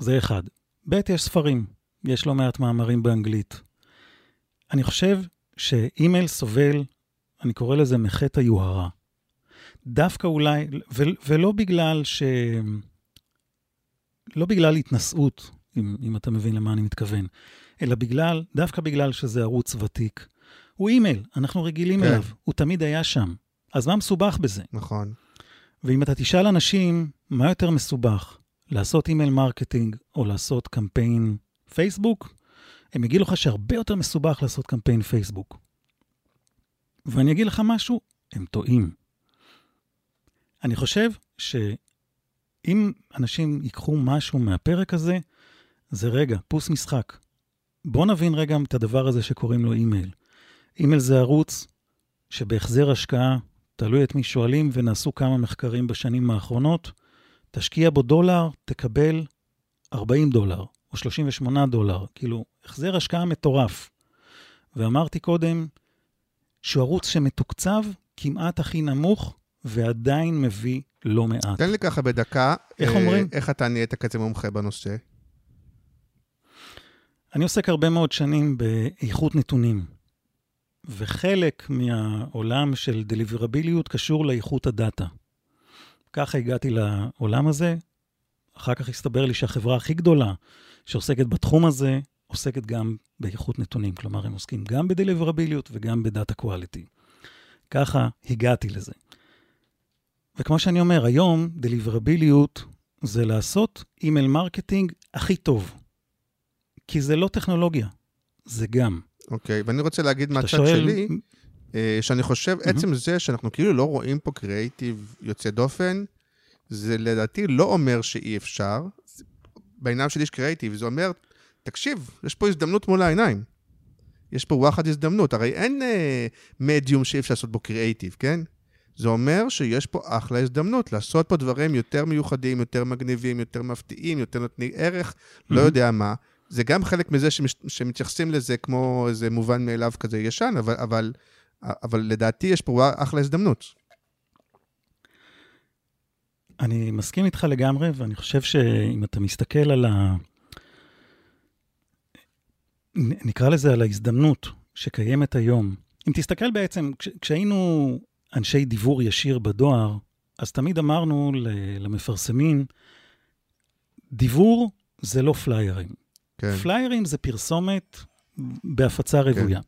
זה 0.00 0.18
אחד. 0.18 0.42
ב', 0.88 1.00
יש 1.08 1.22
ספרים. 1.22 1.66
יש 2.04 2.26
לא 2.26 2.34
מעט 2.34 2.58
מאמרים 2.58 3.02
באנגלית. 3.02 3.60
אני 4.72 4.82
חושב 4.82 5.20
שאימייל 5.56 6.26
סובל, 6.26 6.84
אני 7.44 7.52
קורא 7.52 7.76
לזה 7.76 7.98
מחטא 7.98 8.40
היוהרה. 8.40 8.88
דווקא 9.86 10.26
אולי, 10.26 10.66
ו, 10.92 11.02
ולא 11.26 11.52
בגלל 11.52 12.04
ש... 12.04 12.22
לא 14.36 14.46
בגלל 14.46 14.76
התנשאות, 14.76 15.50
אם, 15.76 15.96
אם 16.02 16.16
אתה 16.16 16.30
מבין 16.30 16.54
למה 16.54 16.72
אני 16.72 16.82
מתכוון, 16.82 17.26
אלא 17.82 17.94
בגלל, 17.94 18.44
דווקא 18.54 18.82
בגלל 18.82 19.12
שזה 19.12 19.42
ערוץ 19.42 19.74
ותיק. 19.74 20.28
הוא 20.74 20.88
אימייל, 20.88 21.22
אנחנו 21.36 21.62
רגילים 21.62 22.00
כן. 22.00 22.06
אליו, 22.06 22.22
הוא 22.44 22.54
תמיד 22.54 22.82
היה 22.82 23.04
שם. 23.04 23.34
אז 23.74 23.86
מה 23.86 23.96
מסובך 23.96 24.38
בזה? 24.38 24.62
נכון. 24.72 25.12
ואם 25.84 26.02
אתה 26.02 26.14
תשאל 26.14 26.46
אנשים, 26.46 27.10
מה 27.30 27.48
יותר 27.48 27.70
מסובך, 27.70 28.38
לעשות 28.70 29.08
email 29.08 29.30
marketing 29.30 29.96
או 30.16 30.24
לעשות 30.24 30.68
קמפיין 30.68 31.36
פייסבוק, 31.74 32.34
הם 32.92 33.04
יגידו 33.04 33.22
לך 33.22 33.36
שהרבה 33.36 33.74
יותר 33.74 33.94
מסובך 33.94 34.38
לעשות 34.42 34.66
קמפיין 34.66 35.02
פייסבוק. 35.02 35.58
ואני 37.06 37.32
אגיד 37.32 37.46
לך 37.46 37.62
משהו, 37.64 38.00
הם 38.32 38.44
טועים. 38.50 38.90
אני 40.64 40.76
חושב 40.76 41.10
שאם 42.68 42.92
אנשים 43.16 43.60
ייקחו 43.62 43.96
משהו 43.96 44.38
מהפרק 44.38 44.94
הזה, 44.94 45.18
זה 45.90 46.08
רגע, 46.08 46.38
פוס 46.48 46.70
משחק. 46.70 47.16
בואו 47.84 48.04
נבין 48.04 48.34
רגע 48.34 48.56
את 48.62 48.74
הדבר 48.74 49.06
הזה 49.06 49.22
שקוראים 49.22 49.64
לו 49.64 49.72
אימייל. 49.72 50.10
אימייל 50.78 51.00
זה 51.00 51.18
ערוץ 51.18 51.66
שבהחזר 52.30 52.90
השקעה, 52.90 53.38
תלוי 53.76 54.04
את 54.04 54.14
מי 54.14 54.22
שואלים, 54.22 54.70
ונעשו 54.72 55.14
כמה 55.14 55.36
מחקרים 55.36 55.86
בשנים 55.86 56.30
האחרונות, 56.30 56.90
תשקיע 57.50 57.90
בו 57.90 58.02
דולר, 58.02 58.48
תקבל 58.64 59.24
40 59.92 60.30
דולר, 60.30 60.64
או 60.92 60.96
38 60.96 61.66
דולר. 61.66 62.04
כאילו, 62.14 62.44
החזר 62.64 62.96
השקעה 62.96 63.24
מטורף. 63.24 63.90
ואמרתי 64.76 65.20
קודם, 65.20 65.66
שהוא 66.62 66.82
ערוץ 66.82 67.06
שמתוקצב 67.06 67.82
כמעט 68.16 68.60
הכי 68.60 68.82
נמוך, 68.82 69.36
ועדיין 69.68 70.40
מביא 70.40 70.80
לא 71.04 71.26
מעט. 71.26 71.58
תן 71.58 71.70
לי 71.70 71.78
ככה 71.78 72.02
בדקה, 72.02 72.54
איך 72.78 72.90
אה, 72.90 72.96
אומרים? 73.00 73.28
איך 73.32 73.50
אתה 73.50 73.68
נהיית 73.68 73.94
כזה 73.94 74.18
מומחה 74.18 74.50
בנושא. 74.50 74.96
אני 77.34 77.42
עוסק 77.42 77.68
הרבה 77.68 77.90
מאוד 77.90 78.12
שנים 78.12 78.58
באיכות 78.58 79.34
נתונים, 79.34 79.84
וחלק 80.84 81.66
מהעולם 81.68 82.76
של 82.76 83.04
דליברביליות 83.04 83.88
קשור 83.88 84.26
לאיכות 84.26 84.66
הדאטה. 84.66 85.06
ככה 86.12 86.38
הגעתי 86.38 86.70
לעולם 86.70 87.48
הזה. 87.48 87.76
אחר 88.56 88.74
כך 88.74 88.88
הסתבר 88.88 89.26
לי 89.26 89.34
שהחברה 89.34 89.76
הכי 89.76 89.94
גדולה 89.94 90.34
שעוסקת 90.86 91.26
בתחום 91.26 91.64
הזה, 91.64 92.00
עוסקת 92.26 92.66
גם 92.66 92.96
באיכות 93.20 93.58
נתונים. 93.58 93.94
כלומר, 93.94 94.26
הם 94.26 94.32
עוסקים 94.32 94.64
גם 94.64 94.88
בדליברביליות 94.88 95.68
וגם 95.72 96.02
ב 96.02 96.08
data 96.08 96.34
quality. 96.34 96.84
ככה 97.70 98.08
הגעתי 98.30 98.68
לזה. 98.68 98.92
וכמו 100.38 100.58
שאני 100.58 100.80
אומר, 100.80 101.04
היום 101.04 101.48
דליברביליות 101.52 102.64
זה 103.02 103.24
לעשות 103.24 103.84
email 104.02 104.26
marketing 104.26 104.92
הכי 105.14 105.36
טוב. 105.36 105.74
כי 106.88 107.00
זה 107.00 107.16
לא 107.16 107.28
טכנולוגיה, 107.28 107.88
זה 108.44 108.66
גם. 108.66 109.00
אוקיי, 109.30 109.62
ואני 109.62 109.82
רוצה 109.82 110.02
להגיד 110.02 110.30
מהצד 110.32 110.48
שואל, 110.48 110.80
שלי, 110.80 111.08
אה, 111.74 111.98
שאני 112.00 112.22
חושב, 112.22 112.56
מהמם. 112.66 112.78
עצם 112.78 112.94
זה 112.94 113.18
שאנחנו 113.18 113.52
כאילו 113.52 113.72
לא 113.72 113.88
רואים 113.88 114.18
פה 114.18 114.32
קריאיטיב 114.32 115.14
יוצא 115.22 115.50
דופן, 115.50 116.04
זה 116.68 116.98
לדעתי 116.98 117.46
לא 117.46 117.64
אומר 117.64 118.02
שאי 118.02 118.36
אפשר. 118.36 118.82
בעיניים 119.78 120.10
שלי 120.10 120.22
יש 120.22 120.30
קריאיטיב, 120.30 120.74
זה 120.74 120.84
אומר, 120.84 121.10
תקשיב, 121.62 122.10
יש 122.24 122.34
פה 122.34 122.48
הזדמנות 122.48 122.88
מול 122.88 123.02
העיניים. 123.02 123.42
יש 124.32 124.44
פה 124.44 124.54
וואחד 124.54 124.86
הזדמנות. 124.86 125.34
הרי 125.34 125.52
אין 125.52 125.82
אה, 125.82 126.26
מדיום 126.60 127.04
שאי 127.04 127.20
אפשר 127.20 127.34
לעשות 127.34 127.52
בו 127.52 127.60
קריאיטיב, 127.60 128.16
כן? 128.18 128.40
זה 128.98 129.08
אומר 129.08 129.48
שיש 129.48 129.86
פה 129.86 130.00
אחלה 130.04 130.38
הזדמנות 130.38 130.92
לעשות 130.92 131.28
פה 131.28 131.36
דברים 131.36 131.74
יותר 131.74 132.04
מיוחדים, 132.04 132.60
יותר 132.60 132.84
מגניבים, 132.84 133.40
יותר 133.40 133.62
מפתיעים, 133.62 134.18
יותר 134.18 134.38
נותני 134.38 134.70
ערך, 134.74 135.14
לא 135.50 135.56
מהמם. 135.56 135.66
יודע 135.66 135.90
מה. 135.90 136.14
זה 136.48 136.64
גם 136.64 136.84
חלק 136.84 137.12
מזה 137.12 137.30
שמש, 137.30 137.54
שמתייחסים 137.68 138.30
לזה 138.30 138.56
כמו 138.56 139.06
איזה 139.08 139.30
מובן 139.30 139.66
מאליו 139.66 139.92
כזה 140.00 140.18
ישן, 140.18 140.54
אבל, 140.58 140.74
אבל, 140.74 141.12
אבל 141.62 142.00
לדעתי 142.00 142.46
יש 142.46 142.60
פה 142.60 142.90
אחלה 142.96 143.20
הזדמנות. 143.20 143.64
אני 146.60 146.90
מסכים 146.90 147.24
איתך 147.24 147.44
לגמרי, 147.44 147.90
ואני 147.94 148.14
חושב 148.14 148.40
שאם 148.40 149.04
אתה 149.04 149.20
מסתכל 149.20 149.70
על 149.70 149.84
ה... 149.84 150.16
נקרא 152.96 153.48
לזה 153.48 153.72
על 153.72 153.82
ההזדמנות 153.82 154.46
שקיימת 154.74 155.36
היום. 155.36 155.74
אם 156.08 156.12
תסתכל 156.12 156.50
בעצם, 156.50 156.90
כש, 156.98 157.08
כשהיינו 157.20 158.00
אנשי 158.36 158.64
דיוור 158.64 159.02
ישיר 159.02 159.38
בדואר, 159.38 159.96
אז 160.38 160.52
תמיד 160.52 160.78
אמרנו 160.78 161.32
למפרסמים, 161.80 162.66
דיוור 164.12 164.70
זה 165.00 165.22
לא 165.22 165.32
פליירים. 165.32 165.88
כן, 166.38 166.56
פליירים 166.56 167.04
זה 167.04 167.18
פרסומת 167.18 167.96
בהפצה 168.64 169.20
רוויה. 169.20 169.60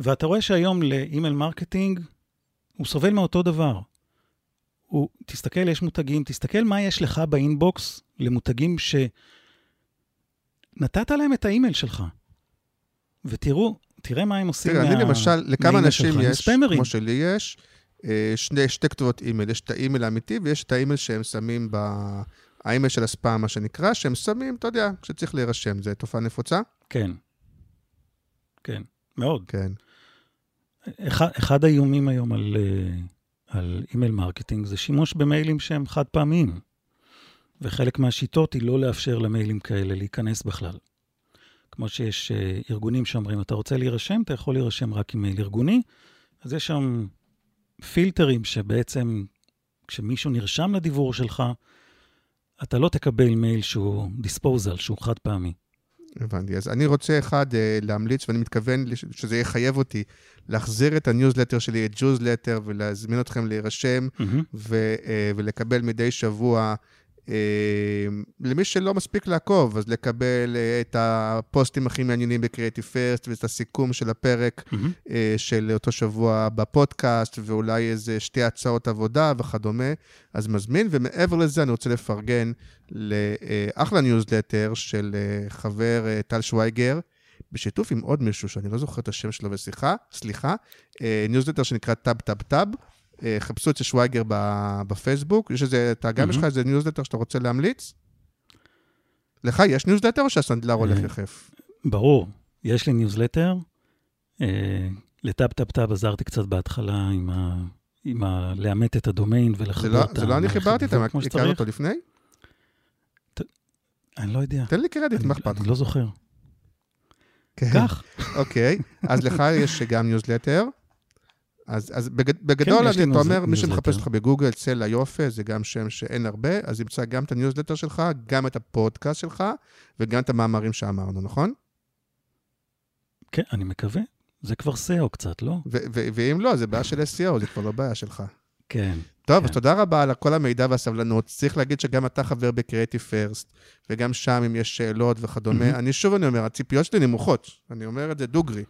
ואתה 0.00 0.26
רואה 0.26 0.42
שהיום 0.42 0.82
ל 0.82 0.91
email 0.91 1.34
marketing, 1.34 2.00
הוא 2.76 2.86
סובל 2.86 3.10
מאותו 3.10 3.42
דבר. 3.42 3.80
הוא, 4.86 5.08
תסתכל, 5.26 5.68
יש 5.68 5.82
מותגים, 5.82 6.24
תסתכל 6.24 6.64
מה 6.64 6.82
יש 6.82 7.02
לך 7.02 7.18
ב 7.18 7.32
inbox 7.32 8.00
למותגים 8.18 8.76
שנתת 10.78 11.10
להם 11.10 11.32
את 11.32 11.44
האימייל 11.44 11.74
שלך. 11.74 12.02
ותראו, 13.24 13.78
תראה 14.06 14.24
מה 14.24 14.36
הם 14.36 14.48
עושים 14.48 14.72
תראה, 14.72 14.84
מה... 14.84 14.92
אני 14.92 15.00
למשל, 15.04 15.36
לכמה 15.46 15.78
אנשים 15.78 16.12
שלך, 16.12 16.22
יש, 16.24 16.38
ספאמרים. 16.38 16.78
כמו 16.78 16.84
שלי 16.84 17.12
יש, 17.12 17.56
אה, 18.04 18.32
שני, 18.36 18.68
שתי 18.68 18.88
כתובות 18.88 19.22
אימייל. 19.22 19.50
יש 19.50 19.60
את 19.60 19.70
האימייל 19.70 20.04
האמיתי 20.04 20.38
ויש 20.42 20.64
את 20.64 20.72
האימייל 20.72 20.96
שהם 20.96 21.22
שמים 21.22 21.68
ב... 21.70 21.76
האימייל 22.64 22.88
של 22.88 23.04
הספאם, 23.04 23.40
מה 23.40 23.48
שנקרא, 23.48 23.94
שהם 23.94 24.14
שמים, 24.14 24.56
אתה 24.58 24.68
יודע, 24.68 24.90
כשצריך 25.02 25.34
להירשם. 25.34 25.82
זו 25.82 25.94
תופעה 25.94 26.20
נפוצה? 26.20 26.60
כן. 26.90 27.10
כן, 28.64 28.82
מאוד. 29.16 29.44
כן. 29.48 29.72
אחד, 31.00 31.28
אחד 31.38 31.64
האיומים 31.64 32.08
היום 32.08 32.32
על, 32.32 32.56
אה, 32.56 33.58
על 33.58 33.84
email 33.94 34.12
marketing 34.12 34.66
זה 34.66 34.76
שימוש 34.76 35.14
במיילים 35.14 35.60
שהם 35.60 35.86
חד 35.86 36.04
פעמיים. 36.04 36.60
וחלק 37.60 37.98
מהשיטות 37.98 38.52
היא 38.52 38.62
לא 38.62 38.80
לאפשר 38.80 39.18
למיילים 39.18 39.60
כאלה 39.60 39.94
להיכנס 39.94 40.42
בכלל. 40.42 40.78
כמו 41.76 41.88
שיש 41.88 42.32
אה, 42.32 42.60
ארגונים 42.70 43.04
שאומרים, 43.04 43.40
אתה 43.40 43.54
רוצה 43.54 43.76
להירשם, 43.76 44.20
אתה 44.24 44.34
יכול 44.34 44.54
להירשם 44.54 44.94
רק 44.94 45.14
עם 45.14 45.22
מייל 45.22 45.40
ארגוני, 45.40 45.82
אז 46.42 46.52
יש 46.52 46.66
שם 46.66 47.06
פילטרים 47.92 48.44
שבעצם 48.44 49.24
כשמישהו 49.88 50.30
נרשם 50.30 50.74
לדיוור 50.74 51.12
שלך, 51.12 51.42
אתה 52.62 52.78
לא 52.78 52.88
תקבל 52.88 53.34
מייל 53.34 53.62
שהוא 53.62 54.10
disposable, 54.20 54.76
שהוא 54.76 54.98
חד 55.00 55.18
פעמי. 55.18 55.52
הבנתי. 56.20 56.56
אז 56.56 56.68
אני 56.68 56.86
רוצה 56.86 57.18
אחד 57.18 57.54
אה, 57.54 57.78
להמליץ, 57.82 58.28
ואני 58.28 58.38
מתכוון 58.38 58.84
שזה 59.10 59.36
יחייב 59.36 59.76
אותי 59.76 60.04
להחזיר 60.48 60.96
את 60.96 61.08
הניוזלטר 61.08 61.58
שלי, 61.58 61.86
את 61.86 61.92
ג'וזלטר, 61.96 62.60
ולהזמין 62.64 63.20
אתכם 63.20 63.46
להירשם 63.46 64.08
מהמם. 64.18 64.42
ו, 64.54 64.94
אה, 65.06 65.30
ולקבל 65.36 65.82
מדי 65.82 66.10
שבוע, 66.10 66.74
למי 68.40 68.64
שלא 68.64 68.94
מספיק 68.94 69.26
לעקוב, 69.26 69.76
אז 69.76 69.88
לקבל 69.88 70.56
אה, 70.56 70.80
את 70.80 70.96
הפוסטים 70.98 71.86
הכי 71.86 72.02
מעניינים 72.02 72.40
ב 72.40 72.45
Creative 72.45 72.84
First 72.84 73.28
ואת 73.28 73.44
הסיכום 73.44 73.92
של 73.92 74.10
הפרק. 74.10 74.64
אה, 75.10 75.34
של 75.36 75.70
אותו 75.72 75.92
שבוע 75.92 76.48
בפודקאסט, 76.48 77.38
ואולי 77.42 77.90
איזה 77.90 78.20
שתי 78.20 78.42
הצעות 78.42 78.88
עבודה 78.88 79.32
וכדומה, 79.38 79.92
אז 80.34 80.48
מזמין. 80.48 80.88
ומעבר 80.90 81.36
לזה, 81.36 81.62
אני 81.62 81.70
רוצה 81.70 81.90
לפרגן 81.90 82.52
לאחלה 82.90 84.00
ניוזלטר 84.00 84.72
של 84.74 85.14
אה, 85.14 85.50
חבר 85.50 86.04
אה, 86.06 86.20
טל 86.22 86.40
שוויגר, 86.40 87.00
בשיתוף 87.52 87.92
עם 87.92 88.00
עוד 88.00 88.22
מישהו 88.22 88.48
שאני 88.48 88.68
לא 88.68 88.78
זוכר 88.78 89.00
את 89.00 89.08
השם 89.08 89.32
שלו 89.32 89.50
בשיחה, 89.50 89.94
סליחה, 90.12 90.54
אה, 91.02 91.26
ניוזלטר 91.28 91.62
שנקרא 91.62 91.94
טאב 91.94 92.16
טאב 92.16 92.42
טאב. 92.42 92.68
אה, 93.22 93.36
חפשו 93.40 93.70
את 93.70 93.84
שוויגר 93.84 94.22
ב- 94.28 94.82
בפייסבוק. 94.86 95.50
יש 95.50 95.62
איזה, 95.62 95.92
אתה 95.92 96.12
גם 96.12 96.30
יש 96.30 96.36
לך 96.36 96.44
איזה 96.44 96.64
ניוזלטר 96.64 97.02
שאתה 97.02 97.16
רוצה 97.16 97.38
להמליץ? 97.38 97.94
לך 99.44 99.62
יש 99.68 99.86
ניוזלטר 99.86 100.22
או 100.22 100.30
שהסנדלר 100.30 100.74
הולך 100.74 100.98
אה, 100.98 101.04
יחף? 101.04 101.50
ברור, 101.84 102.28
יש 102.64 102.86
לי 102.86 102.92
ניוזלטר. 102.92 103.54
אה, 104.40 104.88
טאב 105.72 105.92
עזרתי 105.92 106.24
קצת 106.24 106.44
בהתחלה 106.44 107.08
עם 107.08 107.30
ה... 107.30 107.56
עם 108.04 108.24
ה... 108.24 108.52
לאמת 108.56 108.96
את 108.96 109.06
הדומיין 109.06 109.54
ולחבר 109.56 109.88
לא, 109.88 110.04
את 110.04 110.16
זה 110.16 110.26
לא 110.26 110.38
אני 110.38 110.48
חיברתי, 110.48 110.84
אתה 110.84 111.06
שצריך. 111.20 111.46
אותו 111.46 111.64
לפני? 111.64 111.94
אני 114.18 114.32
לא 114.32 114.38
יודע. 114.38 114.64
תן 114.68 114.80
לי 114.80 114.88
קרדיט, 114.88 115.22
מה 115.22 115.34
אכפת 115.34 115.60
אני? 115.60 115.68
לא 115.68 115.74
זוכר. 115.74 116.06
כן. 117.56 117.70
כך. 117.74 118.02
אוקיי, 118.36 118.78
אז 119.08 119.22
לך 119.22 119.42
יש 119.52 119.82
גם 119.82 120.06
ניוזלטר. 120.06 120.64
אז, 121.66 121.92
אז 121.94 122.08
בגד, 122.08 122.34
בגדול, 122.42 122.92
כן, 122.92 123.02
אני, 123.02 123.12
אתה 123.12 123.18
אומר, 123.18 123.46
מי 123.46 123.56
שמחפש. 123.56 123.94
אותך 123.94 124.08
בגוגל, 124.08 124.50
צלע 124.50 124.86
יופי, 124.86 125.30
זה 125.30 125.42
גם 125.42 125.64
שם 125.64 125.90
שאין 125.90 126.26
הרבה, 126.26 126.58
אז 126.64 126.80
ימצא 126.80 127.04
גם 127.04 127.24
את 127.24 127.32
הניוזלטר 127.32 127.74
שלך, 127.74 128.02
גם 128.26 128.46
את 128.46 128.56
הפודקאסט 128.56 129.20
שלך, 129.20 129.44
וגם 130.00 130.22
את 130.22 130.30
המאמרים 130.30 130.72
שאמרנו, 130.72 131.20
נכון? 131.20 131.52
כן, 133.32 133.42
אני 133.52 133.64
מקווה. 133.64 134.02
זה 134.42 134.56
כבר 134.56 134.72
SEO 134.72 135.08
קצת, 135.12 135.42
לא? 135.42 135.52
ו- 135.66 135.78
ו- 135.94 136.08
ואם 136.14 136.40
לא, 136.40 136.56
זה 136.56 136.66
בעיה 136.66 136.84
של 136.84 137.00
SEO, 137.00 137.38
זה 137.40 137.46
כבר 137.46 137.62
לא 137.62 137.72
בעיה 137.72 137.94
שלך. 137.94 138.22
כן. 138.68 138.98
טוב, 139.26 139.38
כן. 139.38 139.44
אז 139.44 139.50
תודה 139.50 139.72
רבה 139.72 140.02
על 140.02 140.14
כל 140.14 140.34
המידע 140.34 140.66
והסבלנות. 140.70 141.26
צריך 141.26 141.56
להגיד 141.56 141.80
שגם 141.80 142.06
אתה 142.06 142.24
חבר 142.24 142.50
ב-Creative 142.50 143.10
First, 143.10 143.44
וגם 143.90 144.12
שם, 144.12 144.42
אם 144.46 144.56
יש 144.56 144.76
שאלות 144.76 145.16
וכדומה, 145.20 145.58
מהמם. 145.58 145.74
אני 145.74 145.92
שוב 145.92 146.14
אני 146.14 146.26
אומר, 146.26 146.44
הציפיות 146.44 146.86
שלי 146.86 146.98
נמוכות. 146.98 147.50
אני 147.70 147.86
אומר 147.86 148.12
את 148.12 148.18
זה 148.18 148.26
דוגרי. 148.26 148.64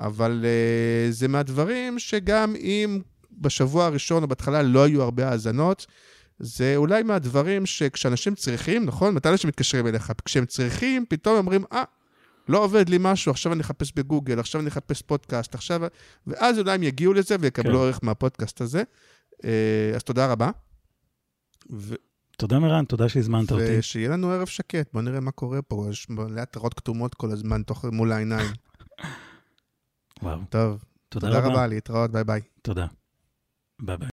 אבל 0.00 0.44
uh, 0.44 1.12
זה 1.12 1.28
מהדברים 1.28 1.98
שגם 1.98 2.54
אם 2.56 3.00
בשבוע 3.32 3.84
הראשון 3.84 4.22
או 4.22 4.28
בהתחלה 4.28 4.62
לא 4.62 4.84
היו 4.84 5.02
הרבה 5.02 5.28
האזנות, 5.28 5.86
זה 6.38 6.76
אולי 6.76 7.02
מהדברים 7.02 7.66
שכשאנשים 7.66 8.34
צריכים, 8.34 8.84
נכון? 8.84 9.14
מתי 9.14 9.28
אנשים 9.28 9.48
מתקשרים 9.48 9.86
אליך? 9.86 10.12
כשהם 10.24 10.46
צריכים, 10.46 11.04
פתאום 11.08 11.36
אומרים, 11.36 11.64
אה, 11.72 11.82
לא 12.48 12.64
עובד 12.64 12.88
לי 12.88 12.96
משהו, 13.00 13.30
עכשיו 13.30 13.52
אני 13.52 13.60
אחפש 13.60 13.92
בגוגל, 13.96 14.38
עכשיו 14.38 14.60
אני 14.60 14.68
אחפש 14.68 15.02
פודקאסט, 15.02 15.54
עכשיו... 15.54 15.80
ואז 16.26 16.58
אולי 16.58 16.72
הם 16.72 16.82
יגיעו 16.82 17.12
לזה 17.12 17.36
ויקבלו 17.40 17.78
כן. 17.78 17.84
ערך 17.84 18.00
מהפודקאסט 18.02 18.60
הזה. 18.60 18.82
אה, 19.44 19.92
אז 19.94 20.02
תודה 20.02 20.32
רבה. 20.32 20.50
ו- 21.72 21.94
תודה, 22.38 22.58
מירן, 22.58 22.84
תודה 22.84 23.08
שהזמנת 23.08 23.52
אותי. 23.52 23.78
ושיהיה 23.78 24.08
לנו 24.08 24.30
ערב 24.30 24.46
שקט, 24.46 24.92
בוא 24.92 25.02
נראה 25.02 25.20
מה 25.20 25.30
קורה 25.30 25.62
פה, 25.62 25.86
יש 25.90 26.10
מלא 26.10 26.40
התרעות 26.40 26.74
כתומות 26.74 27.14
כל 27.14 27.30
הזמן 27.30 27.62
תוך, 27.62 27.84
מול 27.84 28.12
העיניים. 28.12 28.50
וואו, 30.22 30.38
טוב, 30.50 30.84
תודה 31.08 31.26
תודה 31.26 31.38
רבה. 31.38 31.48
רבה, 31.48 31.66
להתראות, 31.66 32.10
ביי 32.12 32.24
ביי. 32.24 32.40
תודה. 32.62 32.86
ביי 33.82 33.96
ביי. 33.96 34.08